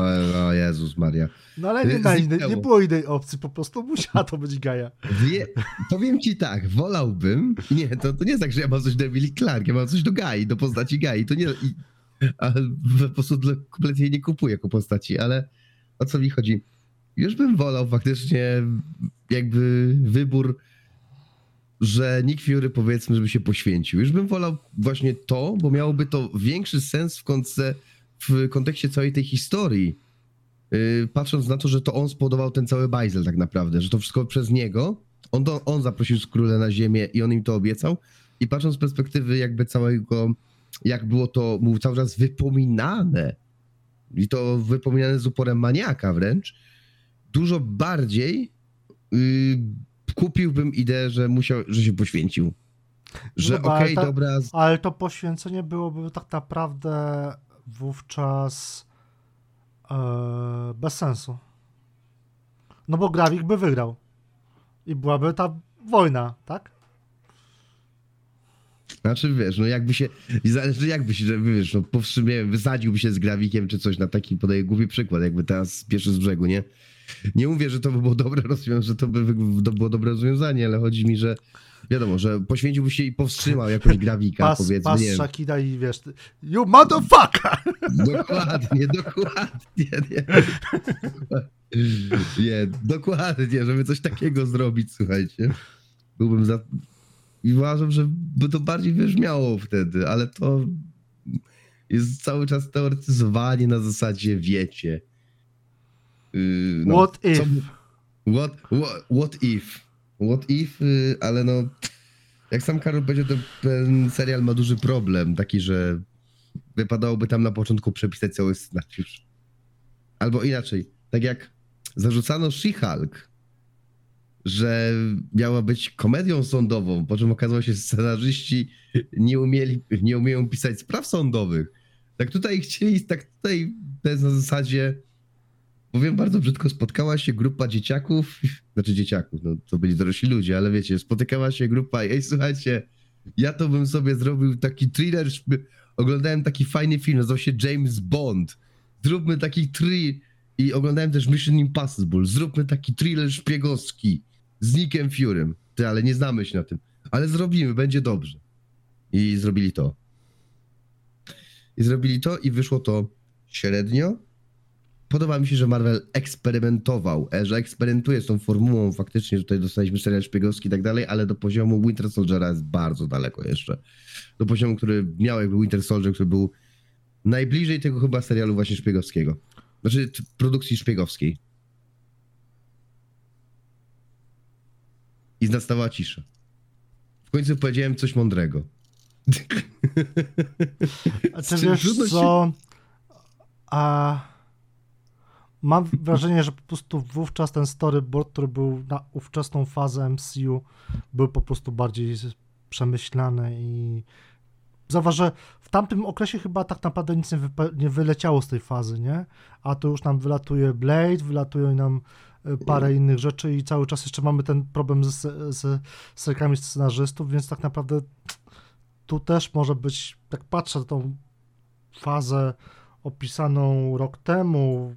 o 0.47 0.53
Jezus 0.53 0.97
Maria. 0.97 1.29
No 1.59 1.71
ale 1.71 1.85
nie, 1.87 1.95
Y, 1.95 2.19
zniknęło. 2.19 2.55
nie 2.55 2.57
było 2.57 2.81
innej 2.81 3.07
opcji, 3.07 3.39
po 3.39 3.49
prostu 3.49 3.83
musiała 3.83 4.25
to 4.25 4.39
być 4.39 4.59
Gaia. 4.59 4.91
Wie, 5.23 5.47
powiem 5.91 6.21
ci 6.21 6.37
tak, 6.37 6.69
wolałbym, 6.69 7.55
nie, 7.71 7.89
to, 7.89 8.13
to 8.13 8.25
nie 8.25 8.31
jest 8.31 8.43
tak, 8.43 8.53
że 8.53 8.61
ja 8.61 8.69
mam 8.69 8.83
coś 8.83 8.95
do 8.97 9.05
Emily 9.05 9.29
Clark, 9.39 9.69
ja 9.69 9.75
mam 9.75 9.89
coś 9.89 10.03
do 10.03 10.13
Gai, 10.13 10.47
do 10.47 10.57
postaci 10.57 10.99
Gai, 10.99 11.25
to 11.27 11.35
nie, 11.35 11.45
i, 11.45 11.75
ale 12.39 12.55
po 13.01 13.09
prostu 13.09 13.41
kompletnie 13.71 14.11
nie 14.11 14.21
kupuję 14.21 14.53
jako 14.53 14.69
postaci, 14.69 15.19
ale 15.19 15.49
o 15.99 16.05
co 16.05 16.19
mi 16.19 16.31
chodzi? 16.31 16.65
Już 17.17 17.35
bym 17.35 17.57
wolał 17.57 17.89
faktycznie 17.89 18.63
jakby 19.31 19.95
wybór, 20.03 20.59
że 21.81 22.23
Nick 22.25 22.43
Fury 22.43 22.71
powiedzmy, 22.71 23.15
żeby 23.17 23.29
się 23.29 23.41
poświęcił. 23.41 24.01
Już 24.01 24.13
bym 24.13 24.27
wolał 24.27 24.57
właśnie 24.79 25.15
to, 25.15 25.57
bo 25.61 25.71
miałoby 25.71 26.07
to 26.07 26.31
większy 26.39 26.81
sens 26.81 27.19
w, 27.19 27.25
konce, 27.25 27.75
w 28.29 28.49
kontekście 28.49 28.89
całej 28.89 29.13
tej 29.13 29.25
historii. 29.25 29.99
Yy, 30.71 31.09
patrząc 31.13 31.49
na 31.49 31.57
to, 31.57 31.69
że 31.69 31.81
to 31.81 31.95
on 31.95 32.09
spowodował 32.09 32.51
ten 32.51 32.67
cały 32.67 32.89
bajzel 32.89 33.25
tak 33.25 33.37
naprawdę, 33.37 33.81
że 33.81 33.91
to 33.91 33.99
wszystko 33.99 34.25
przez 34.25 34.51
niego, 34.51 35.03
on, 35.33 35.45
to, 35.45 35.65
on 35.65 35.83
zaprosił 35.83 36.19
Skróle 36.19 36.59
na 36.59 36.71
ziemię 36.71 37.09
i 37.15 37.23
on 37.23 37.33
im 37.33 37.43
to 37.43 37.55
obiecał 37.55 37.97
i 38.41 38.49
patrząc 38.49 38.75
z 38.75 38.79
perspektywy 38.79 39.37
jakby 39.39 39.65
całego, 39.65 40.35
jak 40.85 41.09
było 41.09 41.27
to 41.27 41.59
mu 41.63 41.79
cały 41.79 41.97
czas 41.97 42.19
wypominane 42.19 43.37
i 44.15 44.29
to 44.29 44.59
wypominane 44.59 45.19
z 45.19 45.27
uporem 45.27 45.59
maniaka 45.59 46.13
wręcz, 46.13 46.55
dużo 47.33 47.61
bardziej 47.61 48.53
yy, 49.13 49.19
kupiłbym 50.15 50.75
ideę, 50.75 51.11
że 51.11 51.29
musiał, 51.29 51.59
że 51.69 51.83
się 51.83 51.93
poświęcił. 51.93 52.53
Że 53.37 53.55
Dobra, 53.55 53.75
okej, 53.75 53.95
ta- 53.95 54.05
dobra, 54.07 54.29
Ale 54.53 54.79
to 54.79 54.93
poświęcenie 54.93 55.63
byłoby 55.63 56.11
tak 56.11 56.33
naprawdę 56.33 57.33
wówczas 57.67 58.87
e, 59.91 59.95
bez 60.75 60.95
sensu. 60.95 61.39
No 62.89 62.99
bo 62.99 63.11
Gravik 63.11 63.43
by 63.43 63.57
wygrał. 63.57 63.97
I 64.87 64.95
byłaby 64.95 65.35
ta 65.35 65.55
wojna, 65.91 66.35
tak? 66.45 66.71
Znaczy 69.01 69.35
wiesz, 69.35 69.59
no 69.59 69.67
jakby 69.67 69.95
się, 69.95 70.09
zależy 70.45 70.87
jakby 70.87 71.15
się, 71.15 71.25
że 71.25 71.41
wiesz, 71.41 71.75
no 71.75 71.83
powstrzymie, 71.83 72.45
wysadziłby 72.45 72.99
się 72.99 73.13
z 73.13 73.19
grawikiem 73.19 73.69
czy 73.69 73.79
coś 73.79 73.99
na 73.99 74.07
taki, 74.07 74.37
podaję 74.37 74.65
głupi 74.65 74.87
przykład, 74.87 75.23
jakby 75.23 75.45
teraz 75.45 75.85
pierwszy 75.85 76.13
z 76.13 76.19
brzegu, 76.19 76.47
nie? 76.47 76.63
Nie 77.35 77.49
mówię, 77.49 77.71
że 77.71 77.81
to 77.81 77.93
by 77.93 78.03
było 78.03 78.15
dobre 78.15 78.43
rozwiązanie, 78.43 78.83
że 78.83 78.97
to 78.97 79.07
by 79.07 79.35
było 79.75 79.89
dobre 79.89 80.11
rozwiązanie, 80.11 80.67
ale 80.67 80.79
chodzi 80.79 81.07
mi, 81.07 81.17
że 81.17 81.37
wiadomo, 81.91 82.19
że 82.19 82.41
poświęciłby 82.41 82.91
się 82.91 83.03
i 83.03 83.13
powstrzymał 83.13 83.71
jakoś 83.71 83.99
grawika, 84.05 84.45
Pas, 84.45 84.59
powiedzmy, 84.59 84.91
pas 84.91 85.01
nie. 85.01 85.15
Shakira 85.15 85.59
i 85.59 85.79
wiesz, 85.79 86.01
you 86.43 86.67
motherfucker! 86.67 87.59
Dokładnie, 88.13 88.87
dokładnie, 88.87 89.91
nie. 90.11 90.25
Nie, 92.39 92.67
dokładnie, 92.85 93.65
żeby 93.65 93.85
coś 93.85 94.01
takiego 94.01 94.47
zrobić, 94.47 94.93
słuchajcie. 94.93 95.51
Byłbym 96.19 96.45
za... 96.45 96.61
I 97.45 97.55
uważam, 97.55 97.91
że 97.91 98.07
by 98.11 98.49
to 98.49 98.61
bardziej 98.61 98.93
wybrzmiało 98.93 99.59
wtedy, 99.59 100.09
ale 100.09 100.27
to 100.27 100.67
jest 101.91 102.23
cały 102.23 102.47
czas 102.47 102.71
teoretyzowanie 102.71 103.67
na 103.67 103.81
zasadzie 103.81 104.37
wiecie. 104.37 105.01
Yy, 106.33 106.85
no, 106.87 106.95
What 106.95 107.25
if? 107.25 107.45
What, 108.27 108.53
what, 108.71 109.05
what 109.11 109.43
if? 109.43 109.81
What 110.21 110.51
if, 110.51 110.85
yy, 110.85 111.17
ale 111.21 111.45
no... 111.45 111.69
Jak 112.51 112.63
sam 112.63 112.81
Karol 112.81 113.03
powiedział, 113.03 113.25
to 113.27 113.35
ten 113.63 114.11
serial 114.11 114.43
ma 114.43 114.55
duży 114.55 114.77
problem, 114.77 115.37
taki, 115.37 115.61
że 115.61 116.01
wypadałoby 116.77 117.27
tam 117.27 117.43
na 117.43 117.53
początku 117.53 117.93
przepisać 117.93 118.35
cały 118.35 118.55
scenariusz. 118.55 119.27
Albo 120.19 120.43
inaczej, 120.43 120.91
tak 121.11 121.23
jak 121.23 121.51
zarzucano 121.97 122.49
She-Hulk, 122.51 123.29
że 124.45 124.93
miała 125.35 125.63
być 125.63 125.91
komedią 125.91 126.45
sądową, 126.45 127.07
po 127.07 127.17
czym 127.17 127.33
okazało 127.33 127.63
się, 127.63 127.73
że 127.73 127.79
scenarzyści 127.79 128.71
nie, 129.13 129.41
umieli, 129.41 129.85
nie 130.03 130.19
umieją 130.19 130.49
pisać 130.49 130.81
spraw 130.81 131.07
sądowych. 131.07 131.73
Tak 132.17 132.31
tutaj 132.31 132.61
chcieli, 132.61 133.01
tak 133.01 133.25
tutaj 133.25 133.75
to 134.03 134.09
jest 134.11 134.23
na 134.23 134.31
zasadzie, 134.31 135.03
powiem 135.93 136.17
bardzo 136.17 136.41
brzydko, 136.41 136.69
spotkała 136.69 137.19
się 137.19 137.33
grupa 137.33 137.69
dzieciaków, 137.69 138.41
znaczy 138.75 138.95
dzieciaków, 138.95 139.41
no 139.43 139.57
to 139.71 139.79
byli 139.79 139.95
dorośli 139.95 140.29
ludzie, 140.29 140.57
ale 140.57 140.71
wiecie, 140.71 140.99
spotykała 140.99 141.51
się 141.51 141.69
grupa 141.69 142.05
i 142.05 142.11
ej, 142.11 142.23
słuchajcie, 142.23 142.89
ja 143.37 143.53
to 143.53 143.69
bym 143.69 143.87
sobie 143.87 144.17
zrobił 144.17 144.57
taki 144.57 144.91
thriller, 144.91 145.29
oglądałem 145.97 146.43
taki 146.43 146.65
fajny 146.65 146.99
film, 146.99 147.19
nazywał 147.19 147.39
się 147.39 147.53
James 147.63 148.01
Bond. 148.01 148.59
Zróbmy 149.05 149.39
taki 149.39 149.69
tri... 149.69 150.21
I 150.61 150.73
oglądałem 150.73 151.11
też 151.11 151.29
Mission 151.29 151.59
Impossible. 151.59 152.27
Zróbmy 152.27 152.65
taki 152.65 152.95
thriller 152.95 153.33
szpiegowski 153.33 154.23
z 154.61 154.75
Nickiem 154.75 155.11
Furym. 155.11 155.55
Ty, 155.75 155.89
ale 155.89 156.03
nie 156.03 156.15
znamy 156.15 156.45
się 156.45 156.59
na 156.59 156.65
tym. 156.65 156.79
Ale 157.11 157.29
zrobimy, 157.29 157.75
będzie 157.75 158.01
dobrze. 158.01 158.39
I 159.13 159.37
zrobili 159.37 159.73
to. 159.73 159.95
I 161.77 161.83
zrobili 161.83 162.21
to 162.21 162.39
i 162.39 162.51
wyszło 162.51 162.81
to 162.81 163.11
średnio. 163.47 164.19
Podoba 165.09 165.39
mi 165.39 165.47
się, 165.47 165.57
że 165.57 165.67
Marvel 165.67 166.07
eksperymentował, 166.13 167.29
e, 167.33 167.47
że 167.47 167.57
eksperymentuje 167.57 168.21
z 168.21 168.27
tą 168.27 168.39
formułą. 168.39 168.93
Faktycznie 168.93 169.39
tutaj 169.39 169.61
dostaliśmy 169.61 169.99
serial 169.99 170.23
szpiegowski 170.23 170.69
i 170.69 170.71
tak 170.71 170.83
dalej, 170.83 171.07
ale 171.07 171.27
do 171.27 171.35
poziomu 171.35 171.81
Winter 171.81 172.11
Soldiera 172.11 172.49
jest 172.49 172.65
bardzo 172.65 173.07
daleko 173.07 173.49
jeszcze. 173.49 173.79
Do 174.39 174.47
poziomu, 174.47 174.77
który 174.77 175.07
miał 175.19 175.41
jakby 175.41 175.61
Winter 175.61 175.83
Soldier, 175.83 176.15
który 176.15 176.27
był 176.27 176.53
najbliżej 177.25 177.81
tego 177.81 178.01
chyba 178.01 178.23
serialu 178.23 178.55
właśnie 178.55 178.77
szpiegowskiego. 178.77 179.37
Znaczy 179.81 180.11
produkcji 180.37 180.77
szpiegowskiej. 180.77 181.39
I 185.41 185.49
nastała 185.49 185.89
cisza. 185.89 186.23
W 187.25 187.31
końcu 187.31 187.57
powiedziałem 187.57 187.97
coś 187.97 188.17
mądrego. 188.17 188.63
A 191.33 191.43
ty 191.43 191.57
wiesz 191.57 192.09
co? 192.11 192.53
A 193.67 194.38
mam 195.63 195.85
wrażenie, 195.85 196.43
że 196.43 196.53
po 196.53 196.63
prostu 196.63 197.01
wówczas 197.01 197.53
ten 197.53 197.67
storyboard, 197.67 198.29
który 198.33 198.49
był 198.49 198.85
na 198.89 199.05
ówczesną 199.13 199.65
fazę 199.65 200.09
MCU, 200.11 200.63
był 201.13 201.29
po 201.29 201.41
prostu 201.41 201.73
bardziej 201.73 202.15
przemyślany 202.71 203.57
i 203.61 204.03
zauważ, 204.89 205.15
że 205.15 205.33
w 205.61 205.69
tamtym 205.69 206.07
okresie 206.07 206.39
chyba 206.39 206.65
tak 206.65 206.83
naprawdę 206.83 207.17
nic 207.17 207.33
nie, 207.33 207.39
nie 207.77 207.91
wyleciało 207.91 208.43
z 208.43 208.49
tej 208.49 208.61
fazy, 208.61 209.01
nie? 209.01 209.27
A 209.63 209.75
tu 209.75 209.89
już 209.89 210.03
nam 210.03 210.19
wylatuje 210.19 210.75
Blade, 210.75 211.25
wylatują 211.25 211.75
nam 211.75 212.01
y, 212.47 212.59
parę 212.59 212.95
innych 212.95 213.19
rzeczy 213.19 213.55
i 213.55 213.65
cały 213.65 213.87
czas 213.87 214.03
jeszcze 214.03 214.23
mamy 214.23 214.43
ten 214.43 214.65
problem 214.65 215.05
z, 215.05 215.21
z 215.57 215.81
serkami 216.15 216.57
scenarzystów, 216.57 217.31
więc 217.31 217.49
tak 217.49 217.63
naprawdę 217.63 218.01
tu 219.07 219.21
też 219.21 219.55
może 219.55 219.75
być, 219.75 220.19
jak 220.33 220.45
patrzę 220.45 220.79
na 220.79 220.85
tą 220.85 221.17
fazę 222.01 222.55
opisaną 223.05 223.97
rok 223.99 224.19
temu, 224.19 224.95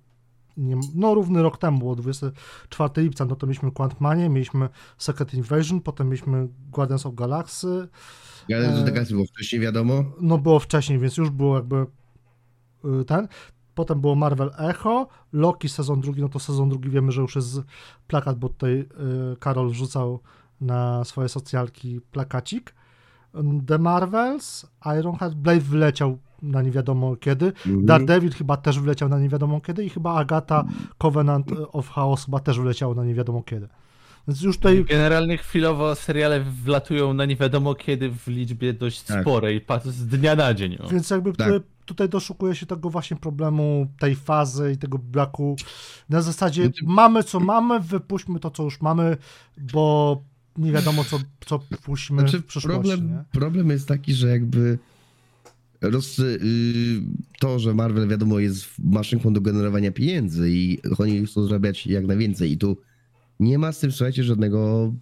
nie, 0.57 0.77
no 0.95 1.13
równy 1.15 1.43
rok 1.43 1.57
temu, 1.57 1.79
było 1.79 1.95
24 1.95 2.91
lipca, 2.97 3.25
no 3.25 3.35
to 3.35 3.47
mieliśmy 3.47 3.71
Quantmanie, 3.71 4.29
mieliśmy 4.29 4.69
Secret 4.97 5.33
Invasion, 5.33 5.81
potem 5.81 6.07
mieliśmy 6.07 6.47
Guardians 6.71 7.05
of 7.05 7.15
Galaxy, 7.15 7.87
Ale 8.53 8.69
E, 8.69 8.79
to 8.79 8.91
taka 8.91 9.05
było 9.11 9.25
wcześniej 9.25 9.61
wiadomo. 9.61 10.03
no 10.21 10.37
było 10.37 10.59
wcześniej, 10.59 10.99
więc 10.99 11.17
już 11.17 11.29
było 11.29 11.55
jakby 11.55 11.85
y, 13.01 13.05
ten. 13.05 13.27
Potem 13.75 14.01
było 14.01 14.15
Marvel 14.15 14.51
Echo, 14.57 15.07
Loki 15.33 15.69
sezon 15.69 16.01
drugi, 16.01 16.21
no 16.21 16.29
to 16.29 16.39
sezon 16.39 16.69
drugi 16.69 16.89
wiemy, 16.89 17.11
że 17.11 17.21
już 17.21 17.35
jest 17.35 17.61
plakat, 18.07 18.39
bo 18.39 18.49
tutaj 18.49 18.79
y, 18.79 18.87
Karol 19.39 19.69
wrzucał 19.69 20.19
na 20.61 21.03
swoje 21.03 21.29
socjalki 21.29 22.01
plakacik. 22.01 22.75
The 23.67 23.79
Marvels, 23.79 24.65
Ironheart, 24.99 25.33
Blade 25.35 25.59
wleciał 25.59 26.17
na 26.41 26.61
nie 26.61 26.71
wiadomo 26.71 27.15
kiedy, 27.15 27.45
Mhm. 27.45 27.85
Daredevil 27.85 28.31
chyba 28.31 28.57
też 28.57 28.79
wleciał 28.79 29.09
na 29.09 29.19
nie 29.19 29.29
wiadomo 29.29 29.61
kiedy 29.61 29.85
i 29.85 29.89
chyba 29.89 30.13
Agata 30.15 30.63
Covenant 30.97 31.51
of 31.71 31.89
Chaos 31.89 32.25
chyba 32.25 32.39
też 32.39 32.59
wleciał 32.59 32.95
na 32.95 33.05
nie 33.05 33.13
wiadomo 33.13 33.43
kiedy. 33.43 33.67
Więc 34.27 34.41
już 34.41 34.57
tutaj 34.57 34.85
Generalnie 34.85 35.37
chwilowo 35.37 35.95
seriale 35.95 36.41
wlatują 36.43 37.13
na 37.13 37.25
nie 37.25 37.35
wiadomo 37.35 37.75
kiedy 37.75 38.09
w 38.11 38.27
liczbie 38.27 38.73
dość 38.73 39.01
Tak. 39.01 39.21
sporej, 39.21 39.65
z 39.85 40.07
dnia 40.07 40.35
na 40.35 40.53
dzień. 40.53 40.77
O. 40.79 40.87
Więc 40.87 41.09
jakby 41.09 41.33
Tak. 41.33 41.47
tutaj, 41.47 41.61
tutaj 41.85 42.09
doszukuje 42.09 42.55
się 42.55 42.65
tego 42.65 42.89
właśnie 42.89 43.17
problemu, 43.17 43.87
tej 43.99 44.15
fazy 44.15 44.71
i 44.71 44.77
tego 44.77 44.97
braku. 44.97 45.55
Na 46.09 46.21
zasadzie 46.21 46.63
Znaczy- 46.63 46.85
mamy 46.87 47.23
co 47.23 47.39
mamy, 47.39 47.79
wypuśćmy 47.79 48.39
to 48.39 48.51
co 48.51 48.63
już 48.63 48.81
mamy, 48.81 49.17
bo 49.73 50.21
nie 50.57 50.71
wiadomo 50.71 51.03
co, 51.03 51.19
co 51.45 51.59
puścimy 51.83 52.21
Znaczy, 52.21 52.39
w 52.39 52.45
przyszłości. 52.45 52.79
problem, 52.81 53.07
nie? 53.11 53.23
problem 53.31 53.69
jest 53.69 53.87
taki, 53.87 54.13
że 54.13 54.27
jakby 54.29 54.79
roz, 55.81 56.19
y, 56.19 56.39
to, 57.39 57.59
że 57.59 57.73
Marvel 57.73 58.07
wiadomo 58.07 58.39
jest 58.39 58.65
maszynką 58.79 59.33
do 59.33 59.41
generowania 59.41 59.91
pieniędzy 59.91 60.49
i 60.51 60.79
oni 60.97 61.25
chcą 61.25 61.47
zarabiać 61.47 61.87
jak 61.87 62.07
najwięcej 62.07 62.51
i 62.51 62.57
tu 62.57 62.77
nie 63.39 63.57
ma 63.57 63.71
z 63.71 63.79
tym, 63.79 63.91
słuchajcie, 63.91 64.23
żadnego 64.23 64.93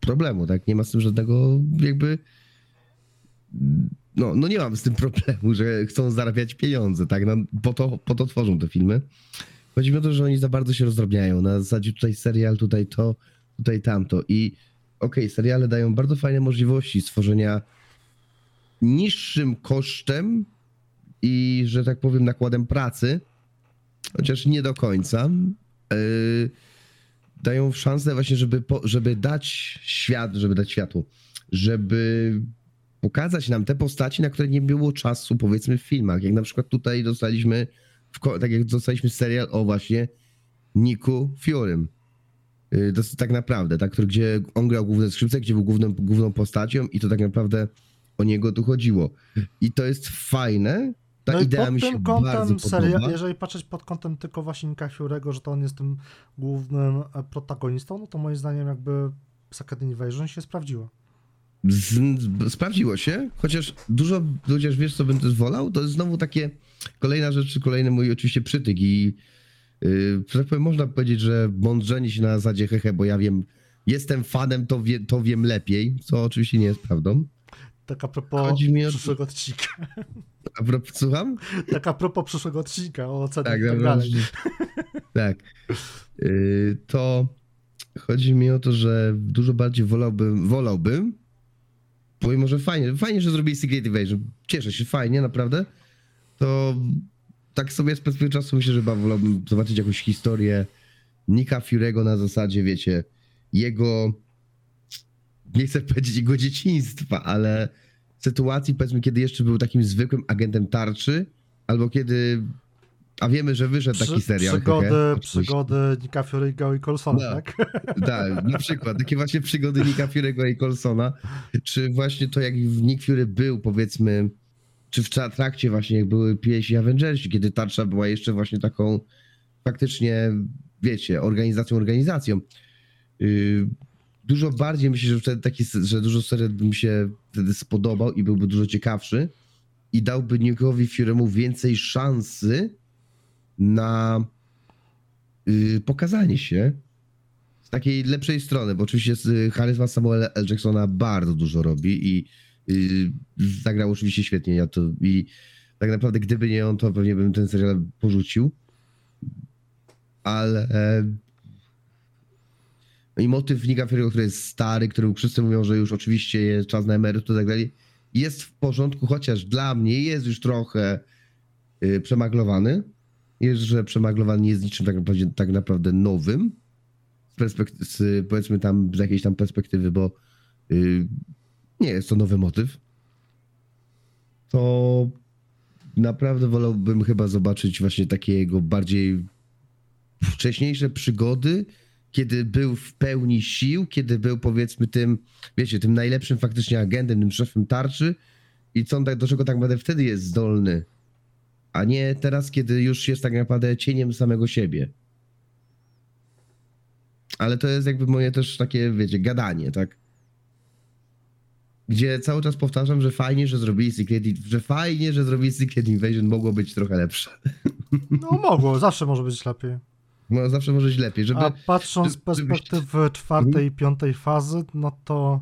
problemu, 0.00 0.46
tak? 0.46 0.66
Nie 0.66 0.76
ma 0.76 0.84
z 0.84 0.90
tym 0.90 1.00
żadnego 1.00 1.60
jakby 1.80 2.18
no, 4.16 4.34
no 4.34 4.48
nie 4.48 4.58
mam 4.58 4.76
z 4.76 4.82
tym 4.82 4.94
problemu, 5.04 5.54
że 5.54 5.86
chcą 5.86 6.10
zarabiać 6.10 6.54
pieniądze, 6.54 7.06
tak? 7.06 7.26
No, 7.26 7.36
po, 7.62 7.74
to, 7.74 7.98
po 7.98 8.14
to 8.14 8.26
tworzą 8.26 8.58
te 8.58 8.68
filmy. 8.68 9.00
Chodzi 9.74 9.92
mi 9.92 9.98
o 9.98 10.00
to, 10.00 10.12
że 10.12 10.24
oni 10.24 10.36
za 10.36 10.48
bardzo 10.48 10.72
się 10.72 10.84
rozdrabniają. 10.84 11.42
Na 11.42 11.60
zasadzie 11.60 11.92
tutaj 11.92 12.14
serial, 12.14 12.56
tutaj 12.56 12.86
to, 12.86 13.16
tutaj 13.56 13.82
tamto. 13.82 14.22
I 14.28 14.52
okej, 15.00 15.30
seriale 15.30 15.68
dają 15.68 15.94
bardzo 15.94 16.16
fajne 16.16 16.40
możliwości 16.40 17.00
stworzenia 17.00 17.62
niższym 18.82 19.56
kosztem 19.56 20.44
i, 21.22 21.62
że 21.66 21.84
tak 21.84 22.00
powiem, 22.00 22.24
nakładem 22.24 22.66
pracy, 22.66 23.20
chociaż 24.16 24.46
nie 24.46 24.62
do 24.62 24.74
końca. 24.74 25.30
Yy, 25.92 26.50
dają 27.42 27.72
szansę 27.72 28.14
właśnie, 28.14 28.36
żeby, 28.36 28.60
po, 28.60 28.80
żeby 28.84 29.16
dać 29.16 29.46
świat, 29.82 30.34
żeby 30.34 30.54
dać 30.54 30.70
światło, 30.70 31.04
żeby 31.52 32.40
pokazać 33.00 33.48
nam 33.48 33.64
te 33.64 33.74
postaci, 33.74 34.22
na 34.22 34.30
które 34.30 34.48
nie 34.48 34.60
było 34.60 34.92
czasu, 34.92 35.36
powiedzmy, 35.36 35.78
w 35.78 35.82
filmach. 35.82 36.22
Jak 36.22 36.32
na 36.32 36.42
przykład 36.42 36.68
tutaj 36.68 37.04
dostaliśmy, 37.04 37.66
w, 38.12 38.38
tak 38.40 38.50
jak 38.50 38.64
dostaliśmy 38.64 39.10
serial 39.10 39.48
o 39.50 39.64
właśnie 39.64 40.08
Niku 40.74 41.34
Fiorym. 41.38 41.88
Yy, 42.70 42.92
jest 42.96 43.16
tak 43.16 43.30
naprawdę, 43.30 43.78
tak, 43.78 43.90
gdzie 43.90 44.40
on 44.54 44.68
grał 44.68 44.86
główne 44.86 45.10
skrzypce, 45.10 45.40
gdzie 45.40 45.54
był 45.54 45.64
główną, 45.64 45.92
główną 45.92 46.32
postacią 46.32 46.86
i 46.86 47.00
to 47.00 47.08
tak 47.08 47.20
naprawdę 47.20 47.68
o 48.18 48.24
niego 48.24 48.52
tu 48.52 48.62
chodziło. 48.62 49.10
I 49.60 49.72
to 49.72 49.84
jest 49.84 50.08
fajne. 50.08 50.92
Ta 51.24 51.32
No 51.32 51.40
idea 51.40 51.64
pod 51.64 51.74
mi 51.74 51.80
się 51.80 52.02
kątem 52.02 52.60
seria, 52.60 52.98
jeżeli 53.10 53.34
patrzeć 53.34 53.64
pod 53.64 53.84
kątem 53.84 54.16
tylko 54.16 54.42
właśnie 54.42 54.68
Nika 54.68 54.88
Fury'ego, 54.88 55.32
że 55.32 55.40
to 55.40 55.50
on 55.50 55.62
jest 55.62 55.76
tym 55.76 55.96
głównym 56.38 57.02
e, 57.14 57.22
protagonistą, 57.22 57.98
no 57.98 58.06
to 58.06 58.18
moim 58.18 58.36
zdaniem 58.36 58.68
jakby 58.68 59.10
Secret 59.50 59.82
Invasion 59.82 60.28
się 60.28 60.40
sprawdziło. 60.40 60.90
Z, 61.68 62.00
sprawdziło 62.52 62.96
się, 62.96 63.30
chociaż 63.36 63.74
dużo, 63.88 64.22
chociaż 64.42 64.76
wiesz 64.76 64.96
co 64.96 65.04
bym 65.04 65.20
też 65.20 65.34
wolał, 65.34 65.70
to 65.70 65.80
jest 65.80 65.92
znowu 65.92 66.18
takie 66.18 66.50
kolejna 66.98 67.32
rzecz, 67.32 67.58
kolejny 67.58 67.90
mój 67.90 68.12
oczywiście 68.12 68.40
przytyk 68.40 68.80
i 68.80 69.16
yy, 69.80 70.24
tak 70.32 70.46
powiem, 70.46 70.62
można 70.62 70.86
powiedzieć, 70.86 71.20
że 71.20 71.50
mądrzenie 71.58 72.10
się 72.10 72.22
na 72.22 72.38
zasadzie 72.38 72.68
hehe, 72.68 72.92
bo 72.92 73.04
ja 73.04 73.18
wiem, 73.18 73.44
jestem 73.86 74.24
fanem, 74.24 74.66
to, 74.66 74.82
wie, 74.82 75.00
to 75.00 75.22
wiem 75.22 75.46
lepiej, 75.46 75.96
co 76.04 76.24
oczywiście 76.24 76.58
nie 76.58 76.66
jest 76.66 76.80
prawdą. 76.80 77.24
Tak 77.86 78.04
a 78.04 78.08
propos 78.08 78.48
Chodzi 78.50 78.72
mi 78.72 78.86
o- 78.86 78.88
przyszłego 78.88 79.22
odcinka. 79.22 79.86
A 80.60 80.64
propos, 80.64 80.96
słucham? 80.98 81.36
Tak 81.70 81.86
a 81.86 81.94
propos 81.94 82.24
przyszłego 82.24 82.60
odcinka 82.60 83.08
o 83.08 83.22
ocenach 83.22 83.52
Tak, 83.52 83.60
i 83.62 83.64
tak 83.68 83.82
dalej. 83.82 84.12
tak. 85.12 85.36
Yy, 86.18 86.78
to 86.86 87.28
chodzi 87.98 88.34
mi 88.34 88.50
o 88.50 88.58
to, 88.58 88.72
że 88.72 89.14
dużo 89.16 89.54
bardziej 89.54 89.86
wolałbym, 89.86 90.48
wolałbym, 90.48 91.12
powiem 92.18 92.40
może 92.40 92.58
fajnie, 92.58 92.96
fajnie, 92.96 93.20
że 93.20 93.30
zrobili 93.30 93.56
Secret 93.56 93.86
Invasion, 93.86 94.30
cieszę 94.46 94.72
się, 94.72 94.84
fajnie, 94.84 95.20
naprawdę, 95.22 95.64
to 96.38 96.76
tak 97.54 97.72
sobie 97.72 97.96
z 97.96 98.00
perspektywy 98.00 98.30
czasu 98.30 98.56
myślę, 98.56 98.72
że 98.72 98.80
chyba 98.80 98.94
wolałbym 98.94 99.44
zobaczyć 99.48 99.78
jakąś 99.78 100.00
historię 100.00 100.66
Nika 101.28 101.60
Fury'ego 101.60 102.04
na 102.04 102.16
zasadzie, 102.16 102.62
wiecie, 102.62 103.04
jego, 103.52 104.12
nie 105.54 105.66
chcę 105.66 105.80
powiedzieć 105.80 106.16
jego 106.16 106.36
dzieciństwa, 106.36 107.22
ale 107.24 107.68
sytuacji, 108.18 108.74
powiedzmy, 108.74 109.00
kiedy 109.00 109.20
jeszcze 109.20 109.44
był 109.44 109.58
takim 109.58 109.84
zwykłym 109.84 110.22
agentem 110.28 110.66
tarczy, 110.66 111.26
albo 111.66 111.88
kiedy, 111.90 112.42
a 113.20 113.28
wiemy, 113.28 113.54
że 113.54 113.68
wyszedł 113.68 113.98
taki 113.98 114.12
Przy- 114.12 114.20
serial. 114.20 114.54
Przygody, 114.56 114.88
przygody 115.20 115.74
Nika 116.02 116.22
Fury'ego 116.22 116.76
i 116.76 116.80
Colsona, 116.80 117.18
No. 117.30 117.34
tak? 117.34 117.54
Tak, 118.06 118.44
na 118.44 118.58
przykład 118.58 118.98
takie 118.98 119.16
właśnie 119.16 119.40
przygody 119.40 119.84
Nika 119.84 120.06
Fury'ego 120.06 120.48
i 120.48 120.56
Colsona, 120.56 121.12
czy 121.62 121.90
właśnie 121.90 122.28
to 122.28 122.40
jak 122.40 122.54
Nick 122.56 123.04
Fury 123.04 123.26
był 123.26 123.58
powiedzmy, 123.60 124.30
czy 124.90 125.02
w 125.02 125.10
tra- 125.10 125.30
trakcie 125.30 125.70
właśnie 125.70 125.96
jak 125.98 126.08
były 126.08 126.36
pieśni 126.36 126.76
Avengersi, 126.76 127.30
kiedy 127.30 127.50
tarcza 127.50 127.86
była 127.86 128.08
jeszcze 128.08 128.32
właśnie 128.32 128.58
taką 128.58 129.00
faktycznie, 129.64 130.30
wiecie, 130.82 131.22
organizacją, 131.22 131.76
organizacją. 131.76 132.40
Yy, 133.18 133.68
dużo 134.24 134.50
bardziej 134.50 134.90
myślę, 134.90 135.08
że 135.10 135.20
wtedy 135.20 135.42
taki, 135.42 135.64
że 135.82 136.00
dużo 136.00 136.22
serial 136.22 136.48
by 136.48 136.64
mi 136.64 136.74
się 136.74 137.10
wtedy 137.32 137.54
spodobał 137.54 138.12
i 138.12 138.22
byłby 138.22 138.46
dużo 138.46 138.66
ciekawszy 138.66 139.28
i 139.92 140.02
dałby 140.02 140.38
Nickowi 140.38 140.86
Fury'emu 140.86 141.28
więcej 141.28 141.76
szansy 141.76 142.74
na 143.58 144.24
yy, 145.46 145.80
pokazanie 145.80 146.38
się 146.38 146.72
z 147.62 147.70
takiej 147.70 148.02
lepszej 148.04 148.40
strony, 148.40 148.74
bo 148.74 148.84
oczywiście 148.84 149.16
z- 149.16 149.54
charyzma 149.54 149.86
Samuela 149.86 150.28
L. 150.28 150.46
Jacksona 150.50 150.86
bardzo 150.86 151.34
dużo 151.34 151.62
robi 151.62 152.08
i 152.16 152.28
Yy, 152.66 153.12
zagrał 153.62 153.90
oczywiście 153.90 154.24
świetnie, 154.24 154.54
ja 154.54 154.66
to 154.66 154.80
i 155.00 155.26
tak 155.78 155.90
naprawdę 155.90 156.20
gdyby 156.20 156.48
nie 156.48 156.66
on, 156.66 156.76
to 156.76 156.92
pewnie 156.92 157.14
bym 157.16 157.32
ten 157.32 157.48
serial 157.48 157.82
porzucił. 158.00 158.50
Ale 160.22 160.68
i 163.16 163.28
motyw 163.28 163.66
Nika 163.66 163.86
Fury'ego, 163.86 164.08
który 164.08 164.24
jest 164.24 164.44
stary, 164.44 164.88
który 164.88 165.14
wszyscy 165.14 165.42
mówią, 165.42 165.64
że 165.64 165.76
już 165.76 165.92
oczywiście 165.92 166.40
jest 166.40 166.68
czas 166.68 166.86
na 166.86 166.94
emeryturę 166.94 167.38
i 167.38 167.40
tak 167.40 167.46
dalej, 167.46 167.74
jest 168.14 168.42
w 168.42 168.52
porządku, 168.52 169.06
chociaż 169.06 169.44
dla 169.44 169.74
mnie 169.74 170.02
jest 170.02 170.26
już 170.26 170.40
trochę 170.40 171.00
y, 171.84 172.00
przemaglowany. 172.00 172.82
Jest, 173.40 173.62
że 173.62 173.84
przemaglowany 173.84 174.46
jest 174.46 174.62
niczym 174.62 174.86
tak 174.86 174.96
naprawdę, 174.96 175.26
tak 175.26 175.48
naprawdę 175.48 175.92
nowym. 175.92 176.52
Z, 177.36 177.40
perspek- 177.40 177.84
z 177.84 178.28
powiedzmy 178.28 178.58
tam 178.58 178.90
z 178.94 178.98
jakiejś 178.98 179.22
tam 179.22 179.34
perspektywy, 179.34 179.90
bo 179.90 180.12
y, 180.72 181.08
nie 181.80 181.88
jest 181.88 182.08
to 182.08 182.16
nowy 182.16 182.38
motyw. 182.38 182.78
To 184.48 185.10
naprawdę 185.96 186.48
wolałbym 186.48 187.04
chyba 187.04 187.28
zobaczyć 187.28 187.80
właśnie 187.80 188.06
takie 188.06 188.38
jego 188.38 188.60
bardziej 188.60 189.24
wcześniejsze 190.22 190.90
przygody, 190.90 191.66
kiedy 192.12 192.44
był 192.44 192.76
w 192.76 192.94
pełni 192.94 193.42
sił, 193.42 193.86
kiedy 193.86 194.18
był 194.18 194.38
powiedzmy 194.38 194.86
tym, 194.86 195.18
wiecie, 195.56 195.78
tym 195.78 195.94
najlepszym 195.94 196.38
faktycznie 196.38 196.80
agentem, 196.80 197.20
tym 197.20 197.30
szefem 197.30 197.66
tarczy 197.66 198.14
i 198.74 198.84
co 198.84 198.96
on 198.96 199.04
tak, 199.04 199.16
do 199.18 199.28
czego 199.28 199.44
tak 199.44 199.56
naprawdę 199.56 199.78
wtedy 199.78 200.04
jest 200.04 200.24
zdolny, 200.24 200.84
a 201.72 201.84
nie 201.84 202.14
teraz, 202.14 202.50
kiedy 202.50 202.82
już 202.82 203.08
jest 203.08 203.22
tak 203.22 203.32
naprawdę 203.32 203.76
cieniem 203.76 204.12
samego 204.12 204.46
siebie. 204.46 204.88
Ale 207.38 207.58
to 207.58 207.68
jest 207.68 207.86
jakby 207.86 208.06
moje 208.06 208.32
też 208.32 208.56
takie, 208.56 208.92
wiecie, 208.92 209.18
gadanie, 209.18 209.72
tak? 209.72 209.96
Gdzie 211.88 212.20
cały 212.20 212.42
czas 212.42 212.56
powtarzam, 212.56 213.00
że 213.00 213.10
fajnie, 213.10 213.46
że 213.46 213.58
zrobili 213.58 213.92
Secret, 213.92 214.24
że 214.46 214.60
fajnie, 214.60 215.12
że 215.12 215.24
zrobili 215.24 215.52
Secret 215.52 215.88
Invasion, 215.88 216.28
mogło 216.28 216.52
być 216.52 216.74
trochę 216.74 216.96
lepsze. 216.96 217.30
No 218.10 218.30
mogło, 218.30 218.78
zawsze 218.78 219.06
może 219.06 219.22
być 219.22 219.44
lepiej. 219.44 219.78
No 220.30 220.48
zawsze 220.50 220.72
może 220.72 221.00
lepiej, 221.00 221.24
żeby... 221.24 221.40
A 221.40 221.52
patrząc 221.66 222.12
z 222.12 222.16
perspektywy 222.16 223.10
czwartej 223.12 223.66
i 223.66 223.70
piątej 223.70 224.14
fazy, 224.14 224.64
no 224.74 224.92
to 225.04 225.40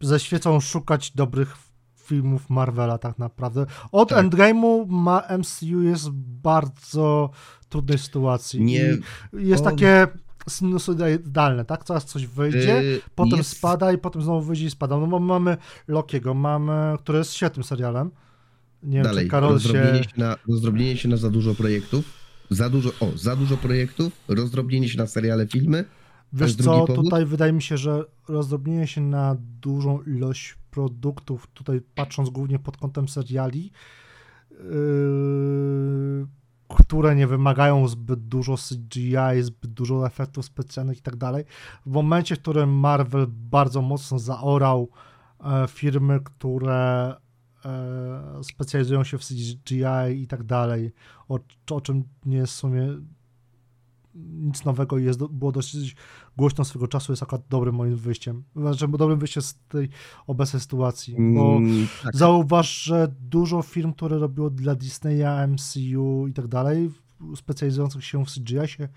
ze 0.00 0.20
świecą 0.20 0.60
szukać 0.60 1.10
dobrych 1.10 1.56
filmów 1.96 2.50
Marvela 2.50 2.98
tak 2.98 3.18
naprawdę. 3.18 3.66
Od 3.92 4.08
Tak. 4.08 4.26
Endgame'u 4.26 4.86
ma 4.88 5.22
MCU 5.38 5.82
jest 5.82 6.08
w 6.08 6.12
bardzo 6.42 7.30
trudnej 7.68 7.98
sytuacji. 7.98 8.64
Nie, 8.64 8.94
I 9.40 9.46
jest 9.46 9.66
on- 9.66 9.70
takie 9.70 10.06
sinusoidalne, 10.48 11.64
tak? 11.64 11.84
Coraz 11.84 12.04
coś 12.04 12.26
wyjdzie, 12.26 12.82
Yy, 12.82 13.00
potem 13.14 13.38
jest- 13.38 13.50
spada 13.56 13.92
i 13.92 13.98
potem 13.98 14.22
znowu 14.22 14.40
wyjdzie 14.42 14.66
i 14.66 14.70
spada. 14.70 14.96
No 14.98 15.06
bo 15.06 15.18
mamy 15.20 15.56
Lokiego, 15.88 16.34
mamy, 16.34 16.96
który 16.98 17.18
jest 17.18 17.34
świetnym 17.34 17.64
serialem. 17.64 18.10
Nie 18.82 18.96
wiem, 18.96 19.04
Dalej, 19.04 19.24
czy 19.24 19.30
Karol 19.30 19.60
się... 19.60 19.68
się... 19.68 20.02
na, 20.16 20.36
rozdrobnienie 20.48 20.96
się 20.96 21.08
na 21.08 21.16
za 21.16 21.30
dużo 21.30 21.54
projektów. 21.54 22.04
Za 22.50 22.70
dużo, 22.70 22.90
o, 23.00 23.18
za 23.18 23.36
dużo 23.36 23.56
projektów, 23.56 24.12
rozdrobnienie 24.28 24.88
się 24.88 24.98
na 24.98 25.06
seriale, 25.06 25.46
filmy. 25.46 25.84
Wiesz 26.32 26.56
co, 26.56 26.86
tutaj 26.86 27.26
wydaje 27.26 27.52
mi 27.52 27.62
się, 27.62 27.76
że 27.76 28.04
rozdrobnienie 28.28 28.86
się 28.86 29.00
na 29.00 29.36
dużą 29.60 30.02
ilość 30.02 30.56
produktów, 30.70 31.46
tutaj 31.46 31.80
patrząc 31.94 32.30
głównie 32.30 32.58
pod 32.58 32.76
kątem 32.76 33.08
seriali, 33.08 33.70
yy, 34.50 36.26
które 36.68 37.16
nie 37.16 37.26
wymagają 37.26 37.88
zbyt 37.88 38.20
dużo 38.28 38.56
CGI, 38.56 39.42
zbyt 39.42 39.70
dużo 39.70 40.06
efektów 40.06 40.44
specjalnych 40.44 40.98
i 40.98 41.02
tak 41.02 41.16
dalej. 41.16 41.44
W 41.86 41.90
momencie, 41.90 42.36
w 42.36 42.38
którym 42.38 42.70
Marvel 42.78 43.26
bardzo 43.28 43.82
mocno 43.82 44.18
zaorał 44.18 44.88
e, 45.44 45.66
firmy, 45.68 46.20
które 46.24 47.14
specjalizują 48.42 49.04
się 49.04 49.18
w 49.18 49.26
CGI 49.26 50.22
i 50.22 50.26
tak 50.26 50.44
dalej, 50.44 50.92
o, 51.28 51.38
o 51.70 51.80
czym 51.80 52.04
nie 52.26 52.36
jest 52.36 52.52
w 52.52 52.56
sumie 52.56 52.88
nic 54.16 54.64
nowego 54.64 54.98
i 54.98 55.04
jest, 55.04 55.26
było 55.26 55.52
dosyć 55.52 55.96
głośno 56.36 56.64
swego 56.64 56.88
czasu, 56.88 57.12
jest 57.12 57.22
akurat 57.22 57.42
dobrym 57.50 57.74
moim 57.74 57.96
wyjściem. 57.96 58.44
Znaczy, 58.56 58.88
dobrym 58.88 59.18
wyjściem 59.18 59.42
z 59.42 59.58
tej 59.68 59.88
obecnej 60.26 60.60
sytuacji, 60.60 61.14
bo 61.34 61.56
Mm, 61.56 61.86
tak. 62.02 62.16
zauważ, 62.16 62.82
że 62.82 63.14
dużo 63.20 63.62
firm, 63.62 63.92
które 63.92 64.18
robiło 64.18 64.50
dla 64.50 64.74
Disneya, 64.74 65.48
MCU 65.48 66.26
i 66.26 66.32
tak 66.32 66.48
dalej, 66.48 66.90
specjalizujących 67.36 68.04
się 68.04 68.24
w 68.24 68.34
CGI 68.34 68.68
się 68.68 68.88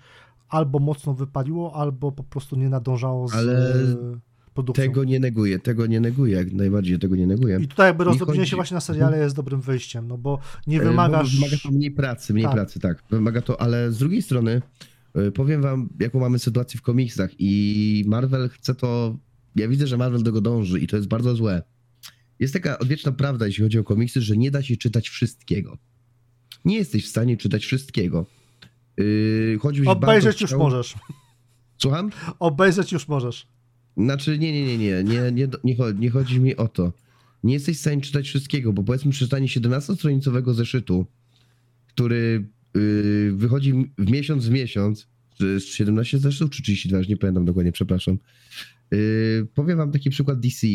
albo 0.48 0.78
mocno 0.78 1.14
wypaliło, 1.14 1.74
albo 1.74 2.12
po 2.12 2.24
prostu 2.24 2.56
nie 2.56 2.68
nadążało 2.68 3.28
z 3.28 3.34
Ale 3.34 3.74
e, 3.74 4.20
produkcją. 4.54 4.84
Tego 4.84 5.04
nie 5.04 5.20
neguję, 5.20 5.58
tego 5.58 5.86
nie 5.86 6.00
neguję, 6.00 6.36
jak 6.36 6.52
najbardziej 6.52 6.98
tego 6.98 7.16
nie 7.16 7.26
neguję. 7.26 7.58
I 7.62 7.68
tutaj 7.68 7.86
jakby 7.86 8.04
rozdrobnienie 8.04 8.46
się 8.46 8.56
właśnie 8.56 8.74
na 8.74 8.80
seriale 8.80 9.18
jest 9.18 9.36
dobrym 9.36 9.60
wyjściem, 9.60 10.08
no 10.08 10.18
bo 10.18 10.38
nie 10.66 10.80
E, 10.80 10.84
wymagasz... 10.84 11.34
bo 11.36 11.40
Wymaga 11.40 11.56
to 11.62 11.70
mniej 11.70 11.90
pracy, 11.90 12.32
mniej 12.32 12.44
Tak. 12.44 12.52
pracy, 12.54 12.80
tak. 12.80 13.02
Wymaga 13.10 13.42
to, 13.42 13.60
ale 13.60 13.92
z 13.92 13.98
drugiej 13.98 14.22
strony 14.22 14.62
e, 15.14 15.30
powiem 15.30 15.62
wam, 15.62 15.88
jaką 16.00 16.20
mamy 16.20 16.38
sytuację 16.38 16.78
w 16.78 16.82
komiksach 16.82 17.30
i 17.38 18.04
Marvel 18.06 18.48
chce 18.48 18.74
to... 18.74 19.16
Ja 19.56 19.68
widzę, 19.68 19.86
że 19.86 19.96
Marvel 19.96 20.18
do 20.18 20.24
tego 20.24 20.40
dąży 20.40 20.80
i 20.80 20.86
to 20.86 20.96
jest 20.96 21.08
bardzo 21.08 21.36
złe. 21.36 21.62
Jest 22.38 22.52
taka 22.54 22.78
odwieczna 22.78 23.12
prawda, 23.12 23.46
jeśli 23.46 23.62
chodzi 23.62 23.78
o 23.78 23.84
komiksy, 23.84 24.20
że 24.20 24.36
nie 24.36 24.50
da 24.50 24.62
się 24.62 24.76
czytać 24.76 25.08
wszystkiego. 25.08 25.78
Nie 26.64 26.76
jesteś 26.76 27.04
w 27.04 27.08
stanie 27.08 27.36
czytać 27.36 27.64
wszystkiego. 27.64 28.26
Yy, 28.96 29.58
Obejrzeć 29.86 30.40
już 30.40 30.50
chciał- 30.50 30.58
możesz. 30.60 30.94
Słucham? 31.78 32.10
Obejrzeć 32.38 32.92
już 32.92 33.08
możesz. 33.08 33.46
Znaczy, 33.96 34.38
nie, 34.38 34.52
nie, 34.52 34.66
nie, 34.66 34.78
nie, 34.78 35.04
nie, 35.04 35.32
nie, 35.32 35.48
nie, 35.64 35.76
chodzi, 35.76 36.00
nie 36.00 36.10
chodzi 36.10 36.40
mi 36.40 36.56
o 36.56 36.68
to. 36.68 36.92
Nie 37.44 37.54
jesteś 37.54 37.76
w 37.76 37.80
stanie 37.80 38.00
czytać 38.00 38.28
wszystkiego, 38.28 38.72
bo 38.72 38.82
powiedzmy 38.82 39.10
przeczytanie 39.10 39.46
17-stronicowego 39.46 40.54
zeszytu, 40.54 41.06
który 41.86 42.48
yy, 42.74 43.32
wychodzi 43.32 43.92
w 43.98 44.10
miesiąc 44.10 44.46
w 44.46 44.50
miesiąc, 44.50 45.08
czy 45.38 45.60
17 45.60 46.18
zeszytów, 46.18 46.50
czy 46.50 46.62
32, 46.62 46.98
już 46.98 47.08
nie 47.08 47.16
pamiętam 47.16 47.44
dokładnie, 47.44 47.72
przepraszam. 47.72 48.18
Yy, 48.90 49.46
powiem 49.54 49.78
wam 49.78 49.92
taki 49.92 50.10
przykład 50.10 50.40
DC. 50.40 50.66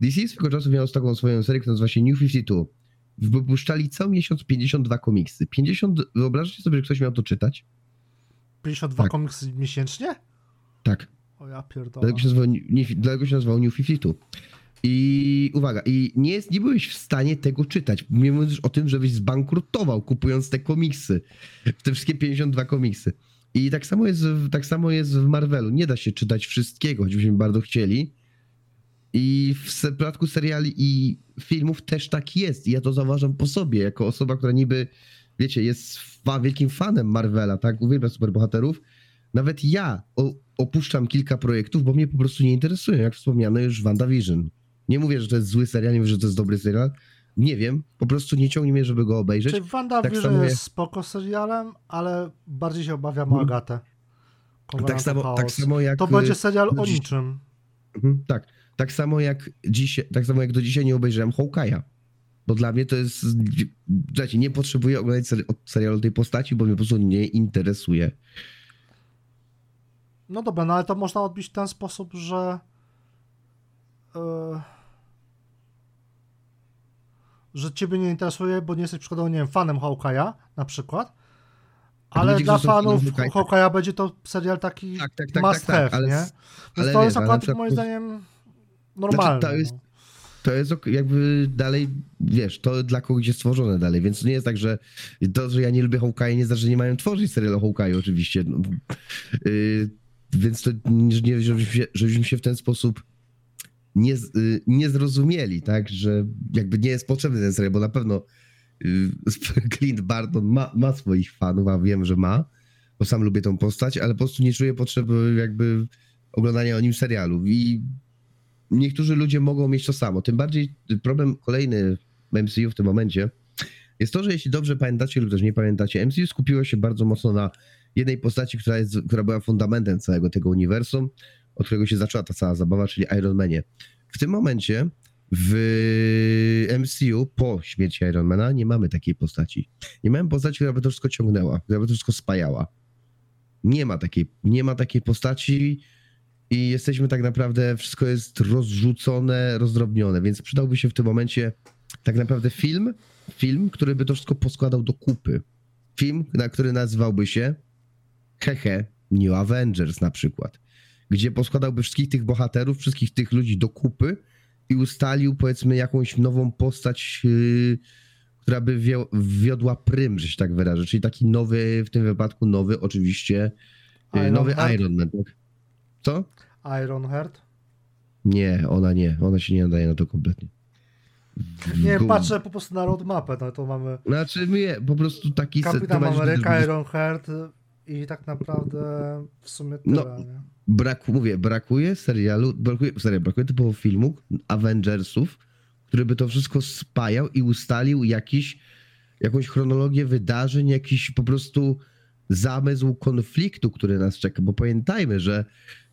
DC 0.00 0.28
swego 0.28 0.50
czasu 0.50 0.70
miał 0.70 0.88
taką 0.88 1.14
swoją 1.14 1.42
serię, 1.42 1.60
która 1.60 1.72
nazywa 1.72 1.88
się 1.88 2.02
New 2.02 2.18
52. 2.18 2.64
Wypuszczali 3.18 3.88
co 3.88 4.08
miesiąc 4.08 4.44
52 4.44 4.98
komiksy. 4.98 5.46
50, 5.46 6.00
wyobraźcie 6.14 6.62
sobie, 6.62 6.76
że 6.76 6.82
ktoś 6.82 7.00
miał 7.00 7.12
to 7.12 7.22
czytać? 7.22 7.64
52 8.62 9.04
Tak. 9.04 9.10
komiksy 9.10 9.52
miesięcznie? 9.52 10.14
Tak. 10.82 11.13
O 11.44 11.48
ja 11.48 11.62
pierdolę. 11.62 12.06
Dlatego 12.06 12.18
się 12.18 12.24
nazywał, 12.24 12.44
nie, 12.70 12.84
dlatego 12.96 13.26
się 13.26 13.34
nazywał 13.34 13.58
New 13.58 13.76
52. 13.76 14.14
I 14.82 15.50
uwaga, 15.54 15.82
i 15.86 16.12
nie, 16.16 16.32
jest, 16.32 16.50
nie 16.50 16.60
byłeś 16.60 16.88
w 16.88 16.94
stanie 16.94 17.36
tego 17.36 17.64
czytać. 17.64 18.04
Nie 18.10 18.28
już 18.28 18.60
o 18.60 18.68
tym, 18.68 18.88
żebyś 18.88 19.12
zbankrutował 19.12 20.02
kupując 20.02 20.50
te 20.50 20.58
komiksy. 20.58 21.20
Te 21.82 21.92
wszystkie 21.92 22.14
52 22.14 22.64
komiksy. 22.64 23.12
I 23.54 23.70
tak 23.70 23.86
samo 23.86 24.06
jest, 24.06 24.24
tak 24.50 24.66
samo 24.66 24.90
jest 24.90 25.16
w 25.18 25.26
Marvelu. 25.26 25.70
Nie 25.70 25.86
da 25.86 25.96
się 25.96 26.12
czytać 26.12 26.46
wszystkiego, 26.46 27.02
choćbyśmy 27.04 27.32
bardzo 27.32 27.60
chcieli. 27.60 28.12
I 29.12 29.54
w 29.56 29.64
przypadku 29.64 30.26
seriali 30.26 30.74
i 30.76 31.18
filmów 31.40 31.82
też 31.82 32.08
tak 32.08 32.36
jest. 32.36 32.68
I 32.68 32.70
ja 32.70 32.80
to 32.80 32.92
zauważam 32.92 33.34
po 33.34 33.46
sobie, 33.46 33.80
jako 33.80 34.06
osoba, 34.06 34.36
która 34.36 34.52
niby, 34.52 34.86
wiecie, 35.38 35.62
jest 35.62 35.98
fa- 35.98 36.40
wielkim 36.40 36.68
fanem 36.68 37.06
Marvela, 37.06 37.58
tak? 37.58 37.82
Uwielbia 37.82 38.08
superbohaterów. 38.08 38.80
Nawet 39.34 39.64
ja 39.64 40.02
o, 40.16 40.34
opuszczam 40.58 41.06
kilka 41.06 41.38
projektów, 41.38 41.82
bo 41.82 41.92
mnie 41.92 42.06
po 42.06 42.18
prostu 42.18 42.42
nie 42.42 42.52
interesują, 42.52 42.98
jak 43.02 43.14
wspomniano 43.14 43.60
już 43.60 43.82
WandaVision. 43.82 44.50
Nie 44.88 44.98
mówię, 44.98 45.20
że 45.20 45.28
to 45.28 45.36
jest 45.36 45.48
zły 45.48 45.66
serial, 45.66 45.92
nie 45.92 45.98
mówię, 45.98 46.10
że 46.10 46.18
to 46.18 46.26
jest 46.26 46.36
dobry 46.36 46.58
serial. 46.58 46.90
Nie 47.36 47.56
wiem, 47.56 47.82
po 47.98 48.06
prostu 48.06 48.36
nie 48.36 48.48
ciągnie 48.48 48.72
mnie, 48.72 48.84
żeby 48.84 49.04
go 49.04 49.18
obejrzeć. 49.18 49.54
Czy 49.54 49.60
WandaVision 49.60 50.22
tak 50.22 50.32
jest 50.32 50.44
jak- 50.44 50.58
spoko 50.60 51.02
serialem, 51.02 51.72
ale 51.88 52.30
bardziej 52.46 52.84
się 52.84 52.94
obawiam 52.94 53.32
o 53.32 53.40
Mhm. 53.40 53.48
Agatę. 53.48 53.80
Tak 54.86 55.02
samo, 55.02 55.34
tak 55.34 55.50
samo 55.50 55.80
jak... 55.80 55.98
To 55.98 56.06
będzie 56.06 56.34
serial 56.34 56.68
o 56.78 56.86
niczym. 56.86 57.38
Mhm, 57.96 58.24
tak. 58.26 58.46
Tak 58.76 58.92
samo 58.92 59.20
jak 59.20 59.50
dzisiaj, 59.68 60.04
tak 60.12 60.26
samo 60.26 60.42
jak 60.42 60.52
do 60.52 60.62
dzisiaj 60.62 60.84
nie 60.84 60.96
obejrzałem 60.96 61.30
Hawkeye'a. 61.30 61.82
Bo 62.46 62.54
dla 62.54 62.72
mnie 62.72 62.86
to 62.86 62.96
jest. 62.96 63.26
Słuchajcie, 64.08 64.38
nie 64.38 64.50
potrzebuję 64.50 65.00
oglądać 65.00 65.26
serialu 65.64 66.00
tej 66.00 66.12
postaci, 66.12 66.54
bo 66.56 66.64
mnie 66.64 66.72
po 66.74 66.76
prostu 66.76 66.96
nie 66.96 67.26
interesuje. 67.26 68.10
No 70.34 70.42
dobra, 70.42 70.64
no 70.64 70.74
ale 70.74 70.84
to 70.84 70.94
można 70.94 71.22
odbić 71.22 71.46
w 71.46 71.52
ten 71.52 71.68
sposób, 71.68 72.12
że 72.12 72.58
e, 74.16 74.60
że 77.54 77.72
ciebie 77.72 77.98
nie 77.98 78.10
interesuje, 78.10 78.62
bo 78.62 78.74
nie 78.74 78.82
jesteś 78.82 79.00
przykładowo, 79.00 79.28
nie 79.28 79.38
wiem, 79.38 79.48
fanem 79.48 79.76
Hawkeye'a 79.78 80.32
na 80.56 80.64
przykład, 80.64 81.12
ale 82.10 82.32
ludzie, 82.32 82.44
dla 82.44 82.58
fanów 82.58 83.02
Hawkeye'a- 83.04 83.72
będzie 83.72 83.92
to 83.92 84.12
serial 84.24 84.58
taki 84.58 84.98
Tak, 84.98 85.10
tak, 85.14 85.30
tak, 85.32 85.42
must 85.42 85.66
tak, 85.66 85.76
tak, 85.76 85.92
have, 85.92 85.96
ale- 85.96 86.08
nie? 86.08 86.14
Więc 86.14 86.32
ale 86.76 86.92
to 86.92 87.04
jest 87.04 87.16
akurat 87.16 87.48
moim 87.56 87.70
zdaniem 87.72 88.20
normalne. 88.96 89.40
to 89.40 89.56
jest- 89.56 89.72
no. 89.72 89.78
To 90.42 90.52
jest 90.52 90.72
ok- 90.72 90.86
jakby 90.86 91.46
dalej, 91.48 91.88
wiesz, 92.20 92.60
to 92.60 92.82
dla 92.82 93.00
kogoś 93.00 93.26
jest 93.26 93.38
stworzone 93.38 93.78
dalej, 93.78 94.00
więc 94.00 94.24
nie 94.24 94.32
jest 94.32 94.44
tak, 94.46 94.56
że 94.56 94.78
to, 95.34 95.50
że 95.50 95.60
ja 95.62 95.70
nie 95.70 95.82
lubię 95.82 95.98
Hawkeye'a 95.98 96.36
nie 96.36 96.46
znaczy, 96.46 96.60
że 96.62 96.68
nie 96.68 96.76
mają 96.76 96.96
tworzyć 96.96 97.32
serialu 97.32 97.60
Hawkeye'u 97.60 97.98
oczywiście. 97.98 98.44
No, 98.46 98.58
yy, 99.44 99.90
więc 100.36 100.62
to 100.62 100.70
nie, 100.90 101.42
się, 101.42 101.86
żebyśmy 101.94 102.24
się 102.24 102.36
w 102.36 102.40
ten 102.40 102.56
sposób 102.56 103.02
nie, 103.94 104.14
y, 104.14 104.60
nie 104.66 104.90
zrozumieli, 104.90 105.62
tak, 105.62 105.88
że 105.88 106.26
jakby 106.54 106.78
nie 106.78 106.90
jest 106.90 107.06
potrzebny 107.06 107.40
ten 107.40 107.52
serial, 107.52 107.72
bo 107.72 107.80
na 107.80 107.88
pewno 107.88 108.24
y, 108.84 109.10
Clint 109.78 110.00
Barton 110.00 110.44
ma, 110.44 110.72
ma 110.76 110.92
swoich 110.92 111.32
fanów, 111.32 111.68
a 111.68 111.78
wiem, 111.78 112.04
że 112.04 112.16
ma, 112.16 112.44
bo 112.98 113.04
sam 113.04 113.22
lubię 113.22 113.40
tą 113.40 113.58
postać, 113.58 113.98
ale 113.98 114.14
po 114.14 114.18
prostu 114.18 114.42
nie 114.42 114.52
czuję 114.52 114.74
potrzeby 114.74 115.34
jakby 115.38 115.86
oglądania 116.32 116.76
o 116.76 116.80
nim 116.80 116.94
serialu. 116.94 117.46
I 117.46 117.82
niektórzy 118.70 119.16
ludzie 119.16 119.40
mogą 119.40 119.68
mieć 119.68 119.86
to 119.86 119.92
samo, 119.92 120.22
tym 120.22 120.36
bardziej 120.36 120.74
problem 121.02 121.36
kolejny 121.36 121.96
w 122.32 122.42
MCU 122.42 122.70
w 122.70 122.74
tym 122.74 122.86
momencie 122.86 123.30
jest 124.00 124.12
to, 124.12 124.24
że 124.24 124.32
jeśli 124.32 124.50
dobrze 124.50 124.76
pamiętacie 124.76 125.20
lub 125.20 125.30
też 125.30 125.42
nie 125.42 125.52
pamiętacie, 125.52 126.06
MCU 126.06 126.26
skupiło 126.26 126.64
się 126.64 126.76
bardzo 126.76 127.04
mocno 127.04 127.32
na 127.32 127.50
jednej 127.96 128.18
postaci, 128.18 128.58
która, 128.58 128.78
jest, 128.78 128.96
która 129.06 129.24
była 129.24 129.40
fundamentem 129.40 130.00
całego 130.00 130.30
tego 130.30 130.50
uniwersum, 130.50 131.08
od 131.54 131.66
którego 131.66 131.86
się 131.86 131.96
zaczęła 131.96 132.24
ta 132.24 132.34
cała 132.34 132.54
zabawa, 132.54 132.88
czyli 132.88 133.06
Iron 133.18 133.36
Manie. 133.36 133.62
W 134.08 134.18
tym 134.18 134.30
momencie 134.30 134.88
w 135.32 136.66
MCU 136.78 137.26
po 137.26 137.60
śmierci 137.62 138.04
Ironmana 138.04 138.52
nie 138.52 138.66
mamy 138.66 138.88
takiej 138.88 139.14
postaci. 139.14 139.70
Nie 140.04 140.10
mamy 140.10 140.28
postaci, 140.28 140.54
która 140.54 140.72
by 140.72 140.80
to 140.80 140.90
wszystko 140.90 141.08
ciągnęła, 141.08 141.60
która 141.60 141.80
by 141.80 141.86
to 141.86 141.92
wszystko 141.92 142.12
spajała. 142.12 142.66
Nie 143.64 143.86
ma 143.86 143.98
takiej, 143.98 144.26
nie 144.44 144.64
ma 144.64 144.74
takiej 144.74 145.02
postaci 145.02 145.80
i 146.50 146.68
jesteśmy 146.68 147.08
tak 147.08 147.22
naprawdę, 147.22 147.76
wszystko 147.76 148.06
jest 148.06 148.40
rozrzucone, 148.40 149.58
rozdrobnione, 149.58 150.22
więc 150.22 150.42
przydałby 150.42 150.76
się 150.76 150.88
w 150.88 150.94
tym 150.94 151.04
momencie 151.04 151.52
tak 152.02 152.16
naprawdę 152.16 152.50
film, 152.50 152.94
film, 153.32 153.70
który 153.70 153.94
by 153.94 154.04
to 154.04 154.14
wszystko 154.14 154.34
poskładał 154.34 154.82
do 154.82 154.92
kupy. 154.92 155.40
Film, 155.96 156.24
na 156.34 156.48
który 156.48 156.72
nazywałby 156.72 157.26
się 157.26 157.54
Hehe, 158.44 158.84
New 159.10 159.32
Avengers 159.32 160.00
na 160.00 160.10
przykład, 160.10 160.58
gdzie 161.10 161.30
poskładałby 161.30 161.82
wszystkich 161.82 162.08
tych 162.08 162.24
bohaterów, 162.24 162.78
wszystkich 162.78 163.14
tych 163.14 163.32
ludzi 163.32 163.58
do 163.58 163.68
kupy 163.68 164.16
i 164.68 164.74
ustalił 164.76 165.34
powiedzmy 165.34 165.76
jakąś 165.76 166.16
nową 166.16 166.52
postać, 166.52 167.20
yy, 167.24 167.78
która 168.40 168.60
by 168.60 168.78
wio- 168.78 169.08
wiodła 169.12 169.76
prym, 169.76 170.18
że 170.18 170.28
się 170.28 170.36
tak 170.36 170.54
wyrażę, 170.54 170.86
czyli 170.86 171.00
taki 171.00 171.26
nowy, 171.26 171.84
w 171.86 171.90
tym 171.90 172.04
wypadku 172.04 172.46
nowy 172.46 172.80
oczywiście, 172.80 173.52
yy, 174.14 174.20
Iron 174.20 174.34
nowy 174.34 174.54
Man? 174.54 174.72
Iron 174.72 174.94
Man. 174.94 175.10
Tak? 175.10 175.36
Co? 176.02 176.24
Ironheart? 176.84 177.40
Nie, 178.24 178.64
ona 178.68 178.92
nie, 178.92 179.18
ona 179.20 179.38
się 179.38 179.54
nie 179.54 179.62
nadaje 179.62 179.86
na 179.86 179.94
to 179.94 180.06
kompletnie. 180.06 180.48
Nie, 181.82 181.98
patrzę 182.08 182.40
po 182.40 182.50
prostu 182.50 182.74
na 182.74 182.84
roadmapę, 182.84 183.36
no 183.40 183.52
to 183.52 183.66
mamy 183.66 183.98
Znaczy 184.06 184.48
nie, 184.48 184.76
po 184.86 184.96
prostu 184.96 185.30
taki... 185.30 185.60
Kapitan 185.60 186.00
będzie- 186.02 186.22
Ameryka, 186.22 186.62
Ironheart 186.64 187.30
i 187.86 188.06
tak 188.06 188.26
naprawdę 188.26 188.80
w 189.40 189.50
sumie 189.50 189.78
tyle, 189.78 189.96
No. 189.96 190.18
nie? 190.18 190.40
Braku, 190.68 191.12
mówię, 191.12 191.38
brakuje 191.38 191.96
serialu, 191.96 192.54
brakuje, 192.54 192.92
serio, 192.98 193.20
brakuje 193.20 193.44
typowo 193.44 193.72
filmu 193.72 194.16
Avengersów, 194.48 195.38
który 195.86 196.04
by 196.04 196.16
to 196.16 196.28
wszystko 196.28 196.62
spajał 196.62 197.28
i 197.28 197.42
ustalił 197.42 198.04
jakiś, 198.04 198.58
jakąś 199.20 199.48
chronologię 199.48 200.06
wydarzeń, 200.06 200.68
jakiś 200.68 201.10
po 201.10 201.22
prostu 201.22 201.78
zamysł 202.28 202.94
konfliktu, 202.94 203.70
który 203.70 203.98
nas 203.98 204.18
czeka, 204.18 204.42
bo 204.42 204.52
pamiętajmy, 204.52 205.20
że 205.20 205.44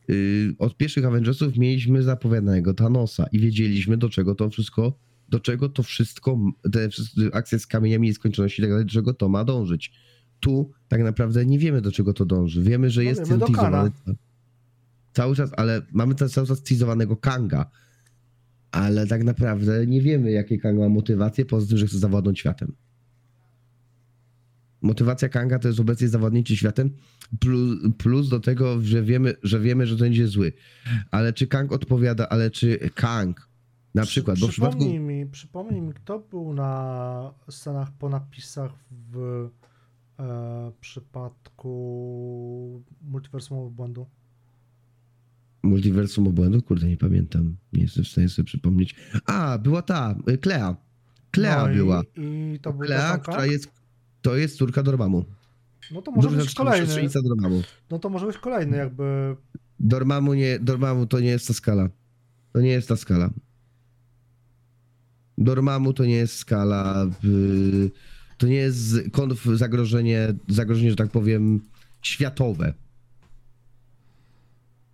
y, 0.10 0.56
od 0.60 0.78
pierwszych 0.78 1.06
Avengersów 1.06 1.58
mieliśmy 1.58 2.04
zapowiadanego 2.04 2.74
Thanosa 2.74 3.28
i 3.32 3.40
wiedzieliśmy 3.40 3.98
do 3.98 4.10
czego 4.10 4.36
to 4.36 4.50
wszystko, 4.50 5.00
do 5.30 5.40
czego 5.40 5.70
to 5.70 5.84
wszystko, 5.84 6.40
te 6.72 6.90
akcje 7.34 7.60
z 7.60 7.68
kamieniami 7.68 8.08
nieskończoności 8.08 8.62
i 8.62 8.64
tak 8.64 8.72
dalej, 8.72 8.86
do 8.86 8.92
czego 8.92 9.14
to 9.14 9.30
ma 9.30 9.44
dążyć. 9.44 9.92
Tu 10.42 10.72
tak 10.88 11.02
naprawdę 11.04 11.46
nie 11.46 11.60
wiemy 11.60 11.82
do 11.82 11.92
czego 11.92 12.14
to 12.14 12.26
dąży. 12.26 12.64
Wiemy, 12.64 12.90
że 12.90 13.02
No 13.02 13.10
jest 13.10 13.22
teasowany 13.22 13.56
Kana. 13.56 13.92
cały 15.14 15.36
czas, 15.36 15.52
ale 15.58 15.82
mamy 15.92 16.16
ten 16.16 16.30
cały 16.30 16.48
czas 16.48 16.64
teasowanego 16.64 17.18
Kanga. 17.18 17.70
Ale 18.72 19.08
tak 19.08 19.24
naprawdę 19.24 19.88
nie 19.88 20.02
wiemy, 20.02 20.32
jakie 20.32 20.58
Kang 20.58 20.80
ma 20.80 20.90
motywacje, 20.90 21.46
poza 21.46 21.68
tym, 21.68 21.78
że 21.78 21.88
chce 21.88 21.98
zawładnąć 22.00 22.40
światem. 22.40 22.74
Motywacja 24.82 25.30
Kanga 25.30 25.60
to 25.60 25.68
jest 25.68 25.80
obecnie 25.80 26.08
zawładnięcie 26.08 26.58
światem, 26.58 26.90
plus, 27.40 27.80
plus 27.98 28.30
do 28.30 28.40
tego, 28.40 28.82
że 28.82 29.04
wiemy, 29.04 29.34
że 29.44 29.60
wiemy, 29.60 29.88
że 29.88 29.96
to 29.96 30.04
będzie 30.04 30.28
zły. 30.28 30.54
Ale 31.12 31.34
czy 31.34 31.48
Kang 31.48 31.72
odpowiada, 31.72 32.30
ale 32.30 32.52
czy 32.52 32.90
Kang 32.96 33.50
na 33.96 34.02
Przy- 34.02 34.12
przykład, 34.12 34.40
bo 34.40 34.48
w 34.48 34.50
przypadku... 34.50 34.78
Przypomnij 34.78 35.00
mi, 35.00 35.26
przypomnij 35.26 35.82
mi, 35.82 35.94
kto 35.94 36.20
był 36.20 36.54
na 36.54 37.34
scenach 37.50 37.92
po 37.92 38.10
napisach 38.10 38.72
w 39.12 39.50
e, 40.22 40.72
przypadku 40.82 41.72
multiversum 43.02 43.58
obłędu? 43.58 44.06
Multiversum 45.64 46.28
obłędu? 46.28 46.62
Kurde, 46.62 46.88
nie 46.88 46.98
pamiętam. 46.98 47.56
Nie 47.74 47.82
jestem 47.82 48.04
w 48.04 48.08
stanie 48.08 48.30
sobie 48.30 48.46
przypomnieć. 48.46 48.96
A, 49.26 49.58
była 49.58 49.82
ta, 49.82 50.16
y, 50.30 50.38
Klea. 50.38 50.76
Klea 51.32 51.68
no 51.68 51.74
była. 51.74 52.02
I, 52.18 52.54
i 52.56 52.60
to 52.60 52.74
był 52.74 52.88
Klea, 52.88 53.18
która 53.18 53.46
jest, 53.46 53.72
to 54.22 54.36
jest 54.36 54.58
córka 54.58 54.84
Dormammu. 54.84 55.26
No 55.92 56.02
to 56.02 56.12
może 56.12 56.30
Duża 56.30 56.42
być 56.42 56.54
kolejny. 56.54 57.10
Dormammu. 57.24 57.62
No 57.90 58.00
to 58.00 58.10
może 58.10 58.26
być 58.26 58.38
kolejny 58.38 58.78
jakby. 58.78 59.36
Dormammu, 59.80 60.34
nie, 60.34 60.60
Dormammu 60.60 61.06
to 61.06 61.20
nie 61.20 61.30
jest 61.30 61.48
ta 61.48 61.54
skala. 61.54 61.90
To 62.54 62.62
nie 62.62 62.70
jest 62.70 62.88
ta 62.88 62.96
skala. 62.96 63.30
Dormammu 65.38 65.94
to 65.94 66.06
nie 66.06 66.16
jest 66.16 66.36
skala. 66.36 67.06
y, 67.24 67.92
To 68.42 68.48
nie 68.48 68.56
jest 68.56 68.96
konf 69.12 69.46
zagrożenie, 69.46 70.34
zagrożenie, 70.48 70.90
że 70.90 70.96
tak 70.96 71.12
powiem, 71.12 71.62
światowe. 72.02 72.74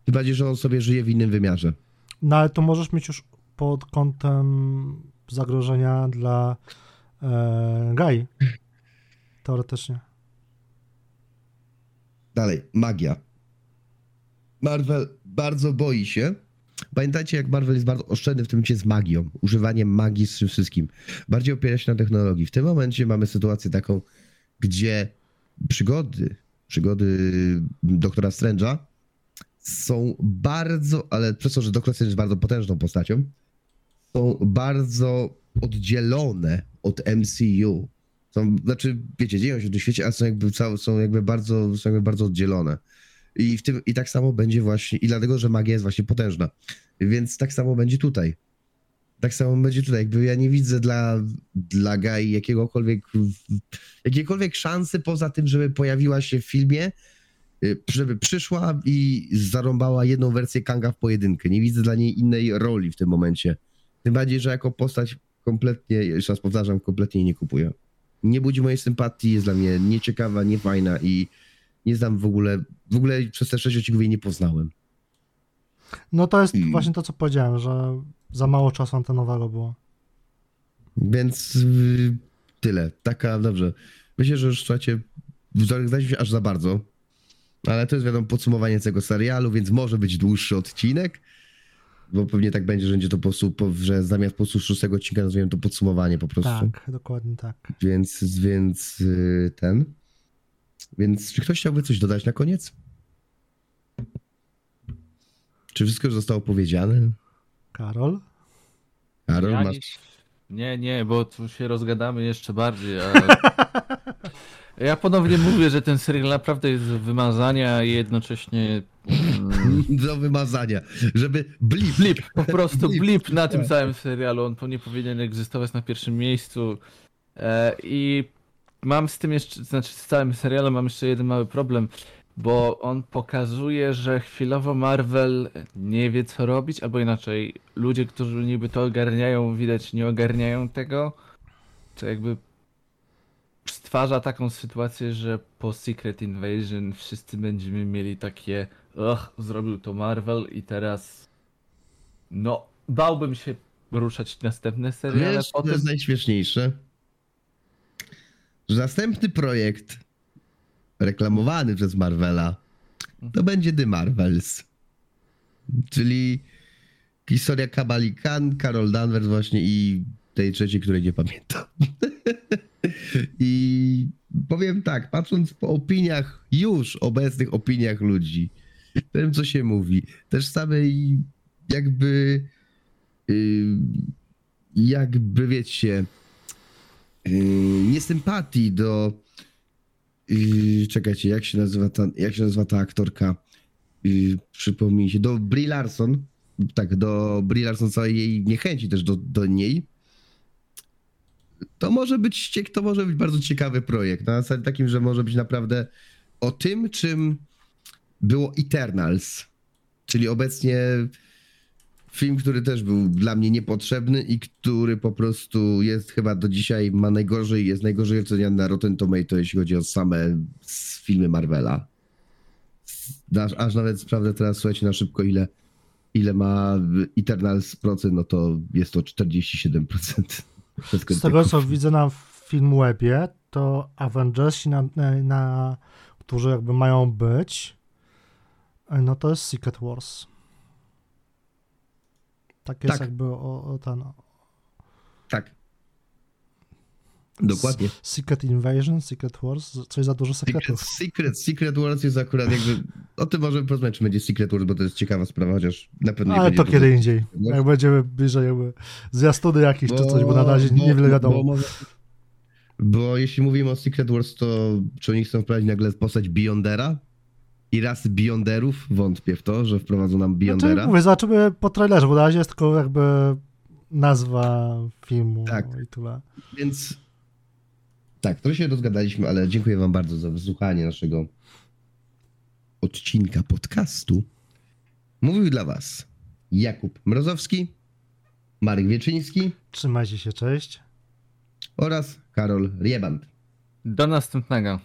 Tym 0.05 0.13
bardziej, 0.13 0.35
że 0.35 0.49
on 0.49 0.55
sobie 0.55 0.81
żyje 0.81 1.03
w 1.03 1.09
innym 1.09 1.29
wymiarze. 1.29 1.73
No 2.21 2.35
ale 2.35 2.49
to 2.49 2.61
możesz 2.61 2.91
mieć 2.93 3.07
już 3.07 3.23
pod 3.55 3.85
kątem 3.85 5.01
zagrożenia 5.27 6.07
dla 6.07 6.55
e, 7.23 7.91
Gai. 7.95 8.27
Teoretycznie. 9.43 9.99
Dalej, 12.35 12.61
magia. 12.73 13.15
Marvel 14.61 15.09
bardzo 15.25 15.73
boi 15.73 16.05
się. 16.05 16.35
Pamiętajcie, 16.97 17.37
jak 17.37 17.47
Marvel 17.47 17.73
jest 17.73 17.85
bardzo 17.85 18.05
oszczędny 18.05 18.43
w 18.43 18.47
tym 18.47 18.57
momencie 18.57 18.75
z 18.75 18.85
magią, 18.85 19.29
używaniem 19.41 19.89
magii 19.89 20.27
z 20.27 20.39
tym 20.39 20.47
wszystkim. 20.47 20.87
Bardziej 21.29 21.53
opiera 21.53 21.77
się 21.77 21.91
na 21.91 21.97
technologii. 21.97 22.45
W 22.45 22.51
tym 22.51 22.65
momencie 22.65 23.05
mamy 23.05 23.27
sytuację 23.27 23.71
taką, 23.71 24.01
gdzie 24.59 25.07
przygody, 25.69 26.35
przygody 26.67 27.17
doktora 27.83 28.29
Strange'a 28.29 28.77
są 29.59 30.15
bardzo, 30.19 31.07
ale 31.09 31.33
przez 31.33 31.53
to, 31.53 31.61
że 31.61 31.71
doktor 31.71 31.93
Strange 31.93 32.09
jest 32.09 32.17
bardzo 32.17 32.37
potężną 32.37 32.77
postacią, 32.77 33.23
są 34.13 34.37
bardzo 34.41 35.37
oddzielone 35.61 36.61
od 36.83 37.01
MCU. 37.15 37.87
Są, 38.31 38.55
znaczy, 38.63 38.97
wiecie, 39.19 39.39
dzieją 39.39 39.59
się 39.59 39.67
w 39.67 39.71
tym 39.71 39.79
świecie, 39.79 40.03
ale 40.03 40.13
są 40.13 40.25
jakby, 40.25 40.51
są 40.77 40.99
jakby 40.99 41.21
bardzo, 41.21 41.77
są 41.77 41.89
jakby 41.89 42.01
bardzo 42.01 42.25
oddzielone. 42.25 42.77
I, 43.37 43.57
w 43.57 43.63
tym, 43.63 43.81
I 43.85 43.93
tak 43.93 44.09
samo 44.09 44.33
będzie 44.33 44.61
właśnie, 44.61 44.99
i 44.99 45.07
dlatego, 45.07 45.39
że 45.39 45.49
magia 45.49 45.73
jest 45.73 45.81
właśnie 45.81 46.03
potężna. 46.03 46.49
Więc 47.01 47.37
tak 47.37 47.53
samo 47.53 47.75
będzie 47.75 47.97
tutaj. 47.97 48.35
Tak 49.19 49.33
samo 49.33 49.57
będzie 49.57 49.83
tutaj. 49.83 49.99
Jakby 49.99 50.23
ja 50.23 50.35
nie 50.35 50.49
widzę 50.49 50.79
dla, 50.79 51.23
dla 51.55 51.97
Gai 51.97 52.31
jakiegokolwiek, 52.31 53.05
jakiejkolwiek 54.05 54.55
szansy 54.55 54.99
poza 54.99 55.29
tym, 55.29 55.47
żeby 55.47 55.69
pojawiła 55.69 56.21
się 56.21 56.41
w 56.41 56.45
filmie, 56.45 56.91
y, 57.63 57.83
żeby 57.89 58.17
przyszła 58.17 58.81
i 58.85 59.29
zarąbała 59.31 60.05
jedną 60.05 60.31
wersję 60.31 60.61
Kanga 60.61 60.91
w 60.91 60.97
pojedynkę. 60.97 61.49
Nie 61.49 61.61
widzę 61.61 61.81
dla 61.81 61.95
niej 61.95 62.19
innej 62.19 62.59
roli 62.59 62.91
w 62.91 62.95
tym 62.95 63.09
momencie. 63.09 63.57
Tym 64.03 64.13
bardziej, 64.13 64.39
że 64.39 64.49
jako 64.49 64.71
postać 64.71 65.17
kompletnie, 65.45 65.97
jeszcze 65.97 66.33
raz 66.33 66.39
powtarzam, 66.39 66.79
kompletnie 66.79 67.23
nie 67.23 67.33
kupuję. 67.33 67.71
Nie 68.23 68.41
budzi 68.41 68.61
mojej 68.61 68.77
sympatii, 68.77 69.31
jest 69.31 69.45
dla 69.45 69.53
mnie 69.53 69.79
nieciekawa, 69.79 70.43
niefajna 70.43 70.99
i 70.99 71.27
nie 71.87 71.95
znam 71.95 72.17
w 72.17 72.25
ogóle, 72.25 72.57
w 72.91 72.95
ogóle 72.95 73.23
przez 73.31 73.49
te 73.49 73.57
sześć 73.59 73.77
odcinków 73.77 74.01
jej 74.01 74.09
nie 74.09 74.17
poznałem. 74.17 74.69
No 76.11 76.27
to 76.27 76.41
jest 76.41 76.55
I- 76.55 76.71
właśnie 76.71 76.93
to, 76.93 77.01
co 77.01 77.13
powiedziałem, 77.13 77.59
że 77.59 78.01
za 78.31 78.47
mało 78.47 78.71
czasu 78.71 78.95
antenowego 78.95 79.49
było. 79.49 79.75
Więc 80.97 81.55
y, 81.55 82.17
tyle. 82.59 82.91
Taka, 83.03 83.39
dobrze. 83.39 83.73
Myślę, 84.17 84.37
że 84.37 84.47
już 84.47 84.59
słuchajcie, 84.59 84.99
zorganizowaliśmy 85.55 86.09
się 86.11 86.17
aż 86.17 86.29
za 86.29 86.41
bardzo. 86.41 86.79
Ale 87.67 87.87
to 87.87 87.95
jest 87.95 88.05
wiadomo 88.05 88.27
podsumowanie 88.27 88.79
tego 88.79 89.01
serialu, 89.01 89.51
więc 89.51 89.69
może 89.69 89.97
być 89.97 90.17
dłuższy 90.17 90.57
odcinek. 90.57 91.21
Bo 92.13 92.25
pewnie 92.25 92.51
tak 92.51 92.65
będzie, 92.65 92.85
że 92.85 92.91
będzie 92.91 93.09
to 93.09 93.17
po 93.17 93.21
prostu, 93.21 93.51
po- 93.51 93.71
że 93.73 94.03
zamiast 94.03 94.33
po 94.33 94.37
prostu 94.37 94.59
szóstego 94.59 94.95
odcinka 94.95 95.23
nazwiemy 95.23 95.49
to 95.49 95.57
podsumowanie 95.57 96.17
po 96.17 96.27
prostu. 96.27 96.51
Tak, 96.71 96.83
dokładnie 96.87 97.35
tak. 97.35 97.55
Więc, 97.81 98.23
więc 98.39 99.01
y, 99.01 99.51
ten. 99.55 99.85
Więc 100.97 101.33
czy 101.33 101.41
ktoś 101.41 101.59
chciałby 101.59 101.81
coś 101.83 101.99
dodać 101.99 102.25
na 102.25 102.31
koniec? 102.31 102.73
Czy 105.73 105.85
wszystko 105.85 106.07
już 106.07 106.15
zostało 106.15 106.41
powiedziane? 106.41 107.11
Karol? 107.71 108.19
Karol, 109.27 109.51
Ja 109.51 109.63
masz... 109.63 109.77
Nie, 110.49 110.77
nie, 110.77 111.05
bo 111.05 111.25
tu 111.25 111.47
się 111.47 111.67
rozgadamy 111.67 112.23
jeszcze 112.23 112.53
bardziej. 112.53 112.99
A... 113.01 113.13
Ja 114.77 114.95
ponownie 114.95 115.37
mówię, 115.37 115.69
że 115.69 115.81
ten 115.81 115.97
serial 115.97 116.29
naprawdę 116.29 116.69
jest 116.69 116.89
do 116.89 116.99
wymazania 116.99 117.83
i 117.83 117.91
jednocześnie 117.91 118.81
mm, 119.07 119.83
do 120.05 120.17
wymazania, 120.17 120.81
żeby 121.15 121.45
blip, 121.61 121.95
Blip, 121.95 122.21
po 122.35 122.43
prostu 122.43 122.89
Blip. 122.89 122.99
blip 122.99 123.29
na 123.29 123.47
tym 123.47 123.65
całym 123.65 123.93
serialu. 123.93 124.43
On 124.43 124.55
po- 124.55 124.67
nie 124.67 124.79
powinien 124.79 125.19
egzystować 125.19 125.73
na 125.73 125.81
pierwszym 125.81 126.17
miejscu. 126.17 126.77
E, 127.37 127.75
I 127.83 128.23
mam 128.81 129.09
z 129.09 129.17
tym 129.17 129.33
jeszcze, 129.33 129.63
znaczy 129.63 129.93
z 129.93 130.05
całym 130.05 130.33
serialem 130.33 130.73
mam 130.73 130.85
jeszcze 130.85 131.07
jeden 131.07 131.27
mały 131.27 131.45
problem, 131.45 131.89
bo 132.37 132.79
on 132.79 133.03
pokazuje, 133.03 133.93
że 133.93 134.19
chwilowo 134.19 134.73
Marvel 134.73 135.49
nie 135.75 136.11
wie 136.11 136.23
co 136.23 136.45
robić, 136.45 136.83
albo 136.83 136.99
inaczej, 136.99 137.53
ludzie, 137.75 138.05
którzy 138.05 138.45
niby 138.45 138.69
to 138.69 138.83
ogarniają, 138.83 139.55
widać 139.55 139.93
nie 139.93 140.07
ogarniają 140.07 140.69
tego, 140.69 141.13
to 141.95 142.05
jakby 142.05 142.37
stwarza 143.65 144.19
taką 144.19 144.49
sytuację, 144.49 145.13
że 145.13 145.39
po 145.59 145.73
Secret 145.73 146.21
Invasion 146.21 146.93
wszyscy 146.93 147.37
będziemy 147.37 147.85
mieli 147.85 148.17
takie 148.17 148.67
och, 148.95 149.33
zrobił 149.37 149.79
to 149.79 149.93
Marvel 149.93 150.47
i 150.51 150.63
teraz 150.63 151.29
no, 152.31 152.65
bałbym 152.89 153.35
się 153.35 153.55
ruszać 153.91 154.41
następne 154.41 154.91
seriale 154.91 155.37
Wiesz, 155.37 155.51
to 155.51 155.67
jest 155.67 155.85
najśmieszniejsze, 155.85 156.71
że 158.69 158.77
następny 158.77 159.29
projekt 159.29 159.97
reklamowany 160.99 161.75
przez 161.75 161.95
Marvela 161.95 162.67
to 163.33 163.43
będzie 163.43 163.73
The 163.73 163.85
Marvels. 163.85 164.63
Czyli 165.89 166.39
historia 167.29 167.67
Kabali 167.67 168.15
Khan, 168.15 168.57
Carol 168.61 168.91
Danvers 168.91 169.27
właśnie 169.27 169.61
i 169.63 170.03
tej 170.33 170.51
trzeciej, 170.51 170.81
której 170.81 171.01
nie 171.01 171.13
pamiętam. 171.13 171.63
I 173.39 174.07
powiem 174.49 174.81
tak, 174.81 175.11
patrząc 175.11 175.53
po 175.53 175.67
opiniach, 175.67 176.45
już 176.51 176.95
obecnych 176.95 177.53
opiniach 177.53 178.01
ludzi, 178.01 178.49
tym 179.11 179.33
co 179.33 179.45
się 179.45 179.63
mówi, 179.63 180.03
też 180.29 180.47
samej 180.47 181.17
jakby 181.69 182.43
yy, 183.27 183.77
jakby 184.75 185.47
wiecie 185.47 186.05
niesympatii 187.91 188.71
do 188.71 189.13
yy, 190.27 190.87
czekajcie, 190.87 191.29
jak 191.29 191.45
się 191.45 191.57
nazywa 191.57 191.89
ta, 191.89 192.07
jak 192.17 192.33
się 192.35 192.43
nazywa 192.43 192.65
ta 192.65 192.77
aktorka? 192.77 193.35
Yy, 194.03 194.37
przypomnijcie, 194.51 195.19
do 195.19 195.39
Brie 195.39 195.67
Larson. 195.67 196.23
Tak, 196.73 196.95
do 196.95 197.41
Brie 197.43 197.65
Larson 197.65 197.91
całej 197.91 198.17
jej 198.17 198.43
niechęci 198.43 198.89
też 198.89 199.03
do, 199.03 199.15
do 199.15 199.45
niej. 199.45 199.85
To 201.77 201.91
może 201.91 202.19
być 202.19 202.59
to 202.73 202.81
może 202.81 203.05
być 203.05 203.15
bardzo 203.15 203.39
ciekawy 203.39 203.81
projekt, 203.81 204.27
na 204.27 204.41
zasadzie 204.41 204.63
takim, 204.63 204.87
że 204.87 204.99
może 204.99 205.23
być 205.23 205.35
naprawdę 205.35 205.87
o 206.39 206.51
tym, 206.51 206.89
czym 206.89 207.37
było 208.21 208.53
Eternals, 208.57 209.45
czyli 210.05 210.27
obecnie 210.27 210.79
film, 212.11 212.35
który 212.35 212.61
też 212.61 212.83
był 212.83 213.09
dla 213.09 213.35
mnie 213.35 213.51
niepotrzebny 213.51 214.21
i 214.21 214.39
który 214.39 214.97
po 214.97 215.11
prostu 215.11 215.81
jest 215.81 216.11
chyba 216.11 216.35
do 216.35 216.49
dzisiaj 216.49 216.91
ma 216.91 217.11
najgorzej, 217.11 217.65
jest 217.65 217.83
najgorzej 217.83 218.19
oceniany 218.19 218.55
na 218.55 218.67
Rotten 218.67 218.97
Tomato, 218.97 219.37
jeśli 219.37 219.59
chodzi 219.59 219.75
o 219.75 219.83
same 219.83 220.37
filmy 221.03 221.29
Marvela. 221.29 221.87
Aż, 223.37 223.53
aż 223.57 223.75
nawet 223.75 224.01
sprawdzę 224.01 224.33
teraz, 224.33 224.57
słuchajcie, 224.57 224.85
na 224.85 224.93
szybko, 224.93 225.23
ile, 225.23 225.47
ile 226.13 226.33
ma 226.33 226.79
Eternals 227.17 227.75
procent, 227.75 228.13
no 228.13 228.23
to 228.23 228.59
jest 228.73 228.93
to 228.93 228.99
47%. 228.99 230.41
Z 231.09 231.21
tego 231.21 231.45
co 231.45 231.61
widzę 231.61 231.91
na 231.91 232.09
Filmwebie, 232.45 233.27
to 233.49 233.89
Avengersi, 233.95 234.69
na, 234.69 234.83
na, 234.95 235.23
na, 235.23 235.77
którzy 236.19 236.49
jakby 236.49 236.73
mają 236.73 237.11
być, 237.11 237.77
no 239.01 239.15
to 239.15 239.29
jest 239.29 239.43
Secret 239.43 239.77
Wars. 239.81 240.27
Tak 242.67 242.83
jest 242.83 242.99
Tak. 242.99 243.07
jakby 243.07 243.23
o, 243.23 243.63
o 243.73 243.79
ten 243.83 244.03
Tak. 245.29 245.51
Dokładnie. 247.41 247.89
Secret 248.01 248.43
Invasion, 248.43 249.01
Secret 249.01 249.37
Wars, 249.43 249.77
coś 249.89 250.05
za 250.05 250.13
dużo 250.13 250.33
sekretów. 250.33 250.81
Secret, 250.81 251.39
Secret 251.39 251.77
Wars 251.77 252.03
jest 252.03 252.17
akurat 252.17 252.51
jakby. 252.51 252.83
O 253.17 253.25
tym 253.25 253.41
możemy 253.41 253.67
porozmawiać, 253.67 253.97
czy 253.97 254.03
będzie 254.03 254.19
Secret 254.19 254.51
Wars, 254.51 254.63
bo 254.63 254.75
to 254.75 254.83
jest 254.83 254.95
ciekawa 254.95 255.25
sprawa, 255.25 255.53
chociaż 255.53 255.89
na 256.01 256.13
pewno 256.13 256.33
nie 256.33 256.39
Ale 256.39 256.51
to 256.51 256.65
kiedy 256.65 256.91
indziej. 256.91 257.25
No. 257.39 257.55
Jak 257.55 257.65
będziemy 257.65 258.03
bliżej 258.03 258.45
jakby 258.45 258.73
zwiastuny 259.11 259.61
jakieś 259.61 259.89
czy 259.89 260.05
coś, 260.05 260.23
bo 260.23 260.33
na 260.33 260.43
razie 260.43 260.69
niewiele 260.69 261.09
wiadomo. 261.09 261.35
Bo, 261.35 261.43
może- 261.43 261.63
bo 262.79 263.17
jeśli 263.17 263.43
mówimy 263.43 263.69
o 263.69 263.75
Secret 263.75 264.11
Wars, 264.11 264.35
to 264.35 264.45
czy 264.99 265.11
oni 265.11 265.23
chcą 265.23 265.41
wprowadzić 265.41 265.67
nagle 265.67 265.91
postać 265.93 266.29
Beyondera? 266.29 266.97
I 267.71 267.81
rasy 267.81 268.09
Beyonderów? 268.09 268.87
Wątpię 268.89 269.35
w 269.35 269.43
to, 269.43 269.65
że 269.65 269.79
wprowadzą 269.79 270.17
nam 270.17 270.35
Beyondera. 270.35 270.73
Znaczy, 270.73 270.87
mówię, 270.87 271.01
zobaczymy 271.01 271.51
po 271.59 271.69
trailerze, 271.69 272.07
bo 272.07 272.15
na 272.15 272.21
razie 272.21 272.37
jest 272.37 272.49
tylko 272.49 272.77
jakby 272.77 273.01
nazwa 273.91 274.75
filmu 275.05 275.45
Tak. 275.47 275.65
i 275.83 275.87
tyle. 275.87 276.21
Więc 276.57 276.97
tak, 278.21 278.41
trochę 278.41 278.55
się 278.55 278.67
rozgadaliśmy, 278.67 279.29
ale 279.29 279.47
dziękuję 279.47 279.77
wam 279.77 279.91
bardzo 279.91 280.17
za 280.17 280.29
wysłuchanie 280.29 280.85
naszego 280.85 281.25
odcinka 282.81 283.43
podcastu. 283.43 284.23
Mówił 285.21 285.49
dla 285.49 285.65
was 285.65 286.07
Jakub 286.51 286.99
Mrozowski, 287.05 287.67
Marek 288.61 288.87
Wieczyński 288.87 289.51
Trzymajcie 289.71 290.17
się, 290.17 290.33
cześć. 290.33 290.79
oraz 291.77 292.19
Karol 292.31 292.71
Rieband. 292.81 293.25
Do 293.85 294.07
następnego. 294.07 294.79